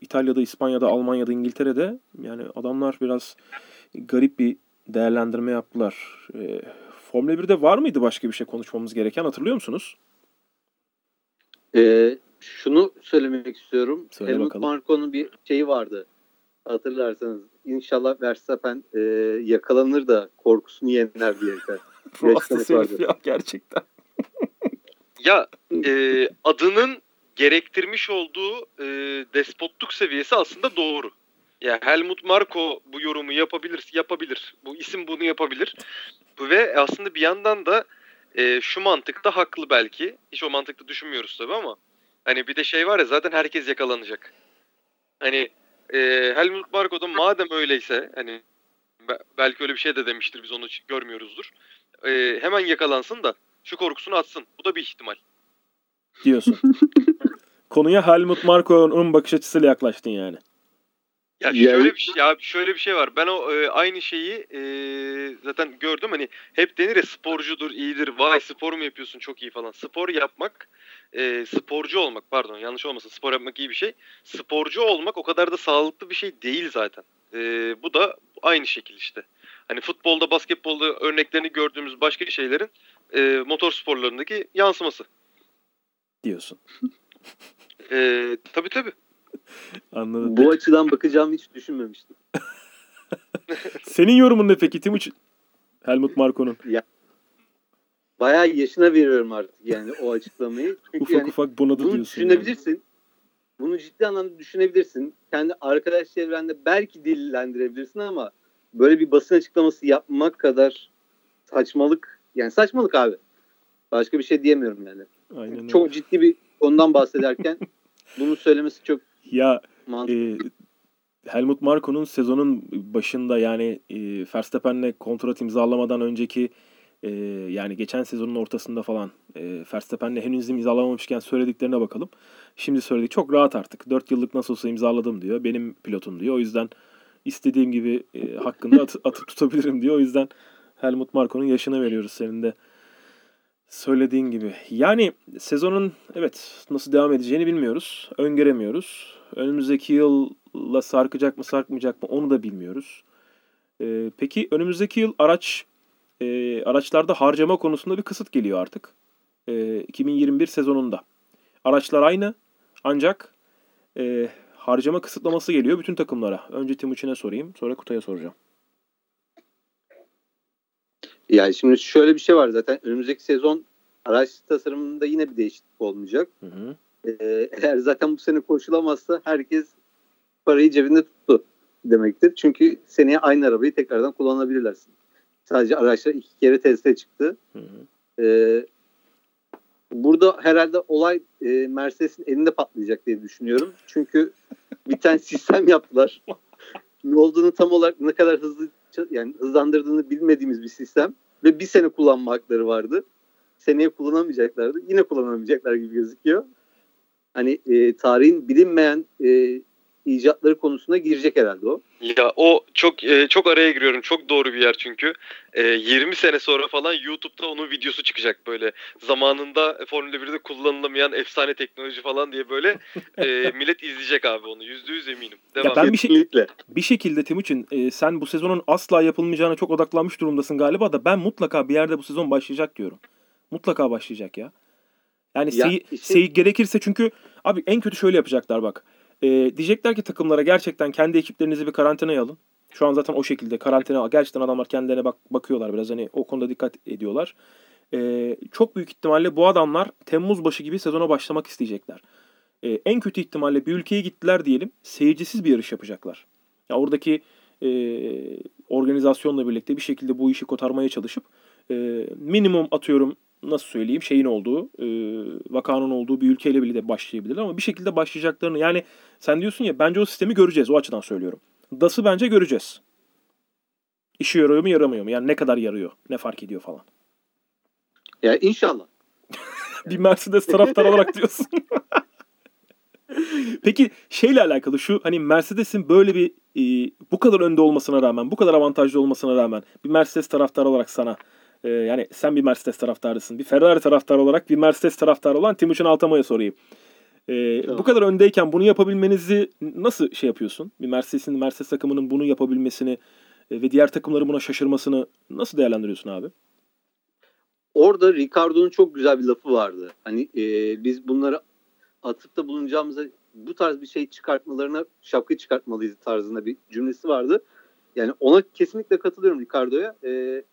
İtalya'da, 0.01 0.41
İspanya'da, 0.41 0.87
Almanya'da, 0.87 1.33
İngiltere'de 1.33 1.99
yani 2.21 2.43
adamlar 2.55 2.97
biraz 3.01 3.35
garip 3.95 4.39
bir 4.39 4.57
değerlendirme 4.87 5.51
yaptılar. 5.51 6.27
Ee, 6.35 6.61
Formula 7.11 7.33
1'de 7.33 7.61
var 7.61 7.77
mıydı 7.77 8.01
başka 8.01 8.27
bir 8.27 8.33
şey 8.33 8.47
konuşmamız 8.47 8.93
gereken 8.93 9.23
hatırlıyor 9.23 9.55
musunuz? 9.55 9.97
Ee, 11.75 12.17
şunu 12.39 12.91
söylemek 13.01 13.57
istiyorum. 13.57 14.07
Söyle 14.11 14.31
Helmut. 14.31 14.55
Marko'nun 14.55 15.13
bir 15.13 15.29
şeyi 15.43 15.67
vardı. 15.67 16.05
Hatırlarsanız. 16.65 17.41
İnşallah 17.65 18.21
Verstappen 18.21 18.83
e, 18.93 18.99
yakalanır 19.43 20.07
da 20.07 20.29
korkusunu 20.37 20.89
yener 20.89 21.41
diye. 21.41 21.53
Vardı. 22.21 22.65
herif 22.67 22.99
ya 22.99 23.15
gerçekten. 23.23 23.83
Ya 25.25 25.47
e, 25.85 26.29
adının 26.43 27.01
gerektirmiş 27.35 28.09
olduğu 28.09 28.61
e, 28.79 28.85
despotluk 29.33 29.93
seviyesi 29.93 30.35
aslında 30.35 30.75
doğru. 30.75 31.11
Ya 31.61 31.79
Helmut 31.83 32.23
Marko 32.23 32.79
bu 32.85 33.01
yorumu 33.01 33.31
yapabilir, 33.31 33.89
yapabilir. 33.93 34.55
Bu 34.65 34.75
isim 34.75 35.07
bunu 35.07 35.23
yapabilir. 35.23 35.75
Ve 36.39 36.79
aslında 36.79 37.15
bir 37.15 37.21
yandan 37.21 37.65
da 37.65 37.83
e, 38.35 38.61
şu 38.61 38.81
mantıkta 38.81 39.35
haklı 39.35 39.69
belki. 39.69 40.17
Hiç 40.31 40.43
o 40.43 40.49
mantıkta 40.49 40.87
düşünmüyoruz 40.87 41.37
tabii 41.37 41.53
ama 41.53 41.75
hani 42.25 42.47
bir 42.47 42.55
de 42.55 42.63
şey 42.63 42.87
var 42.87 42.99
ya 42.99 43.05
zaten 43.05 43.31
herkes 43.31 43.67
yakalanacak. 43.67 44.33
Hani 45.19 45.49
e, 45.93 45.99
Helmut 46.35 46.73
Marko 46.73 47.01
da 47.01 47.07
madem 47.07 47.47
öyleyse 47.51 48.11
hani 48.15 48.41
be- 49.09 49.19
belki 49.37 49.63
öyle 49.63 49.73
bir 49.73 49.79
şey 49.79 49.95
de 49.95 50.05
demiştir 50.05 50.43
biz 50.43 50.51
onu 50.51 50.67
görmüyoruzdur. 50.87 51.51
E, 52.03 52.39
hemen 52.41 52.59
yakalansın 52.59 53.23
da 53.23 53.35
şu 53.65 53.77
korkusunu 53.77 54.15
atsın. 54.15 54.45
Bu 54.59 54.65
da 54.65 54.75
bir 54.75 54.81
ihtimal. 54.81 55.15
Diyorsun. 56.23 56.59
Konuya 57.69 58.07
Helmut 58.07 58.43
Marko'nun 58.43 59.13
bakış 59.13 59.33
açısıyla 59.33 59.67
yaklaştın 59.67 60.09
yani. 60.09 60.37
Ya 61.41 61.53
şöyle 61.53 61.93
bir 61.93 61.99
şey, 61.99 62.13
ya 62.17 62.35
şöyle 62.39 62.73
bir 62.73 62.79
şey 62.79 62.95
var. 62.95 63.15
Ben 63.15 63.27
o 63.27 63.53
e, 63.53 63.69
aynı 63.69 64.01
şeyi 64.01 64.47
e, 64.53 64.59
zaten 65.43 65.79
gördüm. 65.79 66.11
Hani 66.11 66.27
hep 66.53 66.77
denir 66.77 66.95
ya 66.95 67.03
sporcudur, 67.03 67.71
iyidir. 67.71 68.07
Vay 68.07 68.39
spor 68.39 68.73
mu 68.73 68.83
yapıyorsun 68.83 69.19
çok 69.19 69.41
iyi 69.41 69.51
falan. 69.51 69.71
Spor 69.71 70.09
yapmak, 70.09 70.69
e, 71.13 71.45
sporcu 71.45 71.99
olmak 71.99 72.31
pardon 72.31 72.57
yanlış 72.57 72.85
olmasın. 72.85 73.09
Spor 73.09 73.33
yapmak 73.33 73.59
iyi 73.59 73.69
bir 73.69 73.75
şey. 73.75 73.93
Sporcu 74.23 74.81
olmak 74.81 75.17
o 75.17 75.23
kadar 75.23 75.51
da 75.51 75.57
sağlıklı 75.57 76.09
bir 76.09 76.15
şey 76.15 76.41
değil 76.41 76.69
zaten. 76.71 77.03
E, 77.33 77.39
bu 77.83 77.93
da 77.93 78.17
aynı 78.41 78.67
şekil 78.67 78.95
işte. 78.95 79.23
Hani 79.67 79.81
futbolda, 79.81 80.31
basketbolda 80.31 80.85
örneklerini 80.85 81.51
gördüğümüz 81.51 82.01
başka 82.01 82.25
şeylerin 82.25 82.69
e, 83.15 83.43
motor 83.47 83.71
sporlarındaki 83.71 84.47
yansıması. 84.53 85.03
Diyorsun. 86.23 86.57
E, 87.91 88.37
tabii 88.53 88.69
tabii. 88.69 88.91
Anladım. 89.91 90.37
Bu 90.37 90.49
açıdan 90.49 90.91
bakacağımı 90.91 91.33
hiç 91.33 91.53
düşünmemiştim. 91.53 92.15
Senin 93.83 94.13
yorumun 94.13 94.47
ne 94.47 94.55
peki 94.57 94.79
Timuçin? 94.79 95.13
Helmut 95.83 96.17
Marko'nun. 96.17 96.57
Bayağı 98.19 98.47
yaşına 98.47 98.93
veriyorum 98.93 99.31
artık 99.31 99.55
yani 99.63 99.91
o 100.01 100.11
açıklamayı. 100.11 100.77
Çünkü 100.91 101.03
Ufak 101.03 101.13
yani 101.13 101.29
ufak 101.29 101.57
bunadı 101.59 101.83
bunu 101.83 101.93
diyorsun. 101.93 102.21
yani. 102.21 102.29
düşünebilirsin. 102.29 102.83
Bunu 103.59 103.77
ciddi 103.77 104.07
anlamda 104.07 104.39
düşünebilirsin. 104.39 105.13
Kendi 105.31 105.53
arkadaş 105.61 106.13
çevrende 106.13 106.65
belki 106.65 107.05
dillendirebilirsin 107.05 107.99
ama 107.99 108.31
böyle 108.73 108.99
bir 108.99 109.11
basın 109.11 109.35
açıklaması 109.35 109.85
yapmak 109.85 110.39
kadar 110.39 110.91
saçmalık 111.45 112.14
yani 112.35 112.51
saçmalık 112.51 112.95
abi. 112.95 113.15
Başka 113.91 114.19
bir 114.19 114.23
şey 114.23 114.43
diyemiyorum 114.43 114.87
yani. 114.87 115.03
Aynen 115.35 115.57
öyle. 115.57 115.67
Çok 115.67 115.93
ciddi 115.93 116.21
bir 116.21 116.35
konudan 116.59 116.93
bahsederken 116.93 117.57
bunu 118.19 118.35
söylemesi 118.35 118.83
çok 118.83 119.01
Ya 119.31 119.61
mantıklı. 119.87 120.47
e, 120.47 120.49
Helmut 121.25 121.61
Marko'nun 121.61 122.03
sezonun 122.03 122.63
başında 122.71 123.37
yani 123.37 123.79
e, 123.89 123.97
Verstappen'le 124.35 124.91
kontrat 124.99 125.41
imzalamadan 125.41 126.01
önceki 126.01 126.49
e, 127.03 127.09
yani 127.49 127.75
geçen 127.75 128.03
sezonun 128.03 128.35
ortasında 128.35 128.83
falan 128.83 129.11
e, 129.35 129.63
Verstappen'le 129.73 130.15
henüz 130.21 130.49
imzalamamışken 130.49 131.19
söylediklerine 131.19 131.79
bakalım. 131.81 132.09
Şimdi 132.55 132.81
söyledi 132.81 133.09
çok 133.09 133.33
rahat 133.33 133.55
artık. 133.55 133.89
4 133.89 134.11
yıllık 134.11 134.33
nasıl 134.33 134.53
olsa 134.53 134.69
imzaladım 134.69 135.21
diyor. 135.21 135.43
Benim 135.43 135.73
pilotum 135.73 136.19
diyor. 136.19 136.35
O 136.35 136.39
yüzden 136.39 136.69
istediğim 137.25 137.71
gibi 137.71 138.03
e, 138.13 138.35
hakkında 138.35 138.83
at, 138.83 138.95
atıp 139.03 139.27
tutabilirim 139.27 139.81
diyor. 139.81 139.95
O 139.95 139.99
yüzden 139.99 140.29
Helmut 140.75 141.13
Marko'nun 141.13 141.45
yaşına 141.45 141.81
veriyoruz 141.81 142.11
senin 142.11 142.43
de 142.43 142.53
söylediğin 143.67 144.31
gibi. 144.31 144.53
Yani 144.69 145.11
sezonun 145.39 145.93
evet 146.15 146.65
nasıl 146.69 146.91
devam 146.91 147.13
edeceğini 147.13 147.45
bilmiyoruz. 147.45 148.09
Öngöremiyoruz. 148.17 149.15
Önümüzdeki 149.35 149.93
yılla 149.93 150.81
sarkacak 150.81 151.37
mı 151.37 151.43
sarkmayacak 151.43 152.03
mı 152.03 152.09
onu 152.09 152.29
da 152.29 152.43
bilmiyoruz. 152.43 153.03
Ee, 153.81 154.11
peki 154.17 154.47
önümüzdeki 154.51 154.99
yıl 154.99 155.13
araç 155.19 155.65
e, 156.21 156.63
araçlarda 156.63 157.13
harcama 157.13 157.57
konusunda 157.57 157.97
bir 157.97 158.03
kısıt 158.03 158.31
geliyor 158.31 158.59
artık. 158.59 158.89
E, 159.47 159.79
2021 159.79 160.47
sezonunda. 160.47 161.01
Araçlar 161.63 162.03
aynı 162.03 162.33
ancak 162.83 163.33
e, 163.97 164.29
harcama 164.55 165.01
kısıtlaması 165.01 165.51
geliyor 165.51 165.79
bütün 165.79 165.95
takımlara. 165.95 166.47
Önce 166.51 166.75
Timuçin'e 166.75 167.15
sorayım 167.15 167.53
sonra 167.59 167.75
Kutay'a 167.75 168.01
soracağım. 168.01 168.33
Yani 171.29 171.53
şimdi 171.53 171.77
şöyle 171.77 172.13
bir 172.13 172.19
şey 172.19 172.35
var 172.35 172.49
zaten 172.49 172.79
önümüzdeki 172.85 173.23
sezon 173.23 173.65
araç 174.05 174.29
tasarımında 174.47 175.05
yine 175.05 175.29
bir 175.31 175.37
değişiklik 175.37 175.81
olmayacak. 175.81 176.27
Hı 176.39 176.45
hı. 176.45 176.75
Ee, 177.07 177.49
eğer 177.61 177.77
zaten 177.77 178.13
bu 178.13 178.17
sene 178.17 178.39
koşulamazsa 178.39 179.21
herkes 179.23 179.67
parayı 180.45 180.71
cebinde 180.71 181.03
tuttu 181.03 181.43
demektir. 181.85 182.35
Çünkü 182.35 182.77
seneye 182.85 183.19
aynı 183.19 183.47
arabayı 183.47 183.75
tekrardan 183.75 184.11
kullanabilirler. 184.11 184.75
Sadece 185.45 185.75
araçlar 185.75 186.13
iki 186.13 186.39
kere 186.39 186.61
teste 186.61 186.95
çıktı. 186.95 187.37
Hı 187.53 187.59
hı. 187.59 188.23
Ee, 188.23 188.65
burada 189.91 190.37
herhalde 190.41 190.79
olay 190.87 191.19
e, 191.41 191.67
Mercedes'in 191.67 192.23
elinde 192.27 192.51
patlayacak 192.51 193.05
diye 193.05 193.21
düşünüyorum. 193.21 193.73
Çünkü 193.87 194.31
bir 194.87 194.97
tane 194.97 195.19
sistem 195.19 195.67
yaptılar. 195.67 196.21
ne 197.03 197.15
olduğunu 197.15 197.51
tam 197.51 197.71
olarak 197.71 198.01
ne 198.01 198.11
kadar 198.11 198.41
hızlı 198.41 198.69
yani 199.11 199.33
hızlandırdığını 199.39 200.09
bilmediğimiz 200.09 200.61
bir 200.61 200.67
sistem 200.67 201.13
ve 201.43 201.59
bir 201.59 201.65
sene 201.65 201.89
kullanma 201.89 202.31
hakları 202.31 202.67
vardı. 202.67 203.03
Seneye 203.57 203.89
kullanamayacaklardı. 203.89 204.79
Yine 204.87 205.03
kullanamayacaklar 205.03 205.73
gibi 205.73 205.93
gözüküyor. 205.93 206.43
Hani 207.33 207.59
e, 207.65 207.97
tarihin 207.97 208.47
bilinmeyen 208.47 209.05
e, 209.23 209.61
icatları 210.05 210.59
konusuna 210.59 210.97
girecek 210.97 211.37
herhalde 211.37 211.67
o. 211.69 211.81
Ya 212.17 212.33
o 212.35 212.65
çok 212.73 213.03
e, 213.03 213.27
çok 213.27 213.47
araya 213.47 213.71
giriyorum. 213.71 214.01
Çok 214.01 214.29
doğru 214.29 214.53
bir 214.53 214.61
yer 214.61 214.75
çünkü. 214.77 215.13
E, 215.53 215.63
20 215.67 216.15
sene 216.15 216.39
sonra 216.39 216.67
falan 216.67 216.93
YouTube'da 216.93 217.47
onun 217.47 217.69
videosu 217.69 218.03
çıkacak 218.03 218.47
böyle. 218.47 218.71
Zamanında 218.99 219.77
Formula 219.87 220.15
1'de 220.15 220.37
kullanılamayan 220.37 221.13
efsane 221.13 221.53
teknoloji 221.53 222.01
falan 222.01 222.31
diye 222.31 222.49
böyle 222.49 222.79
e, 223.17 223.51
millet 223.55 223.83
izleyecek 223.83 224.25
abi 224.25 224.47
onu. 224.47 224.63
%100 224.63 225.11
eminim. 225.11 225.37
Devam. 225.55 225.67
Ya 225.67 225.75
ben 225.75 225.93
bir 225.93 225.97
şey 225.97 226.25
bir 226.69 226.81
şekilde 226.81 227.23
Timuçin 227.23 227.67
e, 227.71 227.91
sen 227.91 228.21
bu 228.21 228.25
sezonun 228.25 228.63
asla 228.67 229.01
yapılmayacağına 229.01 229.55
çok 229.55 229.71
odaklanmış 229.71 230.21
durumdasın 230.21 230.57
galiba 230.57 230.93
da 230.93 231.05
ben 231.05 231.19
mutlaka 231.19 231.69
bir 231.69 231.73
yerde 231.73 231.97
bu 231.97 232.03
sezon 232.03 232.31
başlayacak 232.31 232.75
diyorum. 232.75 232.99
Mutlaka 233.51 233.91
başlayacak 233.91 234.37
ya. 234.37 234.51
Yani 235.35 235.55
Ya 235.55 235.65
seyi, 235.65 235.79
işte- 235.91 235.97
seyi 236.13 236.33
gerekirse 236.33 236.79
çünkü 236.79 237.09
abi 237.43 237.63
en 237.67 237.79
kötü 237.81 237.97
şöyle 237.97 238.17
yapacaklar 238.17 238.63
bak. 238.63 238.85
E, 239.21 239.27
diyecekler 239.57 239.95
ki 239.95 240.01
takımlara 240.01 240.41
gerçekten 240.41 240.91
kendi 240.91 241.17
ekiplerinizi 241.17 241.67
bir 241.67 241.71
karantinaya 241.71 242.21
alın. 242.21 242.37
Şu 242.71 242.87
an 242.87 242.93
zaten 242.93 243.13
o 243.13 243.23
şekilde 243.23 243.57
karantina 243.57 244.07
gerçekten 244.07 244.41
adamlar 244.41 244.67
kendilerine 244.67 245.05
bak 245.05 245.15
bakıyorlar 245.31 245.73
biraz 245.73 245.89
hani 245.89 246.09
o 246.13 246.27
konuda 246.27 246.49
dikkat 246.49 246.73
ediyorlar. 246.87 247.35
E, 247.93 248.37
çok 248.51 248.75
büyük 248.75 248.89
ihtimalle 248.89 249.35
bu 249.35 249.47
adamlar 249.47 249.91
Temmuz 250.05 250.43
başı 250.43 250.63
gibi 250.63 250.79
sezona 250.79 251.09
başlamak 251.09 251.47
isteyecekler. 251.47 252.01
E, 252.63 252.69
en 252.85 252.99
kötü 252.99 253.21
ihtimalle 253.21 253.65
bir 253.65 253.73
ülkeye 253.73 254.01
gittiler 254.01 254.45
diyelim 254.45 254.71
seyircisiz 254.83 255.43
bir 255.43 255.51
yarış 255.51 255.71
yapacaklar. 255.71 256.25
Ya 256.69 256.75
oradaki 256.77 257.21
e, 257.63 257.69
organizasyonla 258.69 259.47
birlikte 259.47 259.77
bir 259.77 259.81
şekilde 259.81 260.19
bu 260.19 260.31
işi 260.31 260.45
kotarmaya 260.45 260.89
çalışıp 260.89 261.23
e, 261.71 262.05
minimum 262.17 262.67
atıyorum 262.71 263.15
nasıl 263.43 263.65
söyleyeyim 263.65 264.01
şeyin 264.01 264.25
olduğu 264.25 264.69
e, 264.79 264.87
vakanın 265.49 265.91
olduğu 265.91 266.21
bir 266.21 266.29
ülkeyle 266.29 266.61
birlikte 266.61 266.87
başlayabilirler 266.87 267.41
ama 267.41 267.57
bir 267.57 267.61
şekilde 267.61 267.95
başlayacaklarını 267.95 268.59
yani 268.59 268.83
sen 269.19 269.41
diyorsun 269.41 269.65
ya 269.65 269.79
bence 269.79 269.99
o 269.99 270.05
sistemi 270.05 270.33
göreceğiz 270.33 270.69
o 270.69 270.77
açıdan 270.77 271.01
söylüyorum. 271.01 271.39
DAS'ı 271.81 272.05
bence 272.05 272.27
göreceğiz. 272.27 272.81
İşi 274.19 274.39
yarıyor 274.39 274.61
mu 274.61 274.69
yaramıyor 274.69 275.03
mu? 275.03 275.09
Yani 275.09 275.27
ne 275.27 275.35
kadar 275.35 275.57
yarıyor? 275.57 275.91
Ne 276.09 276.17
fark 276.17 276.43
ediyor 276.43 276.61
falan. 276.61 276.81
Ya 278.23 278.37
inşallah. 278.37 278.85
Bir 279.85 279.97
Mercedes 279.97 280.45
taraftarı 280.45 280.89
olarak 280.89 281.13
diyorsun. 281.13 281.47
Peki 283.63 283.89
şeyle 284.09 284.41
alakalı 284.41 284.79
şu 284.79 284.99
hani 285.03 285.19
Mercedes'in 285.19 285.89
böyle 285.89 286.15
bir 286.15 286.31
e, 286.55 286.91
bu 287.11 287.19
kadar 287.19 287.39
önde 287.39 287.61
olmasına 287.61 288.01
rağmen, 288.01 288.31
bu 288.31 288.35
kadar 288.35 288.53
avantajlı 288.53 289.01
olmasına 289.01 289.35
rağmen 289.35 289.63
bir 289.83 289.89
Mercedes 289.89 290.27
taraftarı 290.27 290.69
olarak 290.69 290.89
sana 290.89 291.17
e, 291.65 291.69
yani 291.69 292.07
sen 292.11 292.35
bir 292.35 292.41
Mercedes 292.41 292.77
taraftarısın. 292.77 293.39
Bir 293.39 293.43
Ferrari 293.43 293.79
taraftarı 293.79 294.21
olarak 294.21 294.49
bir 294.49 294.55
Mercedes 294.55 294.95
taraftarı 294.95 295.37
olan 295.37 295.55
Timuçin 295.55 295.85
Altamay'a 295.85 296.23
sorayım. 296.23 296.55
E, 297.27 297.61
Tamam. 297.61 297.77
Bu 297.77 297.83
kadar 297.83 298.01
öndeyken 298.01 298.51
bunu 298.51 298.63
yapabilmenizi 298.63 299.49
nasıl 299.61 300.11
şey 300.11 300.27
yapıyorsun? 300.27 300.71
Bir 300.81 300.87
Mercedes'in 300.87 301.39
Mercedes 301.39 301.69
takımının 301.69 302.11
bunu 302.11 302.25
yapabilmesini 302.25 302.97
e, 303.51 303.61
ve 303.61 303.71
diğer 303.71 303.91
takımların 303.91 304.27
buna 304.27 304.39
şaşırmasını 304.39 305.07
nasıl 305.29 305.57
değerlendiriyorsun 305.57 306.09
abi? 306.09 306.27
Orada 307.73 308.13
Ricardo'nun 308.13 308.69
çok 308.69 308.95
güzel 308.95 309.19
bir 309.19 309.23
lafı 309.23 309.51
vardı. 309.51 309.91
Hani 310.03 310.29
e, 310.37 310.43
biz 310.83 311.07
bunları 311.07 311.41
atıp 312.03 312.37
da 312.37 312.47
bulunacağımıza 312.47 313.03
bu 313.33 313.53
tarz 313.53 313.81
bir 313.81 313.87
şey 313.87 314.09
çıkartmalarına 314.09 314.85
şapka 315.01 315.37
çıkartmalıyız 315.37 315.95
tarzında 315.97 316.45
bir 316.45 316.57
cümlesi 316.71 317.07
vardı. 317.07 317.43
Yani 317.95 318.13
ona 318.19 318.41
kesinlikle 318.53 318.99
katılıyorum 318.99 319.41
Ricardo'ya. 319.41 319.95
E, 320.03 320.43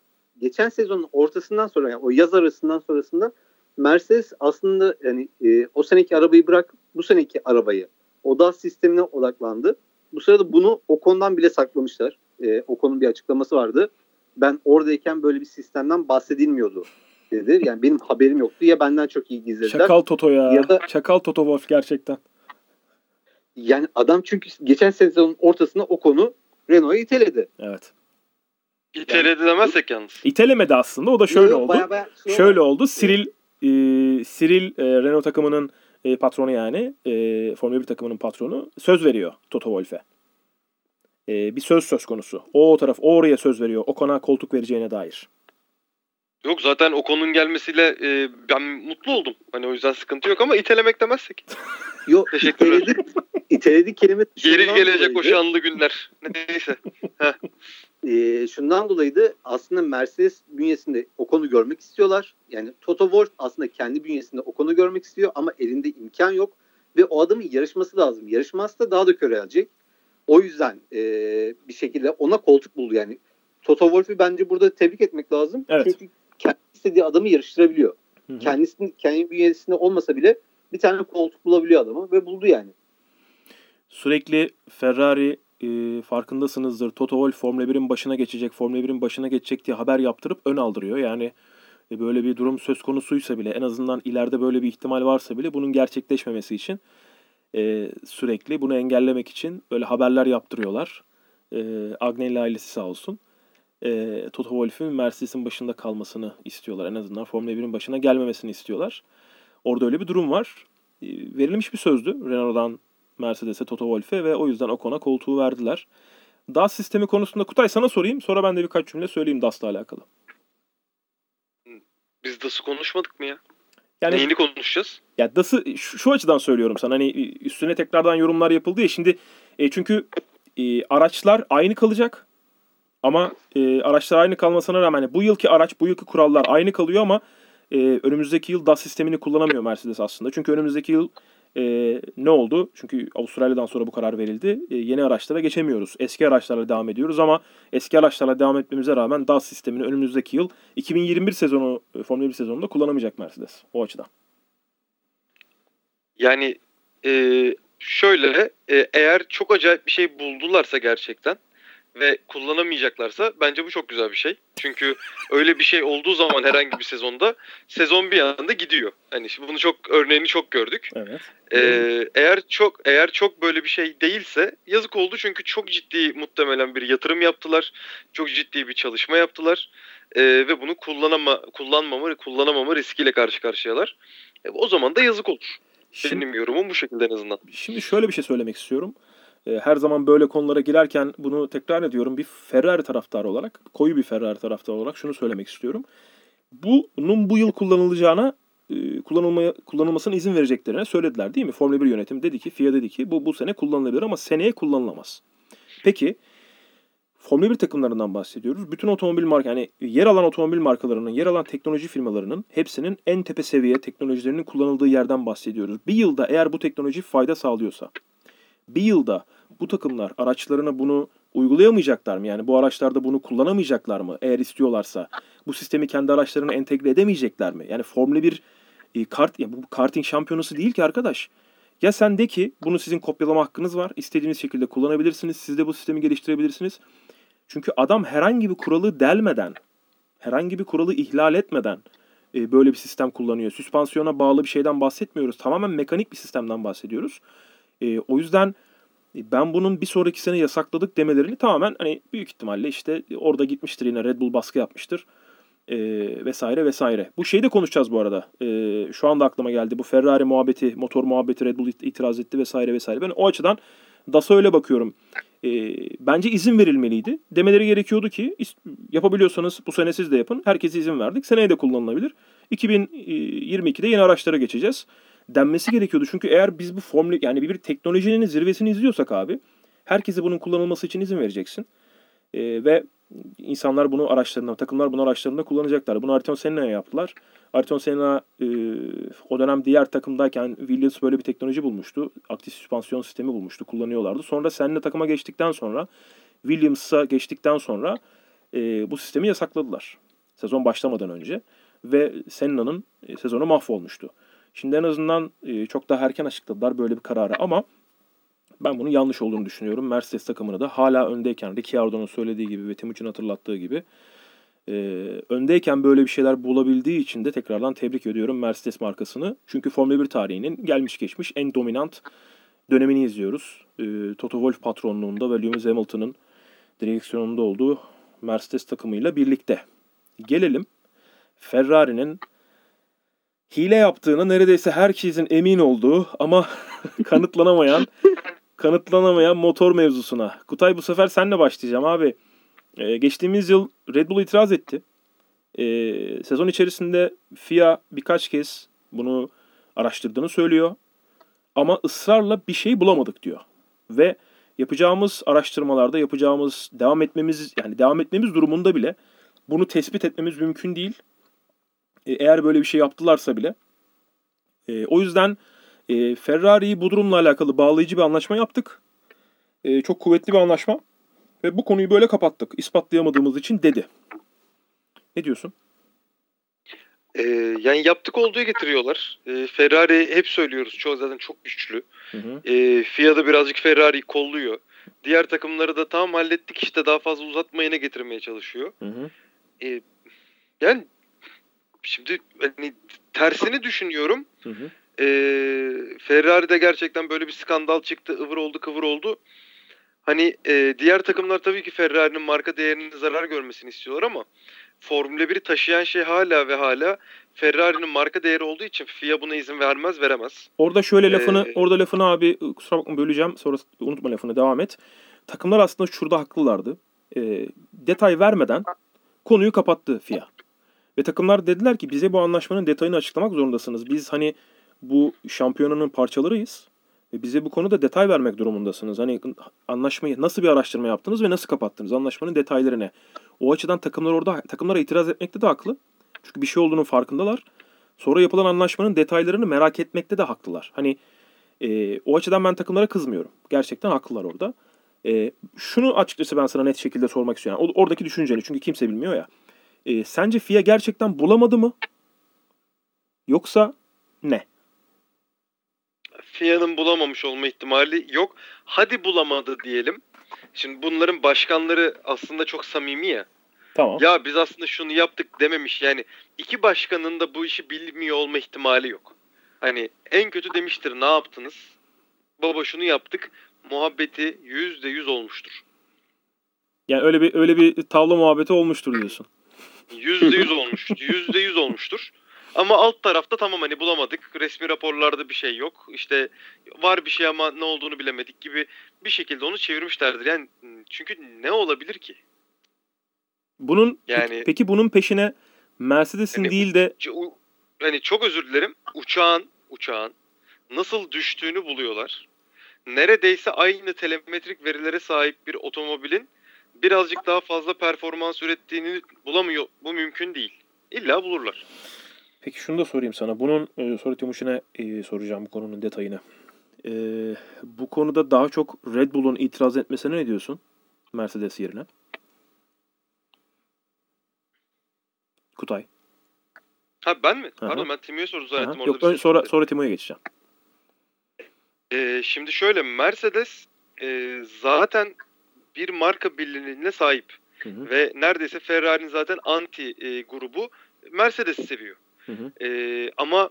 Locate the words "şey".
32.23-32.35, 159.91-160.19, 164.15-164.35, 165.63-165.83, 173.69-174.01, 188.13-188.23, 352.53-352.79, 362.65-362.79, 405.83-406.03, 436.47-436.63, 485.33-485.55, 487.09-487.27, 529.01-529.17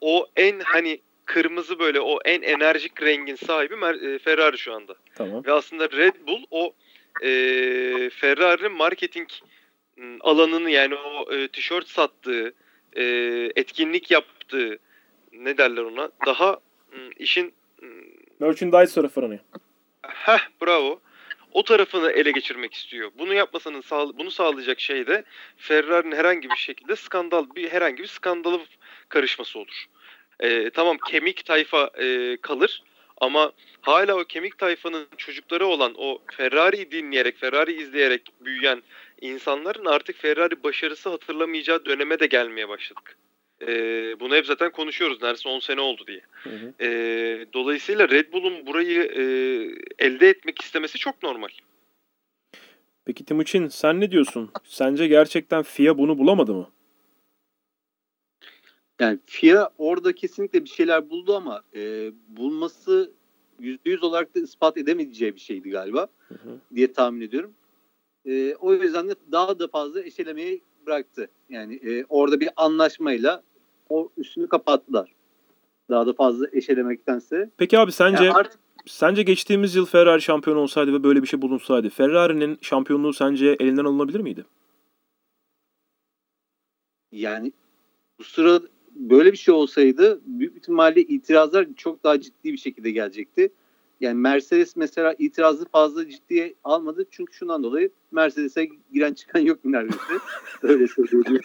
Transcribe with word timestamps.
o 0.00 0.26
en 0.36 0.60
hani 0.60 1.00
kırmızı 1.24 1.78
böyle 1.78 2.00
o 2.00 2.18
en 2.24 2.42
enerjik 2.42 3.02
rengin 3.02 3.36
sahibi 3.36 3.74
Mer- 3.74 4.14
e, 4.14 4.18
Ferrari 4.18 4.58
şu 4.58 4.72
anda. 4.72 4.94
Tamam. 5.14 5.44
Ve 5.44 5.52
aslında 5.52 5.90
Red 5.90 6.14
Bull 6.26 6.44
o 6.50 6.74
e, 7.22 7.30
Ferrari'nin 8.10 8.72
marketing 8.72 9.28
alanını 10.20 10.70
yani 10.70 10.94
o 10.94 11.32
e, 11.34 11.48
tişört 11.48 11.88
sattığı, 11.88 12.54
e, 12.96 13.02
etkinlik 13.56 14.10
yaptığı 14.10 14.78
ne 15.32 15.58
derler 15.58 15.82
ona 15.82 16.10
daha 16.26 16.60
işin 17.18 17.54
merchandise 18.40 18.94
tarafını. 18.94 19.40
Heh 20.02 20.48
bravo 20.62 21.00
o 21.54 21.62
tarafını 21.62 22.10
ele 22.10 22.30
geçirmek 22.30 22.74
istiyor. 22.74 23.10
Bunu 23.18 23.34
yapmasının 23.34 23.80
sağ, 23.80 24.18
bunu 24.18 24.30
sağlayacak 24.30 24.80
şey 24.80 25.06
de 25.06 25.24
Ferrari'nin 25.56 26.16
herhangi 26.16 26.50
bir 26.50 26.56
şekilde 26.56 26.96
skandal 26.96 27.46
bir 27.54 27.72
herhangi 27.72 28.02
bir 28.02 28.08
skandalı 28.08 28.60
karışması 29.08 29.58
olur. 29.58 29.86
Ee, 30.40 30.70
tamam 30.70 30.96
kemik 31.06 31.44
tayfa 31.44 31.90
e, 31.98 32.36
kalır 32.42 32.82
ama 33.16 33.52
hala 33.80 34.14
o 34.14 34.24
kemik 34.24 34.58
tayfanın 34.58 35.06
çocukları 35.16 35.66
olan 35.66 35.94
o 35.96 36.18
Ferrari'yi 36.32 36.90
dinleyerek, 36.90 37.38
Ferrari 37.38 37.72
izleyerek 37.72 38.22
büyüyen 38.40 38.82
insanların 39.20 39.84
artık 39.84 40.16
Ferrari 40.16 40.62
başarısı 40.62 41.08
hatırlamayacağı 41.08 41.84
döneme 41.84 42.20
de 42.20 42.26
gelmeye 42.26 42.68
başladık. 42.68 43.16
E, 43.62 43.66
bunu 44.20 44.34
hep 44.34 44.46
zaten 44.46 44.72
konuşuyoruz. 44.72 45.22
Neredeyse 45.22 45.48
10 45.48 45.58
sene 45.58 45.80
oldu 45.80 46.04
diye. 46.06 46.20
Hı 46.42 46.50
hı. 46.50 46.84
E, 46.84 46.88
dolayısıyla 47.52 48.08
Red 48.08 48.32
Bull'un 48.32 48.66
burayı 48.66 49.02
e, 49.02 49.24
elde 50.06 50.28
etmek 50.28 50.62
istemesi 50.62 50.98
çok 50.98 51.22
normal. 51.22 51.48
Peki 53.04 53.24
Timuçin 53.24 53.68
sen 53.68 54.00
ne 54.00 54.10
diyorsun? 54.10 54.50
Sence 54.64 55.06
gerçekten 55.06 55.62
FIA 55.62 55.98
bunu 55.98 56.18
bulamadı 56.18 56.54
mı? 56.54 56.70
Yani 59.00 59.18
FIA 59.26 59.70
orada 59.78 60.14
kesinlikle 60.14 60.64
bir 60.64 60.68
şeyler 60.68 61.10
buldu 61.10 61.36
ama 61.36 61.62
e, 61.74 62.12
bulması 62.28 63.12
%100 63.60 64.00
olarak 64.00 64.34
da 64.34 64.40
ispat 64.40 64.76
edemeyeceği 64.76 65.34
bir 65.34 65.40
şeydi 65.40 65.70
galiba 65.70 66.08
hı 66.28 66.34
hı. 66.34 66.60
diye 66.74 66.92
tahmin 66.92 67.20
ediyorum. 67.20 67.54
E, 68.26 68.54
o 68.54 68.74
yüzden 68.74 69.08
de 69.08 69.14
daha 69.32 69.58
da 69.58 69.68
fazla 69.68 70.02
eşelemeyi 70.02 70.62
bıraktı. 70.86 71.28
Yani 71.48 71.74
e, 71.74 72.04
orada 72.08 72.40
bir 72.40 72.48
anlaşmayla 72.56 73.42
o 73.88 74.10
üstünü 74.16 74.48
kapattılar. 74.48 75.14
Daha 75.90 76.06
da 76.06 76.12
fazla 76.12 76.46
eşelemektense. 76.52 77.50
Peki 77.56 77.78
abi 77.78 77.92
sence 77.92 78.24
yani 78.24 78.34
artık, 78.34 78.60
sence 78.86 79.22
geçtiğimiz 79.22 79.74
yıl 79.74 79.86
Ferrari 79.86 80.22
şampiyon 80.22 80.56
olsaydı 80.56 80.92
ve 80.92 81.02
böyle 81.02 81.22
bir 81.22 81.26
şey 81.26 81.42
bulunsaydı 81.42 81.90
Ferrari'nin 81.90 82.58
şampiyonluğu 82.60 83.12
sence 83.12 83.56
elinden 83.60 83.84
alınabilir 83.84 84.20
miydi? 84.20 84.44
Yani 87.12 87.52
bu 88.18 88.24
sırada 88.24 88.66
böyle 88.90 89.32
bir 89.32 89.36
şey 89.36 89.54
olsaydı 89.54 90.20
büyük 90.24 90.56
ihtimalle 90.56 91.00
itirazlar 91.00 91.66
çok 91.76 92.04
daha 92.04 92.20
ciddi 92.20 92.52
bir 92.52 92.58
şekilde 92.58 92.90
gelecekti. 92.90 93.52
Yani 94.00 94.14
Mercedes 94.14 94.76
mesela 94.76 95.14
itirazı 95.18 95.64
fazla 95.64 96.08
ciddiye 96.08 96.54
almadı. 96.64 97.06
Çünkü 97.10 97.34
şundan 97.34 97.62
dolayı 97.62 97.90
Mercedes'e 98.10 98.68
giren 98.92 99.14
çıkan 99.14 99.40
yok 99.40 99.58
neredeyse. 99.64 99.98
Öyle 100.62 100.86
söyleyeyim. 100.88 101.40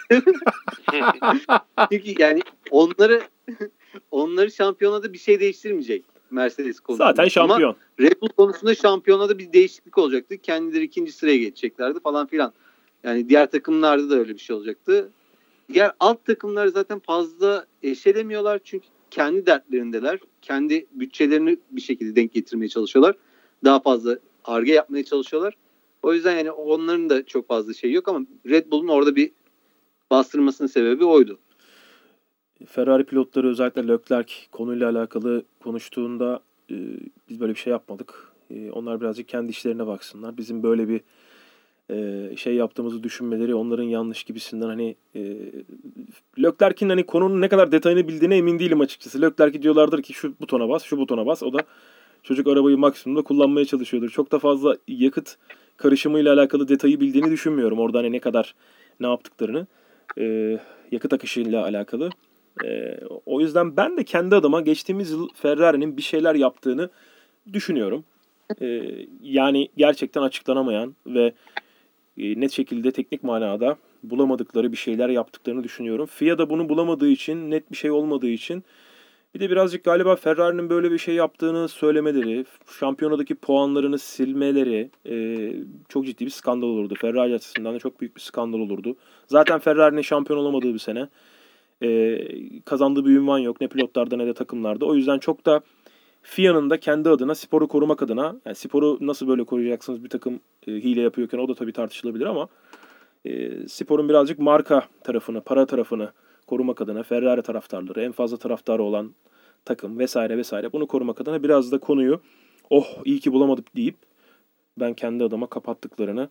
çünkü 1.91 2.21
yani 2.21 2.41
onları 2.71 3.21
onları 4.11 4.51
şampiyonada 4.51 5.13
bir 5.13 5.17
şey 5.17 5.39
değiştirmeyecek 5.39 6.05
Mercedes 6.31 6.79
konusunda. 6.79 7.09
Zaten 7.09 7.27
şampiyon. 7.27 7.69
Ama 7.69 7.75
Red 7.99 8.21
Bull 8.21 8.29
konusunda 8.29 8.75
şampiyonada 8.75 9.37
bir 9.37 9.53
değişiklik 9.53 9.97
olacaktı. 9.97 10.37
Kendileri 10.37 10.83
ikinci 10.83 11.11
sıraya 11.11 11.37
geçeceklerdi 11.37 11.99
falan 11.99 12.27
filan. 12.27 12.53
Yani 13.03 13.29
diğer 13.29 13.51
takımlarda 13.51 14.09
da 14.09 14.15
öyle 14.15 14.33
bir 14.33 14.39
şey 14.39 14.55
olacaktı. 14.55 15.09
Diğer 15.73 15.91
alt 15.99 16.25
takımları 16.25 16.71
zaten 16.71 16.99
fazla 16.99 17.65
eşelemiyorlar 17.83 18.59
çünkü 18.63 18.87
kendi 19.11 19.45
dertlerindeler. 19.45 20.19
Kendi 20.41 20.87
bütçelerini 20.91 21.57
bir 21.71 21.81
şekilde 21.81 22.15
denk 22.15 22.33
getirmeye 22.33 22.69
çalışıyorlar. 22.69 23.15
Daha 23.63 23.79
fazla 23.79 24.19
arge 24.45 24.73
yapmaya 24.73 25.03
çalışıyorlar. 25.03 25.53
O 26.03 26.13
yüzden 26.13 26.37
yani 26.37 26.51
onların 26.51 27.09
da 27.09 27.25
çok 27.25 27.47
fazla 27.47 27.73
şey 27.73 27.91
yok 27.91 28.07
ama 28.07 28.25
Red 28.49 28.71
Bull'un 28.71 28.87
orada 28.87 29.15
bir 29.15 29.31
bastırmasının 30.11 30.67
sebebi 30.67 31.05
oydu. 31.05 31.39
Ferrari 32.65 33.03
pilotları 33.03 33.49
özellikle 33.49 33.87
Leclerc 33.87 34.33
konuyla 34.51 34.89
alakalı 34.89 35.43
konuştuğunda 35.63 36.39
e, 36.71 36.75
biz 37.29 37.39
böyle 37.39 37.53
bir 37.53 37.59
şey 37.59 37.71
yapmadık. 37.71 38.31
E, 38.49 38.71
onlar 38.71 39.01
birazcık 39.01 39.27
kendi 39.27 39.51
işlerine 39.51 39.87
baksınlar. 39.87 40.37
Bizim 40.37 40.63
böyle 40.63 40.89
bir 40.89 41.01
e, 41.89 42.29
şey 42.37 42.55
yaptığımızı 42.55 43.03
düşünmeleri 43.03 43.55
onların 43.55 43.83
yanlış 43.83 44.23
gibisinden 44.23 44.67
hani 44.67 44.95
e, 45.15 45.37
Leclerc'in 46.39 46.89
hani 46.89 47.05
konunun 47.05 47.41
ne 47.41 47.49
kadar 47.49 47.71
detayını 47.71 48.07
bildiğine 48.07 48.37
emin 48.37 48.59
değilim 48.59 48.81
açıkçası. 48.81 49.21
Leclerc 49.21 49.61
diyorlardır 49.61 50.03
ki 50.03 50.13
şu 50.13 50.33
butona 50.41 50.69
bas, 50.69 50.83
şu 50.83 50.97
butona 50.97 51.25
bas. 51.25 51.43
O 51.43 51.53
da 51.53 51.59
çocuk 52.23 52.47
arabayı 52.47 52.77
maksimumda 52.77 53.21
kullanmaya 53.21 53.65
çalışıyordur. 53.65 54.09
Çok 54.09 54.31
da 54.31 54.39
fazla 54.39 54.77
yakıt 54.87 55.37
karışımıyla 55.77 56.33
alakalı 56.33 56.67
detayı 56.67 56.99
bildiğini 56.99 57.31
düşünmüyorum. 57.31 57.79
Orada 57.79 57.97
hani 57.97 58.11
ne 58.11 58.19
kadar 58.19 58.55
ne 58.99 59.07
yaptıklarını. 59.07 59.67
E, 60.17 60.57
yakıt 60.91 61.13
akışıyla 61.13 61.63
alakalı. 61.63 62.09
E, 62.65 62.99
o 63.25 63.41
yüzden 63.41 63.77
ben 63.77 63.97
de 63.97 64.03
kendi 64.03 64.35
adıma 64.35 64.61
geçtiğimiz 64.61 65.11
yıl 65.11 65.27
Ferrari'nin 65.35 65.97
bir 65.97 66.01
şeyler 66.01 66.35
yaptığını 66.35 66.89
düşünüyorum. 67.53 68.03
E, 68.61 68.81
yani 69.21 69.69
gerçekten 69.77 70.21
açıklanamayan 70.21 70.95
ve 71.07 71.33
net 72.19 72.51
şekilde 72.51 72.91
teknik 72.91 73.23
manada 73.23 73.77
bulamadıkları 74.03 74.71
bir 74.71 74.77
şeyler 74.77 75.09
yaptıklarını 75.09 75.63
düşünüyorum. 75.63 76.05
FIA 76.05 76.37
da 76.37 76.49
bunu 76.49 76.69
bulamadığı 76.69 77.09
için, 77.09 77.51
net 77.51 77.71
bir 77.71 77.77
şey 77.77 77.91
olmadığı 77.91 78.29
için 78.29 78.63
Bir 79.35 79.39
de 79.39 79.49
birazcık 79.49 79.83
galiba 79.83 80.15
Ferrari'nin 80.15 80.69
böyle 80.69 80.91
bir 80.91 80.97
şey 80.97 81.15
yaptığını 81.15 81.67
söylemeleri, 81.67 82.45
şampiyonadaki 82.79 83.35
puanlarını 83.35 83.99
silmeleri 83.99 84.89
e, 85.09 85.53
çok 85.89 86.05
ciddi 86.05 86.25
bir 86.25 86.31
skandal 86.31 86.67
olurdu. 86.67 86.95
Ferrari 86.95 87.33
açısından 87.35 87.75
da 87.75 87.79
çok 87.79 88.01
büyük 88.01 88.15
bir 88.15 88.21
skandal 88.21 88.59
olurdu. 88.59 88.95
Zaten 89.27 89.59
Ferrari'nin 89.59 90.01
şampiyon 90.01 90.39
olamadığı 90.39 90.73
bir 90.73 90.79
sene. 90.79 91.07
E, 91.83 92.19
kazandığı 92.65 93.05
bir 93.05 93.11
ünvan 93.11 93.39
yok 93.39 93.61
ne 93.61 93.67
pilotlarda 93.67 94.17
ne 94.17 94.27
de 94.27 94.33
takımlarda. 94.33 94.85
O 94.85 94.95
yüzden 94.95 95.19
çok 95.19 95.45
da 95.45 95.61
FIA'nın 96.29 96.69
da 96.69 96.79
kendi 96.79 97.09
adına 97.09 97.35
sporu 97.35 97.67
korumak 97.67 98.01
adına 98.01 98.35
yani 98.45 98.55
sporu 98.55 98.97
nasıl 99.01 99.27
böyle 99.27 99.43
koruyacaksınız 99.43 100.03
bir 100.03 100.09
takım 100.09 100.39
e, 100.67 100.71
hile 100.71 101.01
yapıyorken 101.01 101.37
o 101.37 101.47
da 101.47 101.55
tabii 101.55 101.73
tartışılabilir 101.73 102.25
ama 102.25 102.47
e, 103.25 103.51
sporun 103.67 104.09
birazcık 104.09 104.39
marka 104.39 104.83
tarafını, 105.03 105.41
para 105.41 105.65
tarafını 105.65 106.11
korumak 106.47 106.81
adına 106.81 107.03
Ferrari 107.03 107.41
taraftarları, 107.41 108.01
en 108.01 108.11
fazla 108.11 108.37
taraftarı 108.37 108.83
olan 108.83 109.15
takım 109.65 109.99
vesaire 109.99 110.37
vesaire 110.37 110.73
bunu 110.73 110.87
korumak 110.87 111.21
adına 111.21 111.43
biraz 111.43 111.71
da 111.71 111.77
konuyu 111.77 112.21
oh 112.69 112.87
iyi 113.05 113.19
ki 113.19 113.33
bulamadık 113.33 113.75
deyip 113.75 113.95
ben 114.79 114.93
kendi 114.93 115.23
adıma 115.23 115.47
kapattıklarını 115.47 116.29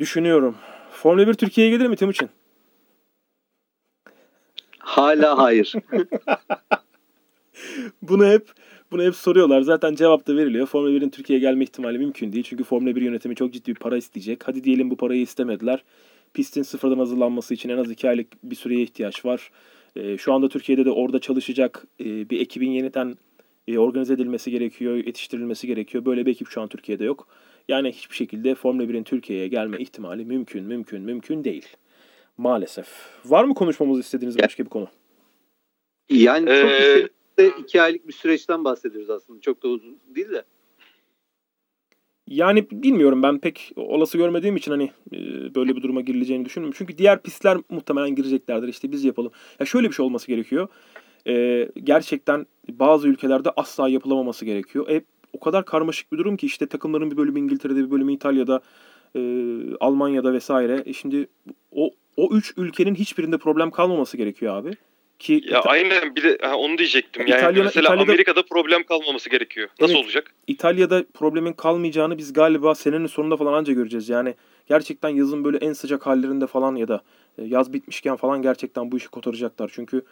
düşünüyorum. 0.00 0.56
Formula 0.90 1.28
1 1.28 1.34
Türkiye'ye 1.34 1.76
gelir 1.76 1.86
mi 1.86 1.96
Timuçin? 1.96 2.28
Hala 4.78 5.38
hayır. 5.38 5.72
bunu 8.02 8.26
hep 8.26 8.52
bunu 8.90 9.02
hep 9.02 9.14
soruyorlar. 9.14 9.60
Zaten 9.60 9.94
cevap 9.94 10.26
da 10.26 10.36
veriliyor. 10.36 10.66
Formula 10.66 10.90
1'in 10.90 11.10
Türkiye'ye 11.10 11.40
gelme 11.40 11.64
ihtimali 11.64 11.98
mümkün 11.98 12.32
değil. 12.32 12.44
Çünkü 12.44 12.64
Formula 12.64 12.96
1 12.96 13.02
yönetimi 13.02 13.34
çok 13.34 13.52
ciddi 13.52 13.74
bir 13.74 13.80
para 13.80 13.96
isteyecek. 13.96 14.48
Hadi 14.48 14.64
diyelim 14.64 14.90
bu 14.90 14.96
parayı 14.96 15.20
istemediler. 15.20 15.84
Pistin 16.34 16.62
sıfırdan 16.62 16.98
hazırlanması 16.98 17.54
için 17.54 17.68
en 17.68 17.78
az 17.78 17.90
iki 17.90 18.08
aylık 18.08 18.26
bir 18.42 18.56
süreye 18.56 18.82
ihtiyaç 18.82 19.24
var. 19.24 19.50
E, 19.96 20.18
şu 20.18 20.32
anda 20.32 20.48
Türkiye'de 20.48 20.84
de 20.84 20.90
orada 20.90 21.18
çalışacak 21.18 21.86
e, 22.00 22.30
bir 22.30 22.40
ekibin 22.40 22.70
yeniden 22.70 23.14
e, 23.68 23.78
organize 23.78 24.14
edilmesi 24.14 24.50
gerekiyor, 24.50 24.96
yetiştirilmesi 24.96 25.66
gerekiyor. 25.66 26.04
Böyle 26.04 26.26
bir 26.26 26.30
ekip 26.30 26.48
şu 26.48 26.60
an 26.60 26.68
Türkiye'de 26.68 27.04
yok. 27.04 27.28
Yani 27.68 27.92
hiçbir 27.92 28.16
şekilde 28.16 28.54
Formula 28.54 28.84
1'in 28.84 29.04
Türkiye'ye 29.04 29.48
gelme 29.48 29.78
ihtimali 29.78 30.24
mümkün, 30.24 30.64
mümkün, 30.64 31.02
mümkün 31.02 31.44
değil. 31.44 31.66
Maalesef. 32.38 32.88
Var 33.24 33.44
mı 33.44 33.54
konuşmamızı 33.54 34.00
istediğiniz 34.00 34.38
başka 34.38 34.64
bir 34.64 34.70
konu? 34.70 34.88
Yani 36.10 36.46
çok 36.46 36.70
ee... 36.70 37.08
iki 37.46 37.82
aylık 37.82 38.08
bir 38.08 38.12
süreçten 38.12 38.64
bahsediyoruz 38.64 39.10
aslında. 39.10 39.40
Çok 39.40 39.62
da 39.62 39.68
uzun 39.68 39.98
değil 40.14 40.30
de. 40.30 40.44
Yani 42.26 42.70
bilmiyorum 42.70 43.22
ben 43.22 43.38
pek 43.38 43.72
olası 43.76 44.18
görmediğim 44.18 44.56
için 44.56 44.70
hani 44.70 44.90
e, 45.12 45.54
böyle 45.54 45.76
bir 45.76 45.82
duruma 45.82 46.00
girileceğini 46.00 46.44
düşünmüyorum. 46.44 46.76
Çünkü 46.78 46.98
diğer 46.98 47.22
pistler 47.22 47.58
muhtemelen 47.70 48.14
gireceklerdir. 48.14 48.68
İşte 48.68 48.92
biz 48.92 49.04
yapalım. 49.04 49.32
Ya 49.60 49.66
şöyle 49.66 49.88
bir 49.88 49.94
şey 49.94 50.06
olması 50.06 50.26
gerekiyor. 50.26 50.68
E, 51.26 51.68
gerçekten 51.84 52.46
bazı 52.68 53.08
ülkelerde 53.08 53.50
asla 53.56 53.88
yapılamaması 53.88 54.44
gerekiyor. 54.44 54.88
E, 54.88 55.02
o 55.32 55.40
kadar 55.40 55.64
karmaşık 55.64 56.12
bir 56.12 56.18
durum 56.18 56.36
ki 56.36 56.46
işte 56.46 56.66
takımların 56.66 57.10
bir 57.10 57.16
bölümü 57.16 57.40
İngiltere'de 57.40 57.84
bir 57.84 57.90
bölümü 57.90 58.12
İtalya'da 58.12 58.60
e, 59.16 59.20
Almanya'da 59.80 60.32
vesaire. 60.32 60.82
E 60.86 60.92
şimdi 60.92 61.28
o 61.72 61.90
o 62.16 62.36
üç 62.36 62.54
ülkenin 62.56 62.94
hiçbirinde 62.94 63.38
problem 63.38 63.70
kalmaması 63.70 64.16
gerekiyor 64.16 64.54
abi. 64.54 64.70
Ki 65.18 65.32
ya 65.32 65.60
İta- 65.60 65.70
aynen 65.70 66.16
bir 66.16 66.22
de 66.22 66.38
ha, 66.40 66.56
onu 66.56 66.78
diyecektim. 66.78 67.26
Yani 67.26 67.38
İtalya'da, 67.38 67.64
mesela 67.64 67.84
İtalya'da, 67.84 68.12
Amerika'da 68.12 68.42
problem 68.42 68.82
kalmaması 68.82 69.30
gerekiyor. 69.30 69.68
Nasıl 69.80 69.94
evet, 69.94 70.04
olacak? 70.04 70.34
İtalya'da 70.46 71.04
problemin 71.14 71.52
kalmayacağını 71.52 72.18
biz 72.18 72.32
galiba 72.32 72.74
senenin 72.74 73.06
sonunda 73.06 73.36
falan 73.36 73.52
anca 73.52 73.72
göreceğiz. 73.72 74.08
Yani 74.08 74.34
gerçekten 74.68 75.08
yazın 75.08 75.44
böyle 75.44 75.56
en 75.56 75.72
sıcak 75.72 76.06
hallerinde 76.06 76.46
falan 76.46 76.76
ya 76.76 76.88
da 76.88 77.02
e, 77.38 77.44
yaz 77.44 77.72
bitmişken 77.72 78.16
falan 78.16 78.42
gerçekten 78.42 78.92
bu 78.92 78.96
işi 78.96 79.08
kotaracaklar. 79.08 79.70
Çünkü 79.74 80.02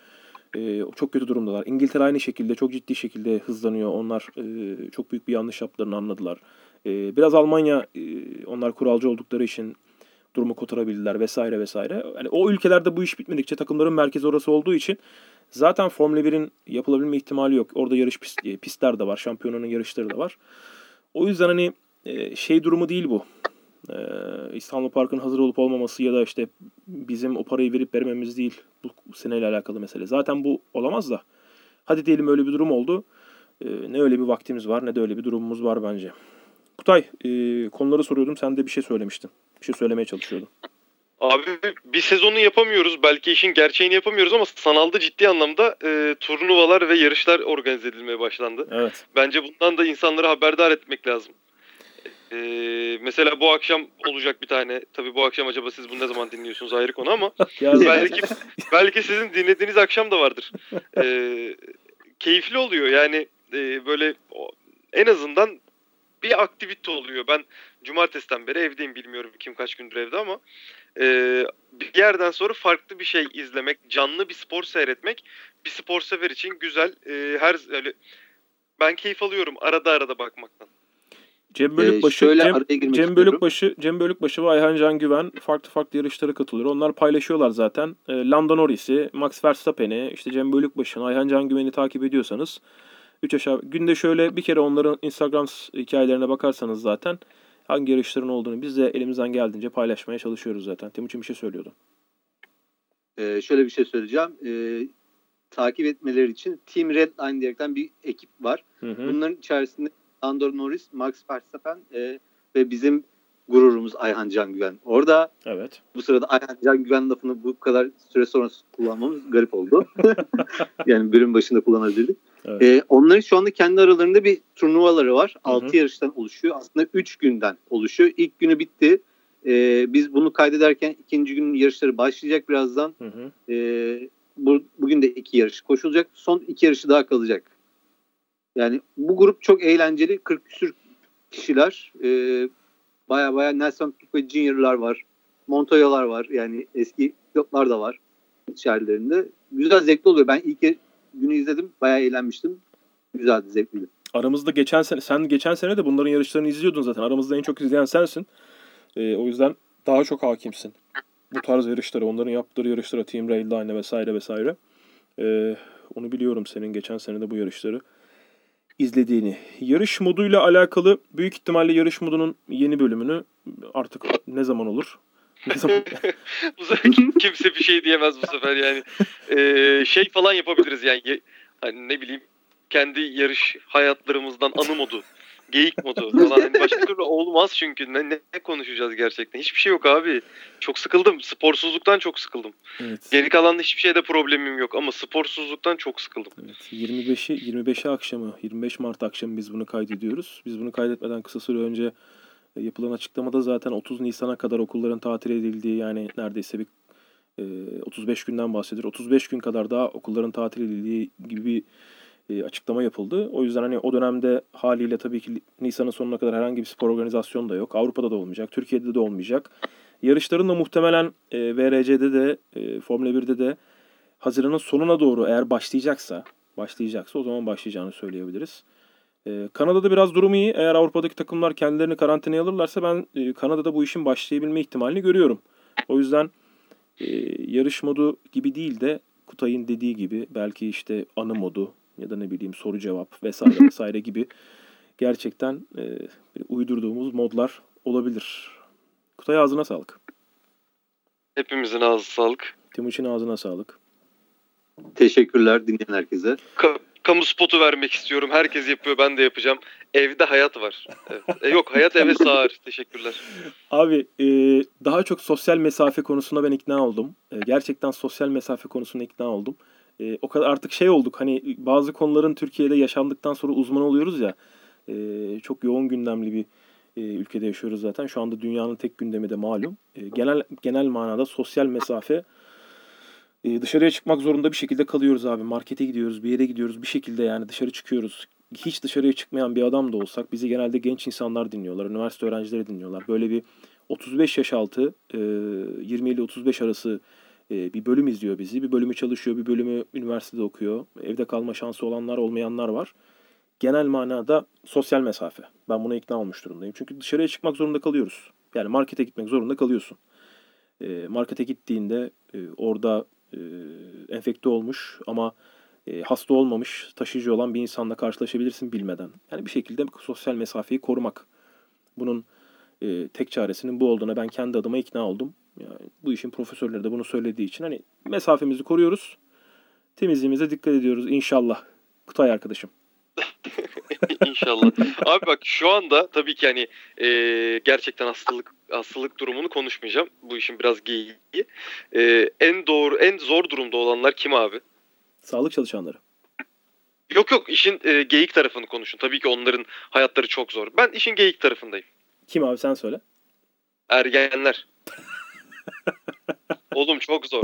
e, 0.56 0.82
çok 0.96 1.12
kötü 1.12 1.28
durumdalar. 1.28 1.66
İngiltere 1.66 2.02
aynı 2.02 2.20
şekilde 2.20 2.54
çok 2.54 2.72
ciddi 2.72 2.94
şekilde 2.94 3.38
hızlanıyor. 3.38 3.90
Onlar 3.90 4.26
e, 4.36 4.90
çok 4.90 5.12
büyük 5.12 5.28
bir 5.28 5.32
yanlış 5.32 5.60
yaptıklarını 5.60 5.96
anladılar. 5.96 6.38
E, 6.86 7.16
biraz 7.16 7.34
Almanya 7.34 7.86
e, 7.94 8.00
onlar 8.46 8.72
kuralcı 8.72 9.10
oldukları 9.10 9.44
için 9.44 9.76
durumu 10.36 10.54
kotarabildiler 10.54 11.20
vesaire 11.20 11.60
vesaire. 11.60 12.04
Yani 12.16 12.28
o 12.28 12.50
ülkelerde 12.50 12.96
bu 12.96 13.04
iş 13.04 13.18
bitmedikçe 13.18 13.56
takımların 13.56 13.92
merkezi 13.92 14.26
orası 14.26 14.52
olduğu 14.52 14.74
için 14.74 14.98
zaten 15.50 15.88
Formula 15.88 16.20
1'in 16.20 16.50
yapılabilme 16.66 17.16
ihtimali 17.16 17.54
yok. 17.54 17.70
Orada 17.74 17.96
yarış 17.96 18.18
pist, 18.18 18.46
e, 18.46 18.56
pistler 18.56 18.98
de 18.98 19.06
var. 19.06 19.16
Şampiyonanın 19.16 19.66
yarışları 19.66 20.10
da 20.10 20.18
var. 20.18 20.38
O 21.14 21.26
yüzden 21.26 21.46
hani 21.46 21.72
e, 22.04 22.36
şey 22.36 22.62
durumu 22.62 22.88
değil 22.88 23.08
bu. 23.08 23.24
Ee, 23.90 23.96
İstanbul 24.54 24.88
Park'ın 24.88 25.18
hazır 25.18 25.38
olup 25.38 25.58
olmaması 25.58 26.02
ya 26.02 26.12
da 26.12 26.22
işte 26.22 26.46
bizim 26.86 27.36
o 27.36 27.44
parayı 27.44 27.72
verip 27.72 27.94
vermemiz 27.94 28.36
değil 28.36 28.60
bu 28.84 29.16
seneyle 29.16 29.46
alakalı 29.46 29.80
mesele. 29.80 30.06
Zaten 30.06 30.44
bu 30.44 30.60
olamaz 30.74 31.10
da. 31.10 31.22
Hadi 31.84 32.06
diyelim 32.06 32.28
öyle 32.28 32.46
bir 32.46 32.52
durum 32.52 32.70
oldu. 32.70 33.04
Ne 33.88 34.02
öyle 34.02 34.18
bir 34.18 34.24
vaktimiz 34.24 34.68
var 34.68 34.86
ne 34.86 34.94
de 34.94 35.00
öyle 35.00 35.16
bir 35.16 35.24
durumumuz 35.24 35.64
var 35.64 35.82
bence. 35.82 36.12
Kutay 36.78 37.04
e, 37.24 37.68
konuları 37.68 38.04
soruyordum 38.04 38.36
sen 38.36 38.56
de 38.56 38.66
bir 38.66 38.70
şey 38.70 38.82
söylemiştin. 38.82 39.30
Şey 39.66 39.74
söylemeye 39.74 40.04
çalışıyordum. 40.04 40.48
Abi 41.20 41.44
bir 41.84 42.00
sezonu 42.00 42.38
yapamıyoruz. 42.38 43.02
Belki 43.02 43.32
işin 43.32 43.54
gerçeğini 43.54 43.94
yapamıyoruz 43.94 44.32
ama 44.32 44.44
sanalda 44.44 45.00
ciddi 45.00 45.28
anlamda 45.28 45.76
e, 45.84 46.14
turnuvalar 46.20 46.88
ve 46.88 46.94
yarışlar 46.94 47.40
organize 47.40 47.88
edilmeye 47.88 48.20
başlandı. 48.20 48.68
Evet. 48.70 49.04
Bence 49.16 49.44
bundan 49.44 49.78
da 49.78 49.84
insanları 49.84 50.26
haberdar 50.26 50.70
etmek 50.70 51.06
lazım. 51.06 51.34
E, 52.32 52.36
mesela 53.02 53.40
bu 53.40 53.52
akşam 53.52 53.86
olacak 54.08 54.42
bir 54.42 54.46
tane. 54.46 54.80
Tabii 54.92 55.14
bu 55.14 55.24
akşam 55.24 55.46
acaba 55.46 55.70
siz 55.70 55.90
bunu 55.90 56.00
ne 56.00 56.06
zaman 56.06 56.30
dinliyorsunuz 56.30 56.72
ayrı 56.72 56.92
konu 56.92 57.10
ama 57.10 57.32
belki 57.62 58.20
belki 58.72 59.02
sizin 59.02 59.34
dinlediğiniz 59.34 59.76
akşam 59.76 60.10
da 60.10 60.20
vardır. 60.20 60.52
E, 60.96 61.56
keyifli 62.18 62.58
oluyor 62.58 62.86
yani 62.86 63.26
e, 63.52 63.86
böyle 63.86 64.14
en 64.92 65.06
azından 65.06 65.60
bir 66.22 66.42
aktivite 66.42 66.90
oluyor. 66.90 67.24
Ben 67.28 67.44
cumartesiden 67.84 68.46
beri 68.46 68.58
evdeyim 68.58 68.94
bilmiyorum 68.94 69.30
kim 69.38 69.54
kaç 69.54 69.74
gündür 69.74 69.96
evde 69.96 70.18
ama 70.18 70.40
e, 71.00 71.04
bir 71.72 71.98
yerden 71.98 72.30
sonra 72.30 72.52
farklı 72.52 72.98
bir 72.98 73.04
şey 73.04 73.26
izlemek, 73.32 73.78
canlı 73.88 74.28
bir 74.28 74.34
spor 74.34 74.62
seyretmek 74.62 75.24
bir 75.64 75.70
spor 75.70 76.00
sever 76.00 76.30
için 76.30 76.58
güzel. 76.60 76.94
E, 77.06 77.38
her 77.38 77.72
öyle 77.72 77.92
ben 78.80 78.96
keyif 78.96 79.22
alıyorum 79.22 79.54
arada 79.60 79.90
arada 79.90 80.18
bakmaktan. 80.18 80.68
Cem 81.56 81.76
Bölükbaşı, 81.76 82.26
ee, 82.26 82.36
Cem, 82.78 82.92
Cem 82.92 83.16
Bölükbaşı, 83.16 83.74
Cem 83.80 84.00
Bölükbaşı 84.00 84.42
ve 84.42 84.48
Ayhan 84.48 84.76
Can 84.76 84.98
Güven 84.98 85.30
farklı 85.40 85.70
farklı 85.70 85.96
yarışlara 85.96 86.34
katılıyor. 86.34 86.70
Onlar 86.70 86.92
paylaşıyorlar 86.92 87.50
zaten. 87.50 87.96
E, 88.08 88.12
Lando 88.12 88.56
Norris'i, 88.56 89.10
Max 89.12 89.44
Verstappen'i, 89.44 90.10
işte 90.14 90.30
Cem 90.30 90.52
Bölükbaşı'nı, 90.52 91.04
Ayhan 91.04 91.28
Can 91.28 91.48
Güven'i 91.48 91.70
takip 91.70 92.04
ediyorsanız 92.04 92.60
3 93.22 93.34
aşağı 93.34 93.60
günde 93.62 93.94
şöyle 93.94 94.36
bir 94.36 94.42
kere 94.42 94.60
onların 94.60 94.98
Instagram 95.02 95.46
hikayelerine 95.74 96.28
bakarsanız 96.28 96.80
zaten 96.80 97.18
hangi 97.68 97.92
yarışların 97.92 98.28
olduğunu 98.28 98.62
biz 98.62 98.76
de 98.76 98.88
elimizden 98.88 99.32
geldiğince 99.32 99.68
paylaşmaya 99.68 100.18
çalışıyoruz 100.18 100.64
zaten. 100.64 100.90
Timuçin 100.90 101.20
bir 101.20 101.26
şey 101.26 101.36
söylüyordu. 101.36 101.72
Ee, 103.18 103.40
şöyle 103.42 103.64
bir 103.64 103.70
şey 103.70 103.84
söyleyeceğim. 103.84 104.30
Ee, 104.44 104.88
takip 105.50 105.86
etmeleri 105.86 106.30
için 106.30 106.60
Team 106.66 106.90
Redline 106.90 107.40
diyerekten 107.40 107.74
bir 107.74 107.90
ekip 108.04 108.30
var. 108.40 108.64
Hı 108.80 108.90
hı. 108.90 109.08
Bunların 109.08 109.36
içerisinde 109.36 109.90
Andor 110.22 110.56
Norris, 110.56 110.92
Max 110.92 111.14
Verstappen 111.30 111.78
e, 111.94 112.18
ve 112.56 112.70
bizim 112.70 113.04
gururumuz 113.48 113.96
Ayhan 113.96 114.28
Can 114.28 114.52
Güven. 114.52 114.78
Orada 114.84 115.32
evet. 115.46 115.82
bu 115.94 116.02
sırada 116.02 116.26
Ayhan 116.26 116.56
Can 116.64 116.84
Güven 116.84 117.10
lafını 117.10 117.44
bu 117.44 117.58
kadar 117.58 117.90
süre 118.12 118.26
sonra 118.26 118.48
kullanmamız 118.72 119.30
garip 119.30 119.54
oldu. 119.54 119.86
yani 120.86 121.12
bölüm 121.12 121.34
başında 121.34 121.60
kullanabilirdik. 121.60 122.18
Evet. 122.46 122.62
E, 122.62 122.82
onların 122.88 123.20
şu 123.20 123.36
anda 123.36 123.50
kendi 123.50 123.80
aralarında 123.80 124.24
bir 124.24 124.40
turnuvaları 124.56 125.14
var. 125.14 125.34
Hı-hı. 125.44 125.54
6 125.54 125.76
yarıştan 125.76 126.18
oluşuyor. 126.18 126.56
Aslında 126.58 126.86
3 126.94 127.16
günden 127.16 127.56
oluşuyor. 127.70 128.10
İlk 128.16 128.38
günü 128.38 128.58
bitti. 128.58 129.02
E, 129.46 129.84
biz 129.92 130.12
bunu 130.14 130.32
kaydederken 130.32 130.96
ikinci 131.06 131.34
günün 131.34 131.54
yarışları 131.54 131.98
başlayacak 131.98 132.48
birazdan. 132.48 132.94
E, 133.48 134.08
bu, 134.36 134.62
bugün 134.78 135.02
de 135.02 135.08
iki 135.08 135.38
yarış 135.38 135.60
koşulacak. 135.60 136.06
Son 136.14 136.38
iki 136.48 136.66
yarışı 136.66 136.88
daha 136.88 137.06
kalacak. 137.06 137.50
Yani 138.56 138.80
bu 138.96 139.16
grup 139.16 139.42
çok 139.42 139.62
eğlenceli. 139.62 140.18
40 140.18 140.44
küsür 140.44 140.74
kişiler. 141.30 141.92
E, 142.04 142.08
baya 143.08 143.34
baya 143.34 143.52
Nelson 143.52 143.90
Piquet 143.90 144.30
Junior'lar 144.30 144.74
var. 144.74 145.04
Montoya'lar 145.46 146.02
var. 146.02 146.26
Yani 146.30 146.66
eski 146.74 147.12
pilotlar 147.32 147.70
da 147.70 147.80
var 147.80 147.98
içerilerinde. 148.52 149.28
Güzel 149.52 149.80
zevkli 149.80 150.08
oluyor. 150.08 150.26
Ben 150.26 150.42
ilk 150.44 150.62
günü 151.20 151.34
izledim. 151.34 151.72
Bayağı 151.80 152.00
eğlenmiştim. 152.00 152.60
Güzeldi, 153.14 153.50
zevkliydi. 153.50 153.86
Aramızda 154.14 154.50
geçen 154.50 154.82
sene, 154.82 155.00
sen 155.00 155.28
geçen 155.28 155.54
sene 155.54 155.76
de 155.76 155.84
bunların 155.84 156.10
yarışlarını 156.10 156.48
izliyordun 156.48 156.82
zaten. 156.82 157.02
Aramızda 157.02 157.36
en 157.36 157.42
çok 157.42 157.60
izleyen 157.60 157.84
sensin. 157.84 158.26
Ee, 158.96 159.16
o 159.16 159.26
yüzden 159.26 159.56
daha 159.86 160.04
çok 160.04 160.22
hakimsin. 160.22 160.72
Bu 161.34 161.40
tarz 161.40 161.66
yarışları, 161.66 162.06
onların 162.06 162.30
yaptığı 162.30 162.62
yarışlara, 162.62 163.04
Team 163.04 163.28
Railline 163.28 163.74
vesaire 163.74 164.14
vesaire. 164.14 164.56
Ee, 165.18 165.56
onu 165.94 166.12
biliyorum 166.12 166.46
senin 166.46 166.72
geçen 166.72 166.98
sene 166.98 167.20
de 167.20 167.30
bu 167.30 167.36
yarışları 167.36 167.80
izlediğini. 168.78 169.36
Yarış 169.60 170.00
moduyla 170.00 170.44
alakalı 170.44 170.98
büyük 171.12 171.34
ihtimalle 171.34 171.72
yarış 171.72 172.00
modunun 172.00 172.34
yeni 172.48 172.78
bölümünü 172.78 173.24
artık 173.74 174.04
ne 174.26 174.44
zaman 174.44 174.66
olur? 174.66 174.98
Bu 176.58 176.64
sefer 176.64 176.92
kimse 177.20 177.54
bir 177.54 177.64
şey 177.64 177.84
diyemez 177.84 178.22
bu 178.22 178.26
sefer 178.26 178.56
yani. 178.56 178.82
Ee, 179.30 179.84
şey 179.84 180.10
falan 180.10 180.32
yapabiliriz 180.32 180.82
yani. 180.82 181.20
hani 181.60 181.88
ne 181.88 182.00
bileyim 182.00 182.22
kendi 182.70 183.00
yarış 183.00 183.56
hayatlarımızdan 183.66 184.52
anı 184.56 184.74
modu 184.74 185.02
geyik 185.50 185.84
modu 185.84 186.10
falan. 186.10 186.40
Hani 186.40 186.60
başka 186.60 186.80
türlü 186.80 187.02
olmaz 187.02 187.52
çünkü. 187.54 187.92
Ne, 187.92 188.08
ne 188.10 188.38
konuşacağız 188.44 188.96
gerçekten? 188.96 189.40
Hiçbir 189.40 189.58
şey 189.58 189.70
yok 189.70 189.86
abi. 189.86 190.20
Çok 190.60 190.78
sıkıldım. 190.78 191.20
Sporsuzluktan 191.20 191.98
çok 191.98 192.20
sıkıldım. 192.20 192.52
Evet. 192.80 193.08
Geri 193.10 193.28
kalan 193.28 193.58
hiçbir 193.58 193.80
şeyde 193.80 194.02
problemim 194.02 194.58
yok 194.58 194.74
ama 194.74 194.92
sporsuzluktan 194.92 195.76
çok 195.76 196.00
sıkıldım. 196.00 196.32
Evet. 196.44 196.72
25'i 196.72 197.52
25'i 197.52 197.90
akşamı 197.90 198.38
25 198.42 198.78
Mart 198.78 199.02
akşamı 199.02 199.36
biz 199.36 199.52
bunu 199.52 199.66
kaydediyoruz. 199.66 200.42
Biz 200.46 200.60
bunu 200.60 200.72
kaydetmeden 200.72 201.22
kısa 201.22 201.40
süre 201.40 201.58
önce 201.58 201.92
yapılan 202.60 202.92
açıklamada 202.92 203.40
zaten 203.40 203.72
30 203.72 204.00
Nisan'a 204.00 204.36
kadar 204.36 204.58
okulların 204.58 204.98
tatil 204.98 205.30
edildiği 205.30 205.76
yani 205.76 206.08
neredeyse 206.18 206.58
bir 206.58 206.66
e, 207.38 207.82
35 207.82 208.24
günden 208.24 208.54
bahsediyor. 208.54 208.84
35 208.84 209.28
gün 209.28 209.38
kadar 209.38 209.70
daha 209.70 209.88
okulların 209.88 210.30
tatil 210.30 210.62
edildiği 210.62 211.10
gibi 211.28 211.44
bir 211.44 211.62
e, 212.30 212.44
açıklama 212.44 212.82
yapıldı. 212.82 213.28
O 213.32 213.44
yüzden 213.44 213.62
hani 213.62 213.78
o 213.78 213.92
dönemde 213.92 214.40
haliyle 214.52 214.98
tabii 214.98 215.20
ki 215.20 215.42
Nisan'ın 215.60 215.90
sonuna 215.90 216.18
kadar 216.18 216.34
herhangi 216.34 216.56
bir 216.56 216.66
spor 216.66 216.90
organizasyonu 216.90 217.48
da 217.48 217.54
yok. 217.54 217.76
Avrupa'da 217.76 218.10
da 218.10 218.14
olmayacak, 218.14 218.50
Türkiye'de 218.50 218.94
de 218.94 218.98
olmayacak. 218.98 219.50
Yarışların 220.02 220.48
da 220.48 220.54
muhtemelen 220.54 221.12
e, 221.30 221.56
VRC'de 221.56 222.12
de, 222.12 222.36
e, 222.56 222.80
Formula 222.80 223.08
1'de 223.08 223.38
de 223.38 223.56
Haziran'ın 224.18 224.58
sonuna 224.58 225.00
doğru 225.00 225.26
eğer 225.26 225.50
başlayacaksa, 225.50 226.24
başlayacaksa 226.56 227.18
o 227.18 227.22
zaman 227.22 227.46
başlayacağını 227.46 227.92
söyleyebiliriz. 227.92 228.64
E, 229.26 229.48
Kanada'da 229.52 229.90
biraz 229.90 230.14
durum 230.14 230.34
iyi. 230.34 230.50
Eğer 230.56 230.74
Avrupa'daki 230.74 231.14
takımlar 231.14 231.54
kendilerini 231.54 231.96
karantinaya 231.96 232.42
alırlarsa 232.42 232.82
ben 232.82 233.06
e, 233.14 233.32
Kanada'da 233.32 233.74
bu 233.74 233.84
işin 233.84 234.04
başlayabilme 234.04 234.60
ihtimalini 234.60 235.00
görüyorum. 235.00 235.38
O 235.88 235.98
yüzden 235.98 236.30
e, 237.00 237.06
yarış 237.52 237.82
modu 237.82 238.16
gibi 238.32 238.54
değil 238.54 238.80
de 238.80 239.00
Kutay'ın 239.26 239.68
dediği 239.68 239.96
gibi 239.96 240.26
belki 240.30 240.68
işte 240.68 241.06
anı 241.16 241.34
modu 241.34 241.72
ya 241.98 242.10
da 242.10 242.16
ne 242.16 242.30
bileyim 242.30 242.54
soru 242.54 242.78
cevap 242.78 243.22
vesaire 243.24 243.54
vesaire 243.66 244.00
gibi 244.00 244.26
gerçekten 244.98 245.66
e, 245.78 245.82
uydurduğumuz 246.48 247.14
modlar 247.14 247.62
olabilir. 247.84 248.50
Kutay 249.18 249.38
ağzına 249.38 249.64
sağlık. 249.64 250.00
Hepimizin 251.34 251.80
ağzı 251.80 252.04
sağlık. 252.04 252.56
Timuçin 252.74 253.04
ağzına 253.04 253.36
sağlık. 253.36 253.78
Teşekkürler 254.94 255.66
dinleyen 255.66 255.98
herkese. 255.98 256.36
Ka- 256.56 256.78
kamu 257.06 257.24
spotu 257.24 257.60
vermek 257.60 257.92
istiyorum. 257.92 258.30
Herkes 258.32 258.68
yapıyor, 258.68 258.98
ben 258.98 259.16
de 259.16 259.22
yapacağım. 259.22 259.58
Evde 259.94 260.24
hayat 260.24 260.56
var. 260.56 260.86
Evet. 261.10 261.42
E, 261.42 261.48
yok, 261.48 261.74
hayat 261.74 261.96
eve 261.96 262.14
sığar. 262.14 262.48
Teşekkürler. 262.64 263.14
Abi 263.70 264.06
e, 264.20 264.26
daha 264.84 265.02
çok 265.02 265.20
sosyal 265.20 265.56
mesafe 265.56 266.02
konusunda 266.02 266.42
ben 266.42 266.52
ikna 266.52 266.86
oldum. 266.86 267.16
E, 267.32 267.38
gerçekten 267.46 267.90
sosyal 267.90 268.28
mesafe 268.28 268.68
konusunda 268.68 269.04
ikna 269.04 269.26
oldum. 269.26 269.56
E, 270.00 270.18
o 270.22 270.28
kadar 270.28 270.50
artık 270.50 270.72
şey 270.72 270.90
olduk 270.90 271.20
hani 271.20 271.42
bazı 271.58 271.92
konuların 271.92 272.34
Türkiye'de 272.34 272.76
yaşandıktan 272.76 273.34
sonra 273.34 273.52
uzman 273.52 273.82
oluyoruz 273.82 274.20
ya. 274.20 274.34
E, 274.88 274.94
çok 275.42 275.64
yoğun 275.64 275.88
gündemli 275.88 276.32
bir 276.32 276.44
e, 276.96 277.00
ülkede 277.00 277.46
yaşıyoruz 277.46 277.80
zaten. 277.80 278.06
Şu 278.06 278.20
anda 278.20 278.40
dünyanın 278.40 278.76
tek 278.76 278.98
gündemi 278.98 279.30
de 279.30 279.34
malum. 279.36 279.76
E, 279.94 280.08
genel 280.08 280.42
genel 280.62 280.86
manada 280.86 281.24
sosyal 281.26 281.66
mesafe 281.66 282.22
e, 283.46 283.62
dışarıya 283.62 283.90
çıkmak 283.90 284.20
zorunda 284.20 284.52
bir 284.52 284.56
şekilde 284.56 284.86
kalıyoruz 284.86 285.26
abi. 285.26 285.42
Markete 285.42 285.84
gidiyoruz, 285.84 286.22
bir 286.22 286.30
yere 286.30 286.46
gidiyoruz. 286.46 286.82
Bir 286.82 286.86
şekilde 286.86 287.22
yani 287.22 287.48
dışarı 287.48 287.70
çıkıyoruz. 287.70 288.26
Hiç 288.56 288.82
dışarıya 288.82 289.12
çıkmayan 289.12 289.56
bir 289.56 289.62
adam 289.62 289.92
da 289.92 289.96
olsak 289.96 290.32
bizi 290.32 290.48
genelde 290.48 290.78
genç 290.78 291.06
insanlar 291.06 291.52
dinliyorlar. 291.52 291.86
Üniversite 291.86 292.26
öğrencileri 292.26 292.66
dinliyorlar. 292.66 293.04
Böyle 293.08 293.30
bir 293.30 293.42
35 293.88 294.38
yaş 294.38 294.52
altı, 294.52 294.94
e, 295.14 295.18
20 295.18 296.10
ile 296.10 296.22
35 296.22 296.62
arası 296.62 297.00
e, 297.50 297.72
bir 297.72 297.86
bölüm 297.86 298.08
izliyor 298.08 298.38
bizi. 298.38 298.62
Bir 298.62 298.72
bölümü 298.72 298.94
çalışıyor, 298.94 299.36
bir 299.36 299.46
bölümü 299.46 299.84
üniversitede 299.94 300.42
okuyor. 300.42 300.86
Evde 301.02 301.24
kalma 301.24 301.54
şansı 301.54 301.86
olanlar, 301.86 302.18
olmayanlar 302.18 302.68
var. 302.68 302.94
Genel 303.60 303.86
manada 303.86 304.46
sosyal 304.64 305.00
mesafe. 305.00 305.42
Ben 305.68 305.84
buna 305.84 305.94
ikna 305.94 306.20
olmuş 306.20 306.44
durumdayım. 306.44 306.74
Çünkü 306.78 307.00
dışarıya 307.00 307.28
çıkmak 307.28 307.56
zorunda 307.56 307.80
kalıyoruz. 307.80 308.30
Yani 308.54 308.68
markete 308.68 309.04
gitmek 309.04 309.28
zorunda 309.28 309.56
kalıyorsun. 309.56 309.98
E, 310.80 311.08
markete 311.08 311.44
gittiğinde 311.44 312.10
e, 312.34 312.38
orada 312.56 313.06
e, 313.32 313.38
enfekte 314.08 314.48
olmuş 314.48 315.00
ama 315.06 315.34
e, 315.86 316.02
hasta 316.02 316.34
olmamış, 316.34 316.88
taşıyıcı 316.96 317.34
olan 317.34 317.54
bir 317.54 317.60
insanla 317.60 317.94
karşılaşabilirsin 317.94 318.72
bilmeden. 318.72 319.10
Yani 319.30 319.46
bir 319.46 319.50
şekilde 319.50 319.84
sosyal 320.00 320.34
mesafeyi 320.34 320.80
korumak. 320.80 321.26
Bunun 321.98 322.24
e, 322.82 323.08
tek 323.08 323.30
çaresinin 323.30 323.80
bu 323.80 323.90
olduğuna 323.90 324.16
ben 324.16 324.28
kendi 324.28 324.58
adıma 324.58 324.78
ikna 324.78 325.08
oldum. 325.08 325.34
Yani 325.60 325.90
bu 326.04 326.12
işin 326.12 326.30
profesörleri 326.30 326.84
de 326.84 326.90
bunu 326.90 327.04
söylediği 327.04 327.48
için 327.48 327.64
hani 327.64 327.82
mesafemizi 328.04 328.62
koruyoruz. 328.62 329.16
Temizliğimize 329.96 330.50
dikkat 330.50 330.74
ediyoruz 330.74 331.10
inşallah. 331.10 331.62
Kutay 332.06 332.30
arkadaşım. 332.30 332.70
İnşallah. 334.26 334.70
Abi 335.06 335.26
bak 335.26 335.38
şu 335.44 335.70
anda 335.70 336.06
tabii 336.06 336.34
ki 336.34 336.46
hani 336.46 336.66
e, 337.08 337.60
gerçekten 337.64 338.06
hastalık 338.06 338.55
hastalık 338.70 339.20
durumunu 339.20 339.48
konuşmayacağım. 339.48 340.08
Bu 340.22 340.36
işin 340.36 340.58
biraz 340.58 340.84
geyiği. 340.84 341.16
E, 341.96 342.30
en 342.40 342.66
doğru 342.66 342.96
en 342.96 343.18
zor 343.18 343.48
durumda 343.48 343.76
olanlar 343.76 344.12
kim 344.16 344.34
abi? 344.34 344.60
Sağlık 345.22 345.52
çalışanları. 345.52 345.96
Yok 347.14 347.30
yok 347.30 347.48
işin 347.48 347.80
e, 347.84 348.02
geyik 348.02 348.34
tarafını 348.34 348.66
konuşun. 348.66 348.98
Tabii 348.98 349.20
ki 349.20 349.28
onların 349.28 349.64
hayatları 349.68 350.26
çok 350.26 350.52
zor. 350.52 350.68
Ben 350.76 350.88
işin 350.88 351.14
geyik 351.14 351.40
tarafındayım. 351.40 351.86
Kim 352.26 352.44
abi 352.44 352.58
sen 352.58 352.74
söyle. 352.74 353.00
Ergenler. 353.88 354.66
Oğlum 356.74 356.98
çok 356.98 357.26
zor. 357.26 357.42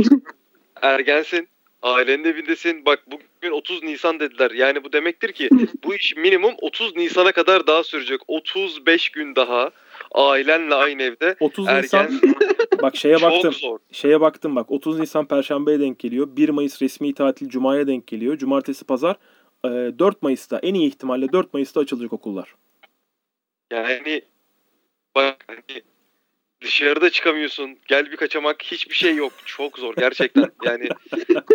Ergensin. 0.83 1.49
Ailenin 1.83 2.25
evindesin. 2.25 2.85
Bak 2.85 3.03
bugün 3.07 3.51
30 3.51 3.83
Nisan 3.83 4.21
dediler. 4.21 4.51
Yani 4.51 4.85
bu 4.85 4.93
demektir 4.93 5.33
ki 5.33 5.49
bu 5.85 5.95
iş 5.95 6.17
minimum 6.17 6.55
30 6.61 6.97
Nisan'a 6.97 7.33
kadar 7.33 7.67
daha 7.67 7.85
sürecek. 7.85 8.21
35 8.29 9.11
gün 9.11 9.37
daha 9.37 9.71
ailenle 10.15 10.75
aynı 10.75 11.03
evde. 11.03 11.37
30 11.41 11.67
Nisan 11.67 12.05
Ergen 12.05 12.21
bak 12.83 12.97
şeye 12.97 13.23
baktım. 13.23 13.55
Şeye 13.93 14.21
baktım 14.21 14.57
bak 14.57 14.71
30 14.71 14.99
Nisan 15.01 15.27
Perşembe'ye 15.29 15.81
denk 15.81 15.99
geliyor. 15.99 16.29
1 16.37 16.49
Mayıs 16.49 16.83
resmi 16.83 17.15
tatil 17.15 17.49
Cuma'ya 17.49 17.87
denk 17.87 18.07
geliyor. 18.07 18.39
Cumartesi 18.39 18.85
Pazar. 18.85 19.17
e, 19.65 19.69
4 19.69 20.23
Mayıs'ta 20.23 20.59
en 20.63 20.75
iyi 20.75 20.89
ihtimalle 20.89 21.33
4 21.33 21.55
Mayıs'ta 21.55 21.81
açılacak 21.81 22.13
okullar. 22.13 22.55
Yani 23.73 24.23
bak 25.15 25.45
hani 25.47 25.83
dışarıda 26.61 27.11
çıkamıyorsun. 27.11 27.77
Gel 27.89 28.13
bir 28.13 28.17
kaçamak 28.17 28.63
hiçbir 28.63 28.95
şey 28.95 29.17
yok. 29.17 29.33
Çok 29.45 29.79
zor 29.79 29.95
gerçekten. 29.99 30.53
Yani 30.65 30.89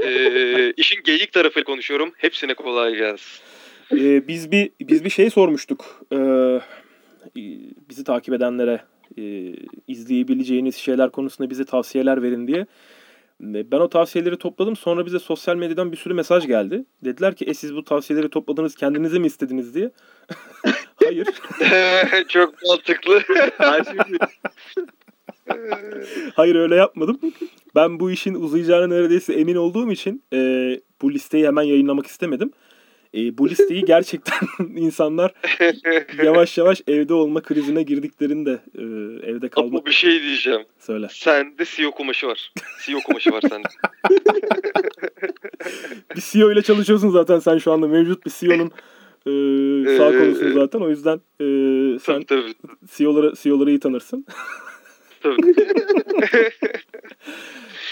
e, 0.03 0.71
işin 0.77 1.03
geyik 1.03 1.31
tarafıyla 1.33 1.63
konuşuyorum. 1.63 2.11
Hepsine 2.17 2.53
kolay 2.53 2.95
gelsin. 2.95 3.43
Ee, 3.91 4.27
biz 4.27 4.51
bir 4.51 4.69
biz 4.79 5.03
bir 5.05 5.09
şey 5.09 5.29
sormuştuk. 5.29 6.01
Ee, 6.13 6.59
bizi 7.89 8.03
takip 8.03 8.33
edenlere 8.33 8.81
e, 9.17 9.53
izleyebileceğiniz 9.87 10.75
şeyler 10.75 11.09
konusunda 11.09 11.49
bize 11.49 11.65
tavsiyeler 11.65 12.23
verin 12.23 12.47
diye. 12.47 12.65
E, 13.43 13.71
Ben 13.71 13.79
o 13.79 13.89
tavsiyeleri 13.89 14.37
topladım. 14.37 14.75
Sonra 14.75 15.05
bize 15.05 15.19
sosyal 15.19 15.55
medyadan 15.55 15.91
bir 15.91 15.97
sürü 15.97 16.13
mesaj 16.13 16.47
geldi. 16.47 16.85
Dediler 17.03 17.35
ki 17.35 17.45
e 17.45 17.53
siz 17.53 17.75
bu 17.75 17.83
tavsiyeleri 17.83 18.29
topladınız 18.29 18.75
kendinize 18.75 19.19
mi 19.19 19.27
istediniz 19.27 19.75
diye. 19.75 19.91
Hayır. 21.05 21.27
Çok 22.27 22.53
mantıklı. 22.67 23.21
Hayır 26.35 26.55
öyle 26.55 26.75
yapmadım. 26.75 27.19
Ben 27.75 27.99
bu 27.99 28.11
işin 28.11 28.33
uzayacağına 28.33 28.87
neredeyse 28.87 29.33
emin 29.33 29.55
olduğum 29.55 29.91
için 29.91 30.23
e, 30.33 30.37
bu 31.01 31.13
listeyi 31.13 31.47
hemen 31.47 31.63
yayınlamak 31.63 32.07
istemedim. 32.07 32.51
E, 33.17 33.37
bu 33.37 33.49
listeyi 33.49 33.85
gerçekten 33.85 34.39
insanlar 34.75 35.33
yavaş 36.23 36.57
yavaş 36.57 36.81
evde 36.87 37.13
olma 37.13 37.41
krizine 37.41 37.83
girdiklerinde 37.83 38.59
e, 38.75 38.81
evde 39.31 39.49
kalma 39.49 39.67
Ama 39.77 39.85
bir 39.85 39.91
şey 39.91 40.21
diyeceğim. 40.21 40.61
söyle. 40.79 41.07
Sende 41.11 41.65
CEO 41.75 41.91
kumaşı 41.91 42.27
var. 42.27 42.51
CEO 42.85 42.99
kumaşı 42.99 43.31
var 43.31 43.41
sende. 43.49 43.67
Bir 46.15 46.21
CEO 46.31 46.51
ile 46.51 46.61
çalışıyorsun 46.61 47.09
zaten 47.09 47.39
sen 47.39 47.57
şu 47.57 47.71
anda 47.71 47.87
mevcut 47.87 48.25
bir 48.25 48.31
CEO'nun 48.31 48.71
e, 49.25 49.31
sağ 49.97 50.09
Ee, 50.13 50.19
kolusun 50.19 50.51
zaten. 50.53 50.79
O 50.79 50.89
yüzden 50.89 51.15
e, 51.41 51.45
sen 51.99 52.23
tabii 52.23 52.25
tabii. 52.27 52.53
CEO'ları 52.97 53.33
CEO'ları 53.41 53.69
iyi 53.69 53.79
tanırsın. 53.79 54.25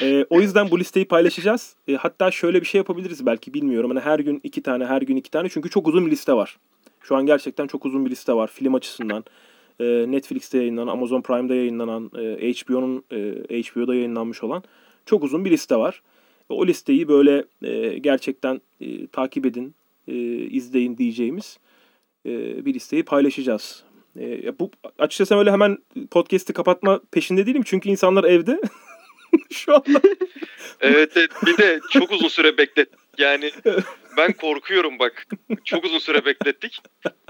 E, 0.01 0.25
o 0.29 0.41
yüzden 0.41 0.71
bu 0.71 0.79
listeyi 0.79 1.05
paylaşacağız. 1.05 1.75
E, 1.87 1.95
hatta 1.95 2.31
şöyle 2.31 2.61
bir 2.61 2.65
şey 2.65 2.79
yapabiliriz 2.79 3.25
belki 3.25 3.53
bilmiyorum. 3.53 3.91
Hani 3.91 3.99
her 3.99 4.19
gün 4.19 4.41
iki 4.43 4.63
tane, 4.63 4.85
her 4.85 5.01
gün 5.01 5.15
iki 5.15 5.31
tane. 5.31 5.49
Çünkü 5.49 5.69
çok 5.69 5.87
uzun 5.87 6.05
bir 6.05 6.11
liste 6.11 6.33
var. 6.33 6.57
Şu 7.01 7.15
an 7.15 7.25
gerçekten 7.25 7.67
çok 7.67 7.85
uzun 7.85 8.05
bir 8.05 8.11
liste 8.11 8.33
var 8.33 8.47
film 8.47 8.75
açısından. 8.75 9.23
E, 9.79 9.85
Netflix'te 9.85 10.57
yayınlanan, 10.57 10.91
Amazon 10.91 11.21
Prime'da 11.21 11.55
yayınlanan, 11.55 12.11
e, 12.17 12.53
HBO'nun 12.53 13.03
e, 13.11 13.63
HBO'da 13.63 13.95
yayınlanmış 13.95 14.43
olan 14.43 14.63
çok 15.05 15.23
uzun 15.23 15.45
bir 15.45 15.51
liste 15.51 15.75
var. 15.75 16.01
O 16.49 16.67
listeyi 16.67 17.07
böyle 17.07 17.45
e, 17.63 17.97
gerçekten 17.97 18.61
e, 18.81 19.07
takip 19.07 19.45
edin, 19.45 19.75
e, 20.07 20.13
izleyin 20.45 20.97
diyeceğimiz 20.97 21.57
e, 22.25 22.65
bir 22.65 22.73
listeyi 22.73 23.03
paylaşacağız. 23.03 23.83
E, 24.19 24.59
bu 24.59 24.71
açıkçası 24.99 25.35
öyle 25.37 25.51
hemen 25.51 25.77
podcast'i 26.11 26.53
kapatma 26.53 27.01
peşinde 27.11 27.45
değilim 27.45 27.63
çünkü 27.65 27.89
insanlar 27.89 28.23
evde. 28.23 28.61
Şu 29.51 29.75
anda 29.75 30.01
Evet, 30.81 31.11
evet 31.15 31.29
bir 31.45 31.57
de 31.57 31.79
çok 31.91 32.11
uzun 32.11 32.27
süre 32.27 32.57
beklet 32.57 32.89
Yani 33.17 33.51
ben 34.17 34.31
korkuyorum 34.33 34.99
bak. 34.99 35.27
Çok 35.65 35.85
uzun 35.85 35.99
süre 35.99 36.25
beklettik. 36.25 36.77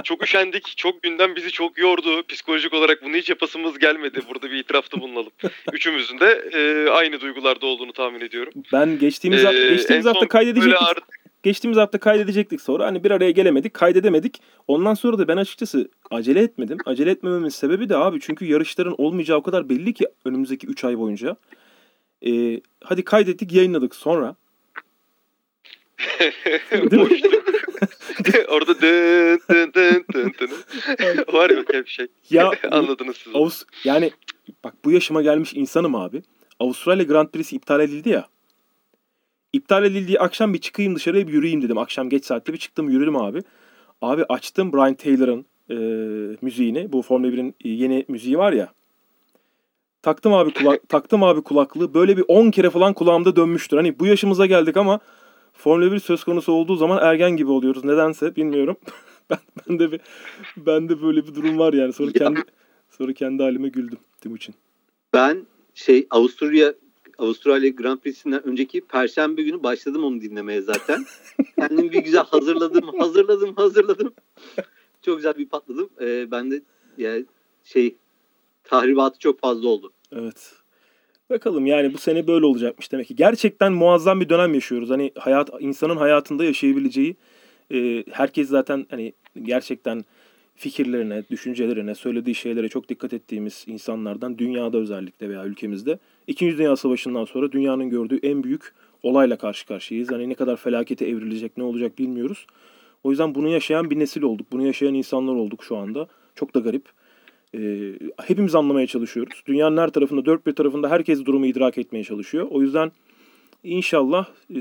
Çok 0.03 0.23
üşendik. 0.23 0.77
Çok 0.77 1.03
günden 1.03 1.35
bizi 1.35 1.51
çok 1.51 1.77
yordu. 1.77 2.23
Psikolojik 2.27 2.73
olarak 2.73 3.03
bunu 3.03 3.15
hiç 3.15 3.29
yapasımız 3.29 3.79
gelmedi. 3.79 4.19
Burada 4.29 4.51
bir 4.51 4.57
itirafta 4.57 5.01
bulunalım. 5.01 5.31
Üçümüzün 5.73 6.19
de 6.19 6.49
e, 6.53 6.89
aynı 6.89 7.21
duygularda 7.21 7.65
olduğunu 7.65 7.93
tahmin 7.93 8.21
ediyorum. 8.21 8.53
Ben 8.73 8.99
geçtiğimiz, 8.99 9.45
Ee, 9.45 9.69
geçtiğimiz 9.69 10.05
hafta 10.05 10.27
kaydedecektik. 10.27 10.81
artık- 10.81 11.24
Geçtiğimiz 11.45 11.77
hafta 11.77 11.97
kaydedecektik 11.97 12.61
sonra. 12.61 12.85
Hani 12.85 13.03
bir 13.03 13.11
araya 13.11 13.31
gelemedik, 13.31 13.73
kaydedemedik. 13.73 14.41
Ondan 14.67 14.93
sonra 14.93 15.17
da 15.17 15.27
ben 15.27 15.37
açıkçası 15.37 15.89
acele 16.11 16.41
etmedim. 16.41 16.77
Acele 16.85 17.11
etmememin 17.11 17.49
sebebi 17.49 17.89
de 17.89 17.97
abi 17.97 18.19
çünkü 18.21 18.45
yarışların 18.45 18.95
olmayacağı 18.97 19.37
o 19.37 19.43
kadar 19.43 19.69
belli 19.69 19.93
ki 19.93 20.07
önümüzdeki 20.25 20.67
3 20.67 20.83
ay 20.83 20.97
boyunca. 20.97 21.35
Ee, 22.27 22.61
hadi 22.83 23.03
kaydettik, 23.03 23.53
yayınladık 23.53 23.95
sonra. 23.95 24.35
Orada 28.47 28.81
dın 28.81 29.41
dın 29.49 29.73
dın 29.73 30.05
dın 30.13 30.33
dın. 30.39 30.51
Var 31.33 31.49
yok 31.49 31.73
hep 31.73 31.87
şey. 31.87 32.07
Ya 32.29 32.51
Anladınız 32.71 33.17
siz. 33.17 33.35
Avus 33.35 33.63
yani 33.83 34.11
bak 34.63 34.73
bu 34.85 34.91
yaşıma 34.91 35.21
gelmiş 35.21 35.53
insanım 35.53 35.95
abi. 35.95 36.21
Avustralya 36.59 37.03
Grand 37.03 37.27
Prix'si 37.27 37.55
iptal 37.55 37.79
edildi 37.79 38.09
ya. 38.09 38.27
İptal 39.55 39.85
edildiği 39.85 40.19
akşam 40.19 40.53
bir 40.53 40.59
çıkayım 40.59 40.95
dışarıya 40.95 41.27
bir 41.27 41.33
yürüyeyim 41.33 41.61
dedim. 41.61 41.77
Akşam 41.77 42.09
geç 42.09 42.25
saatte 42.25 42.53
bir 42.53 42.57
çıktım 42.57 42.89
yürüdüm 42.89 43.15
abi. 43.15 43.43
Abi 44.01 44.23
açtım 44.29 44.73
Brian 44.73 44.93
Taylor'ın 44.93 45.45
e, 45.69 45.75
müziğini. 46.41 46.91
Bu 46.91 47.01
Formula 47.01 47.27
1'in 47.27 47.55
yeni 47.63 48.05
müziği 48.07 48.37
var 48.37 48.53
ya. 48.53 48.73
Taktım 50.01 50.33
abi 50.33 50.53
kulak 50.53 50.89
taktım 50.89 51.23
abi 51.23 51.41
kulaklığı. 51.41 51.93
Böyle 51.93 52.17
bir 52.17 52.23
10 52.27 52.51
kere 52.51 52.69
falan 52.69 52.93
kulağımda 52.93 53.35
dönmüştür. 53.35 53.77
Hani 53.77 53.99
bu 53.99 54.05
yaşımıza 54.05 54.45
geldik 54.45 54.77
ama 54.77 54.99
Formula 55.53 55.91
1 55.91 55.99
söz 55.99 56.23
konusu 56.23 56.51
olduğu 56.51 56.75
zaman 56.75 56.99
ergen 57.01 57.31
gibi 57.31 57.51
oluyoruz. 57.51 57.83
Nedense 57.83 58.35
bilmiyorum. 58.35 58.77
ben, 59.29 59.39
ben 59.69 59.79
de 59.79 59.91
bir 59.91 59.99
ben 60.57 60.89
de 60.89 61.01
böyle 61.01 61.27
bir 61.27 61.35
durum 61.35 61.57
var 61.57 61.73
yani. 61.73 61.93
Sonra 61.93 62.11
kendi 62.11 62.39
sonra 62.89 63.13
kendi 63.13 63.43
halime 63.43 63.69
güldüm 63.69 63.99
Timuçin. 64.21 64.55
Ben 65.13 65.45
şey 65.73 66.07
Avusturya 66.09 66.73
Avustralya 67.17 67.69
Grand 67.69 67.99
Prix'sinden 67.99 68.47
önceki 68.47 68.81
Perşembe 68.81 69.43
günü 69.43 69.63
başladım 69.63 70.03
onu 70.03 70.21
dinlemeye 70.21 70.61
zaten. 70.61 71.05
Kendim 71.59 71.91
bir 71.91 72.03
güzel 72.03 72.23
hazırladım, 72.23 72.99
hazırladım, 72.99 73.55
hazırladım. 73.55 74.13
Çok 75.01 75.17
güzel 75.17 75.37
bir 75.37 75.49
patladım. 75.49 75.89
Ee, 76.01 76.31
ben 76.31 76.51
de 76.51 76.61
yani 76.97 77.25
şey 77.63 77.95
tahribatı 78.63 79.19
çok 79.19 79.39
fazla 79.39 79.67
oldu. 79.69 79.93
Evet. 80.11 80.53
Bakalım 81.29 81.65
yani 81.65 81.93
bu 81.93 81.97
sene 81.97 82.27
böyle 82.27 82.45
olacakmış 82.45 82.91
demek 82.91 83.07
ki. 83.07 83.15
Gerçekten 83.15 83.73
muazzam 83.73 84.21
bir 84.21 84.29
dönem 84.29 84.53
yaşıyoruz. 84.53 84.89
Hani 84.89 85.11
hayat 85.15 85.49
insanın 85.59 85.97
hayatında 85.97 86.43
yaşayabileceği 86.43 87.15
e, 87.73 88.03
herkes 88.11 88.49
zaten 88.49 88.85
hani 88.89 89.13
gerçekten 89.41 90.05
fikirlerine, 90.55 91.23
düşüncelerine, 91.29 91.95
söylediği 91.95 92.35
şeylere 92.35 92.69
çok 92.69 92.89
dikkat 92.89 93.13
ettiğimiz 93.13 93.63
insanlardan 93.67 94.37
dünyada 94.37 94.77
özellikle 94.77 95.29
veya 95.29 95.45
ülkemizde 95.45 95.99
İkinci 96.27 96.57
Dünya 96.57 96.75
Savaşı'ndan 96.75 97.25
sonra 97.25 97.51
dünyanın 97.51 97.89
gördüğü 97.89 98.19
en 98.23 98.43
büyük 98.43 98.73
olayla 99.03 99.37
karşı 99.37 99.65
karşıyayız. 99.67 100.11
Hani 100.11 100.29
ne 100.29 100.33
kadar 100.33 100.55
felakete 100.55 101.05
evrilecek, 101.05 101.57
ne 101.57 101.63
olacak 101.63 101.99
bilmiyoruz. 101.99 102.47
O 103.03 103.09
yüzden 103.09 103.35
bunu 103.35 103.49
yaşayan 103.49 103.89
bir 103.89 103.99
nesil 103.99 104.21
olduk. 104.21 104.47
Bunu 104.51 104.65
yaşayan 104.65 104.93
insanlar 104.93 105.33
olduk 105.33 105.63
şu 105.63 105.77
anda. 105.77 106.07
Çok 106.35 106.55
da 106.55 106.59
garip. 106.59 106.83
Ee, 107.55 107.93
hepimiz 108.25 108.55
anlamaya 108.55 108.87
çalışıyoruz. 108.87 109.43
Dünyanın 109.45 109.77
her 109.77 109.89
tarafında, 109.89 110.25
dört 110.25 110.47
bir 110.47 110.51
tarafında 110.51 110.89
herkes 110.89 111.25
durumu 111.25 111.45
idrak 111.45 111.77
etmeye 111.77 112.03
çalışıyor. 112.03 112.47
O 112.49 112.61
yüzden 112.61 112.91
inşallah 113.63 114.25
e, 114.55 114.59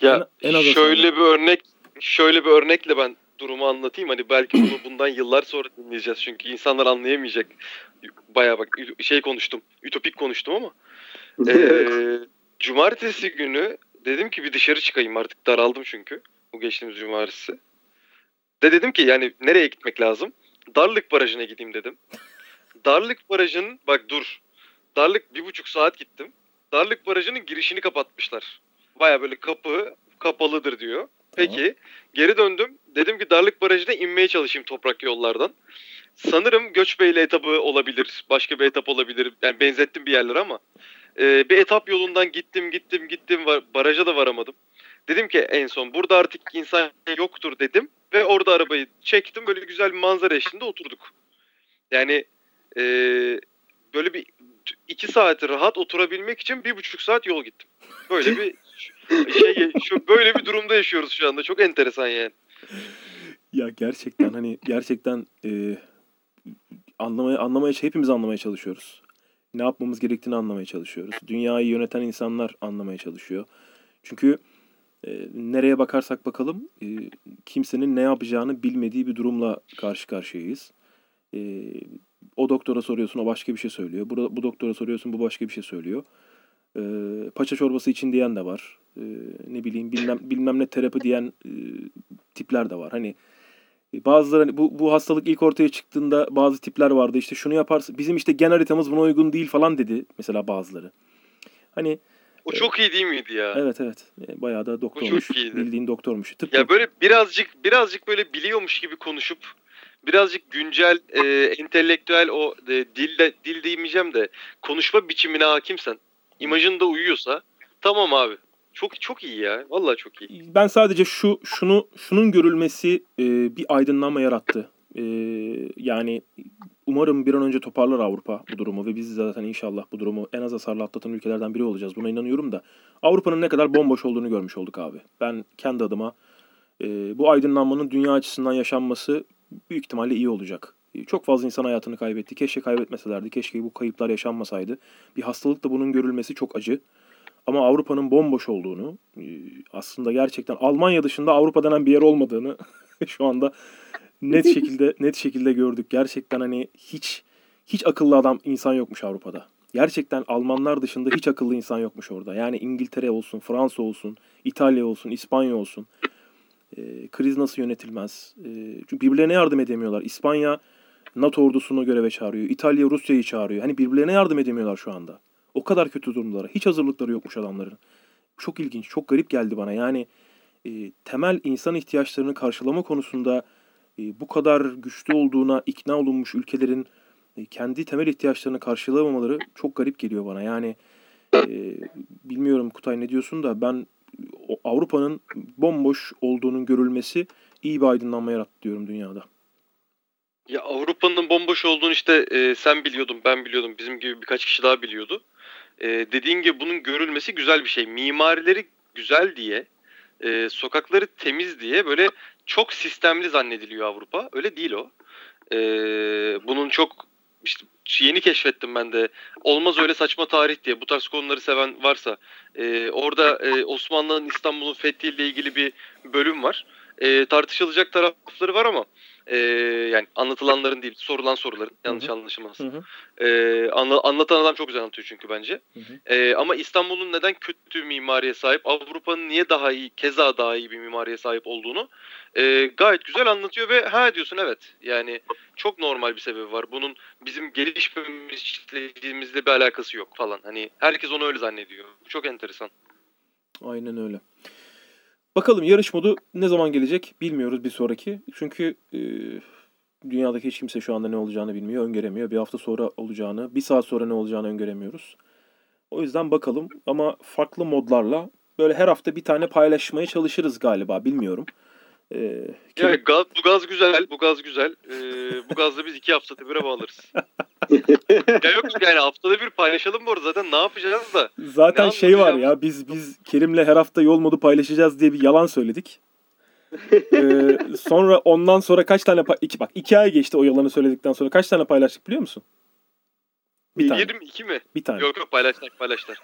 Ya 0.00 0.28
en, 0.42 0.54
en 0.54 0.60
şöyle 0.62 1.12
bir 1.12 1.20
örnek 1.20 1.60
şöyle 2.00 2.44
bir 2.44 2.50
örnekle 2.50 2.96
ben 2.96 3.16
durumu 3.38 3.66
anlatayım. 3.66 4.08
Hani 4.08 4.28
belki 4.28 4.62
bunu 4.62 4.78
bundan 4.84 5.08
yıllar 5.08 5.42
sonra 5.42 5.68
dinleyeceğiz. 5.76 6.20
Çünkü 6.20 6.48
insanlar 6.48 6.86
anlayamayacak. 6.86 7.46
Bayağı 8.28 8.58
bak 8.58 8.76
şey 9.00 9.20
konuştum. 9.20 9.62
Ütopik 9.82 10.16
konuştum 10.16 10.54
ama. 10.54 10.70
Ee, 11.48 12.18
cumartesi 12.58 13.30
günü 13.30 13.76
dedim 14.04 14.30
ki 14.30 14.44
bir 14.44 14.52
dışarı 14.52 14.80
çıkayım 14.80 15.16
artık 15.16 15.46
daraldım 15.46 15.82
çünkü. 15.82 16.22
Bu 16.52 16.60
geçtiğimiz 16.60 16.98
cumartesi. 16.98 17.58
De 18.62 18.72
dedim 18.72 18.92
ki 18.92 19.02
yani 19.02 19.32
nereye 19.40 19.66
gitmek 19.66 20.00
lazım? 20.00 20.32
Darlık 20.76 21.12
Barajı'na 21.12 21.44
gideyim 21.44 21.74
dedim. 21.74 21.96
Darlık 22.84 23.30
Barajı'nın 23.30 23.80
bak 23.86 24.04
dur. 24.08 24.40
Darlık 24.96 25.34
bir 25.34 25.44
buçuk 25.44 25.68
saat 25.68 25.98
gittim. 25.98 26.32
Darlık 26.72 27.06
Barajı'nın 27.06 27.46
girişini 27.46 27.80
kapatmışlar. 27.80 28.60
Baya 29.00 29.22
böyle 29.22 29.36
kapı 29.36 29.94
kapalıdır 30.18 30.78
diyor. 30.78 31.08
Peki 31.36 31.74
geri 32.14 32.36
döndüm. 32.36 32.78
Dedim 32.94 33.18
ki 33.18 33.30
Darlık 33.30 33.62
Barajı'na 33.62 33.94
inmeye 33.94 34.28
çalışayım 34.28 34.64
toprak 34.64 35.02
yollardan. 35.02 35.54
Sanırım 36.14 36.72
Göçbeyli 36.72 37.20
etabı 37.20 37.60
olabilir. 37.60 38.24
Başka 38.30 38.58
bir 38.58 38.64
etap 38.64 38.88
olabilir. 38.88 39.32
Yani 39.42 39.60
benzettim 39.60 40.06
bir 40.06 40.12
yerler 40.12 40.36
ama. 40.36 40.58
Ee, 41.18 41.48
bir 41.50 41.58
etap 41.58 41.88
yolundan 41.88 42.32
gittim 42.32 42.70
gittim 42.70 43.08
gittim. 43.08 43.46
Var, 43.46 43.64
baraja 43.74 44.06
da 44.06 44.16
varamadım. 44.16 44.54
Dedim 45.08 45.28
ki 45.28 45.38
en 45.38 45.66
son 45.66 45.94
burada 45.94 46.16
artık 46.16 46.40
insan 46.52 46.90
yoktur 47.18 47.58
dedim. 47.58 47.88
Ve 48.12 48.24
orada 48.24 48.52
arabayı 48.52 48.86
çektim. 49.00 49.46
Böyle 49.46 49.60
güzel 49.60 49.92
bir 49.92 49.98
manzara 49.98 50.34
eşliğinde 50.34 50.64
oturduk. 50.64 51.10
Yani 51.90 52.24
ee, 52.76 53.40
böyle 53.94 54.14
bir 54.14 54.26
iki 54.88 55.12
saati 55.12 55.48
rahat 55.48 55.78
oturabilmek 55.78 56.40
için 56.40 56.64
bir 56.64 56.76
buçuk 56.76 57.02
saat 57.02 57.26
yol 57.26 57.44
gittim. 57.44 57.68
Böyle 58.10 58.36
bir 58.36 58.54
şey 59.08 59.72
şu 59.84 60.08
böyle 60.08 60.34
bir 60.34 60.44
durumda 60.44 60.74
yaşıyoruz 60.74 61.12
şu 61.12 61.28
anda. 61.28 61.42
Çok 61.42 61.60
enteresan 61.60 62.06
yani. 62.06 62.30
Ya 63.52 63.68
gerçekten 63.68 64.32
hani 64.32 64.58
gerçekten 64.64 65.26
e, 65.44 65.78
anlamaya 66.98 67.38
anlamaya 67.38 67.72
hepimiz 67.72 68.10
anlamaya 68.10 68.36
çalışıyoruz. 68.36 69.02
Ne 69.54 69.62
yapmamız 69.62 70.00
gerektiğini 70.00 70.36
anlamaya 70.36 70.66
çalışıyoruz. 70.66 71.14
Dünyayı 71.26 71.66
yöneten 71.66 72.02
insanlar 72.02 72.54
anlamaya 72.60 72.98
çalışıyor. 72.98 73.44
Çünkü 74.02 74.38
e, 75.06 75.28
nereye 75.34 75.78
bakarsak 75.78 76.26
bakalım 76.26 76.68
e, 76.82 76.86
kimsenin 77.46 77.96
ne 77.96 78.00
yapacağını 78.00 78.62
bilmediği 78.62 79.06
bir 79.06 79.16
durumla 79.16 79.60
karşı 79.76 80.06
karşıyayız. 80.06 80.72
E, 81.34 81.64
o 82.36 82.48
doktora 82.48 82.82
soruyorsun 82.82 83.20
o 83.20 83.26
başka 83.26 83.52
bir 83.52 83.58
şey 83.58 83.70
söylüyor. 83.70 84.10
Burada, 84.10 84.36
bu 84.36 84.42
doktora 84.42 84.74
soruyorsun 84.74 85.12
bu 85.12 85.20
başka 85.20 85.48
bir 85.48 85.52
şey 85.52 85.62
söylüyor. 85.62 86.04
E, 86.76 86.80
paça 87.34 87.56
çorbası 87.56 87.90
için 87.90 88.12
diyen 88.12 88.36
de 88.36 88.44
var. 88.44 88.78
E, 88.96 89.02
ne 89.46 89.64
bileyim 89.64 89.92
bilmem 89.92 90.18
bilmem 90.22 90.58
ne 90.58 90.66
terapi 90.66 91.00
diyen 91.00 91.32
e, 91.46 91.50
tipler 92.34 92.70
de 92.70 92.74
var. 92.74 92.90
Hani 92.90 93.14
bazıları 93.94 94.42
hani 94.42 94.56
bu, 94.56 94.78
bu 94.78 94.92
hastalık 94.92 95.28
ilk 95.28 95.42
ortaya 95.42 95.68
çıktığında 95.68 96.26
bazı 96.30 96.60
tipler 96.60 96.90
vardı. 96.90 97.18
İşte 97.18 97.34
şunu 97.34 97.54
yaparsın. 97.54 97.98
Bizim 97.98 98.16
işte 98.16 98.32
gen 98.32 98.50
haritamız 98.50 98.90
buna 98.90 99.00
uygun 99.00 99.32
değil 99.32 99.48
falan 99.48 99.78
dedi 99.78 100.04
mesela 100.18 100.48
bazıları. 100.48 100.92
Hani 101.74 101.98
O 102.44 102.52
çok 102.52 102.78
iyi 102.78 102.92
değil 102.92 103.06
miydi 103.06 103.34
ya? 103.34 103.54
evet 103.56 103.80
evet 103.80 104.04
e, 104.28 104.42
bayağı 104.42 104.66
da 104.66 104.72
çok 104.72 104.82
doktormuş. 104.82 105.30
iyiydi. 105.30 105.56
Bildiğin 105.56 105.86
doktormuş. 105.86 106.34
Tıpkı 106.34 106.56
Ya 106.56 106.68
böyle 106.68 106.86
birazcık 107.02 107.64
birazcık 107.64 108.08
böyle 108.08 108.32
biliyormuş 108.32 108.80
gibi 108.80 108.96
konuşup 108.96 109.38
birazcık 110.06 110.50
güncel 110.50 110.98
e, 111.08 111.44
entelektüel 111.58 112.28
o 112.28 112.54
e, 112.68 112.84
dilde 112.96 113.32
dil 113.44 113.62
demeyeceğim 113.62 114.14
de 114.14 114.28
konuşma 114.62 115.08
biçimine 115.08 115.44
hakimsen, 115.44 115.98
imajın 116.40 116.80
da 116.80 116.84
uyuyorsa 116.84 117.40
tamam 117.80 118.14
abi. 118.14 118.36
Çok 118.72 119.00
çok 119.00 119.24
iyi 119.24 119.40
ya. 119.40 119.64
Vallahi 119.70 119.96
çok 119.96 120.22
iyi. 120.22 120.54
ben 120.54 120.66
sadece 120.66 121.04
şu 121.04 121.40
şunu 121.44 121.88
şunun 121.96 122.30
görülmesi 122.30 123.04
e, 123.18 123.56
bir 123.56 123.66
aydınlanma 123.68 124.20
yarattı. 124.20 124.70
E, 124.96 125.02
yani 125.76 126.22
umarım 126.86 127.26
bir 127.26 127.34
an 127.34 127.42
önce 127.42 127.60
toparlar 127.60 127.98
Avrupa 127.98 128.42
bu 128.52 128.58
durumu 128.58 128.86
ve 128.86 128.96
biz 128.96 129.14
zaten 129.14 129.44
inşallah 129.44 129.84
bu 129.92 129.98
durumu 129.98 130.28
en 130.32 130.42
az 130.42 130.52
hasarlı 130.52 130.82
atlatan 130.82 131.12
ülkelerden 131.12 131.54
biri 131.54 131.62
olacağız. 131.62 131.96
Buna 131.96 132.08
inanıyorum 132.08 132.52
da 132.52 132.62
Avrupa'nın 133.02 133.40
ne 133.40 133.48
kadar 133.48 133.74
bomboş 133.74 134.04
olduğunu 134.04 134.28
görmüş 134.28 134.58
olduk 134.58 134.78
abi. 134.78 134.98
Ben 135.20 135.44
kendi 135.58 135.84
adıma 135.84 136.14
e, 136.80 137.18
bu 137.18 137.30
aydınlanmanın 137.30 137.90
dünya 137.90 138.12
açısından 138.12 138.52
yaşanması 138.52 139.24
büyük 139.70 139.84
ihtimalle 139.84 140.14
iyi 140.14 140.28
olacak. 140.28 140.74
Çok 141.06 141.24
fazla 141.24 141.46
insan 141.46 141.64
hayatını 141.64 141.96
kaybetti. 141.96 142.34
Keşke 142.34 142.60
kaybetmeselerdi. 142.60 143.30
Keşke 143.30 143.64
bu 143.64 143.74
kayıplar 143.74 144.10
yaşanmasaydı. 144.10 144.78
Bir 145.16 145.22
hastalıkla 145.22 145.70
bunun 145.70 145.92
görülmesi 145.92 146.34
çok 146.34 146.56
acı. 146.56 146.80
Ama 147.46 147.66
Avrupa'nın 147.66 148.10
bomboş 148.10 148.48
olduğunu, 148.48 148.98
e, 149.16 149.22
aslında 149.72 150.12
gerçekten 150.12 150.56
Almanya 150.60 151.02
dışında 151.02 151.32
Avrupa 151.32 151.62
denen 151.62 151.86
bir 151.86 151.92
yer 151.92 152.02
olmadığını 152.02 152.56
şu 153.06 153.24
anda 153.24 153.52
net 154.22 154.54
şekilde 154.54 154.94
net 155.00 155.16
şekilde 155.16 155.52
gördük. 155.52 155.90
Gerçekten 155.90 156.40
hani 156.40 156.68
hiç 156.78 157.22
hiç 157.66 157.86
akıllı 157.86 158.16
adam 158.16 158.38
insan 158.44 158.72
yokmuş 158.74 159.04
Avrupa'da. 159.04 159.46
Gerçekten 159.74 160.24
Almanlar 160.28 160.82
dışında 160.82 161.10
hiç 161.16 161.28
akıllı 161.28 161.54
insan 161.54 161.78
yokmuş 161.78 162.10
orada. 162.10 162.34
Yani 162.34 162.58
İngiltere 162.58 163.10
olsun, 163.10 163.38
Fransa 163.40 163.82
olsun, 163.82 164.16
İtalya 164.44 164.86
olsun, 164.86 165.10
İspanya 165.10 165.56
olsun. 165.56 165.86
E, 166.76 167.08
kriz 167.08 167.36
nasıl 167.36 167.62
yönetilmez? 167.62 168.34
E, 168.44 168.48
çünkü 168.86 169.06
birbirlerine 169.06 169.32
yardım 169.32 169.60
edemiyorlar. 169.60 170.02
İspanya 170.02 170.60
NATO 171.16 171.42
ordusunu 171.42 171.84
göreve 171.84 172.10
çağırıyor. 172.10 172.50
İtalya 172.50 172.90
Rusya'yı 172.90 173.22
çağırıyor. 173.22 173.60
Hani 173.60 173.78
birbirlerine 173.78 174.12
yardım 174.12 174.38
edemiyorlar 174.38 174.76
şu 174.76 174.92
anda. 174.92 175.20
O 175.54 175.64
kadar 175.64 175.88
kötü 175.88 176.14
durumlara. 176.14 176.48
Hiç 176.48 176.66
hazırlıkları 176.66 177.12
yokmuş 177.12 177.36
adamların. 177.36 177.78
Çok 178.38 178.60
ilginç, 178.60 178.88
çok 178.88 179.08
garip 179.08 179.30
geldi 179.30 179.56
bana. 179.56 179.72
Yani 179.72 180.06
e, 180.66 180.92
temel 181.04 181.40
insan 181.44 181.74
ihtiyaçlarını 181.74 182.34
karşılama 182.34 182.82
konusunda 182.82 183.42
e, 183.98 184.20
bu 184.20 184.26
kadar 184.26 184.60
güçlü 184.60 185.14
olduğuna 185.14 185.62
ikna 185.66 185.98
olunmuş 185.98 186.34
ülkelerin 186.34 186.86
e, 187.36 187.44
kendi 187.44 187.84
temel 187.84 188.06
ihtiyaçlarını 188.06 188.60
karşılamamaları 188.60 189.38
çok 189.54 189.76
garip 189.76 189.98
geliyor 189.98 190.26
bana. 190.26 190.42
Yani 190.42 190.76
e, 191.34 191.76
bilmiyorum 192.24 192.70
Kutay 192.70 193.00
ne 193.00 193.08
diyorsun 193.08 193.42
da 193.42 193.60
ben 193.60 193.86
Avrupa'nın 194.64 195.20
bomboş 195.58 196.12
olduğunun 196.20 196.66
görülmesi 196.66 197.26
iyi 197.62 197.80
bir 197.80 197.86
aydınlanma 197.86 198.32
yarattı 198.32 198.62
diyorum 198.62 198.86
dünyada. 198.86 199.24
Ya 200.48 200.60
Avrupa'nın 200.60 201.28
bomboş 201.28 201.64
olduğunu 201.64 201.92
işte 201.92 202.26
e, 202.30 202.54
sen 202.54 202.84
biliyordun, 202.84 203.20
ben 203.24 203.44
biliyordum, 203.44 203.74
bizim 203.78 204.00
gibi 204.00 204.22
birkaç 204.22 204.44
kişi 204.44 204.62
daha 204.62 204.82
biliyordu. 204.82 205.22
E, 205.80 205.88
dediğin 205.88 206.42
gibi 206.42 206.60
bunun 206.60 206.82
görülmesi 206.82 207.34
güzel 207.34 207.64
bir 207.64 207.68
şey. 207.68 207.86
Mimarileri 207.86 208.66
güzel 208.94 209.36
diye, 209.36 209.66
e, 210.20 210.48
sokakları 210.48 211.06
temiz 211.06 211.60
diye 211.60 211.86
böyle 211.86 212.10
çok 212.46 212.72
sistemli 212.72 213.28
zannediliyor 213.30 213.86
Avrupa. 213.86 214.28
Öyle 214.32 214.56
değil 214.56 214.72
o. 214.72 214.90
E, 215.52 215.58
bunun 216.46 216.68
çok 216.68 217.06
işte 217.44 217.66
yeni 218.00 218.20
keşfettim 218.20 218.74
ben 218.74 218.92
de. 218.92 219.08
Olmaz 219.40 219.78
öyle 219.78 219.94
saçma 219.94 220.26
tarih 220.26 220.56
diye. 220.64 220.80
Bu 220.80 220.86
tarz 220.86 221.08
konuları 221.08 221.40
seven 221.40 221.82
varsa. 221.82 222.16
E, 222.54 222.90
orada 222.90 223.36
e, 223.36 223.64
Osmanlı'nın 223.64 224.28
İstanbul'un 224.28 224.74
fethiyle 224.74 225.26
ilgili 225.26 225.54
bir 225.54 225.72
bölüm 226.04 226.42
var. 226.42 226.66
E, 226.98 227.24
tartışılacak 227.26 227.92
tarafları 227.92 228.54
var 228.54 228.66
ama 228.66 228.84
e, 229.26 229.36
yani 229.92 230.06
anlatılanların 230.14 230.82
değil 230.82 230.94
sorulan 230.96 231.34
soruların 231.34 231.76
yanlış 231.84 232.08
anlaşılmaz. 232.08 232.60
E, 233.18 233.68
anla, 233.70 234.00
anlatan 234.00 234.40
adam 234.40 234.54
çok 234.54 234.66
güzel 234.66 234.82
anlatıyor 234.82 235.06
çünkü 235.08 235.28
bence. 235.28 235.60
Hı 235.74 235.80
hı. 235.80 236.14
E, 236.14 236.34
ama 236.34 236.54
İstanbul'un 236.54 237.12
neden 237.12 237.34
kötü 237.34 237.84
mimariye 237.84 238.34
sahip, 238.34 238.66
Avrupa'nın 238.66 239.28
niye 239.28 239.48
daha 239.48 239.72
iyi, 239.72 239.90
keza 239.90 240.36
daha 240.36 240.56
iyi 240.56 240.70
bir 240.70 240.78
mimariye 240.78 241.16
sahip 241.16 241.42
olduğunu 241.46 241.88
e, 242.36 242.70
gayet 242.76 243.04
güzel 243.04 243.26
anlatıyor 243.26 243.68
ve 243.68 243.84
ha 243.84 244.14
diyorsun 244.14 244.36
evet 244.36 244.74
yani 244.82 245.20
çok 245.56 245.78
normal 245.78 246.16
bir 246.16 246.20
sebebi 246.20 246.52
var. 246.52 246.64
Bunun 246.72 246.96
bizim 247.24 247.52
gelişmemizle 247.52 249.46
bir 249.46 249.50
alakası 249.50 249.96
yok 249.96 250.08
falan. 250.16 250.40
Hani 250.42 250.70
herkes 250.78 251.12
onu 251.12 251.24
öyle 251.24 251.38
zannediyor. 251.38 251.84
Çok 252.08 252.26
enteresan. 252.26 252.70
Aynen 253.62 253.96
öyle. 253.96 254.20
Bakalım 255.36 255.64
yarış 255.64 255.94
modu 255.94 256.16
ne 256.34 256.48
zaman 256.48 256.72
gelecek 256.72 257.14
bilmiyoruz 257.20 257.64
bir 257.64 257.70
sonraki. 257.70 258.20
Çünkü 258.34 258.74
e, 258.92 259.00
dünyadaki 260.10 260.48
hiç 260.48 260.58
kimse 260.58 260.80
şu 260.80 260.94
anda 260.94 261.08
ne 261.08 261.16
olacağını 261.16 261.54
bilmiyor, 261.54 261.84
öngöremiyor. 261.84 262.30
Bir 262.30 262.36
hafta 262.36 262.58
sonra 262.58 262.90
olacağını, 262.96 263.54
bir 263.54 263.60
saat 263.60 263.84
sonra 263.84 264.06
ne 264.06 264.12
olacağını 264.12 264.48
öngöremiyoruz. 264.48 265.16
O 265.90 266.02
yüzden 266.02 266.30
bakalım 266.30 266.68
ama 266.86 267.16
farklı 267.22 267.64
modlarla 267.64 268.30
böyle 268.58 268.74
her 268.74 268.88
hafta 268.88 269.16
bir 269.16 269.24
tane 269.24 269.46
paylaşmaya 269.46 270.06
çalışırız 270.06 270.58
galiba 270.58 271.04
bilmiyorum. 271.04 271.46
Ee, 272.14 272.46
kim... 272.76 272.88
yani 272.88 272.96
gaz, 272.96 273.24
bu 273.38 273.42
gaz 273.42 273.66
güzel, 273.66 274.10
bu 274.10 274.18
gaz 274.18 274.42
güzel. 274.42 274.74
Ee, 274.90 275.50
bu 275.50 275.54
gazla 275.54 275.86
biz 275.86 275.94
iki 275.94 276.12
haftada 276.12 276.48
bire 276.48 276.64
bağlarız. 276.64 277.12
ya 278.44 278.50
yok 278.50 278.82
yani 278.82 278.98
haftada 278.98 279.40
bir 279.40 279.50
paylaşalım 279.50 280.06
bu 280.06 280.12
arada 280.12 280.24
zaten 280.24 280.50
ne 280.50 280.56
yapacağız 280.56 281.14
da. 281.14 281.28
Zaten 281.38 281.90
şey 281.90 282.18
var 282.18 282.34
ya 282.34 282.62
biz 282.62 282.88
biz 282.88 283.18
Kerim'le 283.24 283.64
her 283.64 283.76
hafta 283.76 284.02
yol 284.02 284.18
modu 284.18 284.40
paylaşacağız 284.40 285.00
diye 285.00 285.12
bir 285.12 285.22
yalan 285.22 285.46
söyledik. 285.46 286.00
ee, 286.92 287.58
sonra 287.80 288.18
ondan 288.18 288.60
sonra 288.60 288.86
kaç 288.86 289.04
tane 289.04 289.22
iki 289.40 289.60
bak 289.60 289.70
iki 289.74 289.98
ay 289.98 290.12
geçti 290.12 290.36
o 290.36 290.44
yalanı 290.44 290.70
söyledikten 290.70 291.12
sonra 291.12 291.30
kaç 291.30 291.48
tane 291.48 291.64
paylaştık 291.64 292.06
biliyor 292.06 292.20
musun? 292.20 292.42
Bir 293.78 293.88
tane. 293.88 294.00
22 294.00 294.44
mi? 294.44 294.60
Bir 294.74 294.84
tane. 294.84 295.02
Yok 295.02 295.16
yok 295.16 295.30
paylaştık 295.30 295.78
paylaştık. 295.78 296.16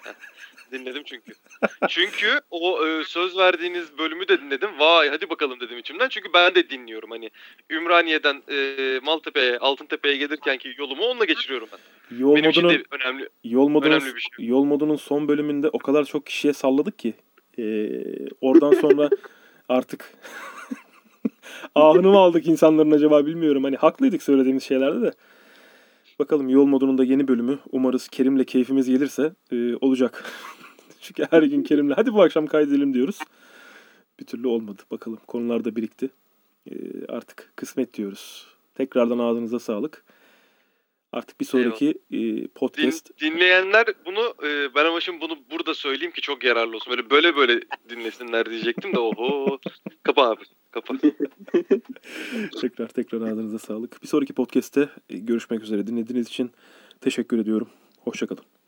Dinledim 0.73 1.03
çünkü. 1.07 1.33
çünkü 1.89 2.41
o 2.51 2.87
e, 2.87 3.05
söz 3.05 3.37
verdiğiniz 3.37 3.99
bölümü 3.99 4.29
de 4.29 4.41
dinledim. 4.41 4.71
Vay 4.79 5.09
hadi 5.09 5.31
bakalım 5.31 5.61
dedim 5.61 5.79
içimden. 5.79 6.09
Çünkü 6.09 6.33
ben 6.35 6.55
de 6.55 6.71
dinliyorum. 6.71 7.11
Hani 7.11 7.31
Ümraniye'den 7.71 8.43
e, 8.51 9.01
Maltepe'ye, 9.03 9.59
Altıntepe'ye 9.59 10.17
gelirken 10.17 10.59
ki 10.59 10.75
yolumu 10.79 11.05
onunla 11.05 11.25
geçiriyorum 11.25 11.69
ben. 11.73 11.79
Yol 12.19 12.37
Benim 12.37 12.51
modunun, 12.51 12.69
için 12.69 12.79
de 12.79 12.85
önemli, 12.91 13.29
yol 13.45 13.69
modunun, 13.69 13.93
önemli 13.93 14.15
bir 14.15 14.21
şey. 14.21 14.47
Yol 14.47 14.65
modunun 14.65 14.97
son 14.97 15.29
bölümünde 15.29 15.69
o 15.69 15.79
kadar 15.79 16.05
çok 16.05 16.27
kişiye 16.27 16.53
salladık 16.53 16.99
ki. 16.99 17.15
E, 17.59 17.65
oradan 18.41 18.73
sonra 18.73 19.11
artık 19.69 20.15
ahını 21.75 22.09
mı 22.09 22.19
aldık 22.19 22.47
insanların 22.47 22.91
acaba 22.91 23.27
bilmiyorum. 23.27 23.65
Hani 23.65 23.77
haklıydık 23.77 24.23
söylediğimiz 24.23 24.65
şeylerde 24.65 25.03
de. 25.03 25.13
Bakalım 26.21 26.49
yol 26.49 26.67
modunun 26.67 26.99
da 26.99 27.05
yeni 27.05 27.29
bölümü 27.29 27.59
umarız 27.73 28.09
Kerim'le 28.09 28.45
keyfimiz 28.45 28.89
gelirse 28.89 29.33
e, 29.53 29.77
olacak. 29.77 30.25
Çünkü 31.03 31.27
her 31.31 31.43
gün 31.43 31.63
Kerim'le 31.63 31.93
hadi 31.97 32.15
bu 32.15 32.23
akşam 32.23 32.47
kaydedelim 32.47 32.95
diyoruz. 32.95 33.19
Bir 34.21 34.27
türlü 34.27 34.49
olmadı. 34.49 34.83
Bakalım 34.91 35.19
konular 35.27 35.65
da 35.65 35.77
birikti. 35.77 36.11
E, 36.71 36.75
artık 37.09 37.53
kısmet 37.57 37.95
diyoruz. 37.95 38.47
Tekrardan 38.75 39.19
ağzınıza 39.19 39.59
sağlık. 39.59 40.05
Artık 41.13 41.41
bir 41.41 41.47
sonraki 41.47 41.95
e, 42.11 42.47
podcast. 42.47 43.21
Din, 43.21 43.33
dinleyenler 43.33 43.87
bunu 44.07 44.35
e, 44.47 44.75
ben 44.75 44.85
ama 44.85 45.01
şimdi 45.01 45.21
bunu 45.21 45.39
burada 45.51 45.75
söyleyeyim 45.75 46.13
ki 46.13 46.21
çok 46.21 46.45
yararlı 46.45 46.77
olsun. 46.77 46.91
Böyle 46.91 47.11
böyle 47.11 47.37
böyle 47.37 47.61
dinlesinler 47.89 48.51
diyecektim 48.51 48.95
de 48.95 48.99
oho. 48.99 49.59
Kapa 50.03 50.23
abi. 50.31 50.43
Kapa. 50.71 50.95
tekrar 52.61 52.89
tekrar 52.89 53.21
ağzınıza 53.21 53.59
sağlık. 53.59 54.03
Bir 54.03 54.09
sonraki 54.09 54.33
podcast'te 54.33 54.89
e, 55.11 55.19
görüşmek 55.19 55.63
üzere. 55.63 55.87
Dinlediğiniz 55.87 56.29
için 56.29 56.51
teşekkür 57.01 57.39
ediyorum. 57.39 57.69
Hoşçakalın. 58.01 58.60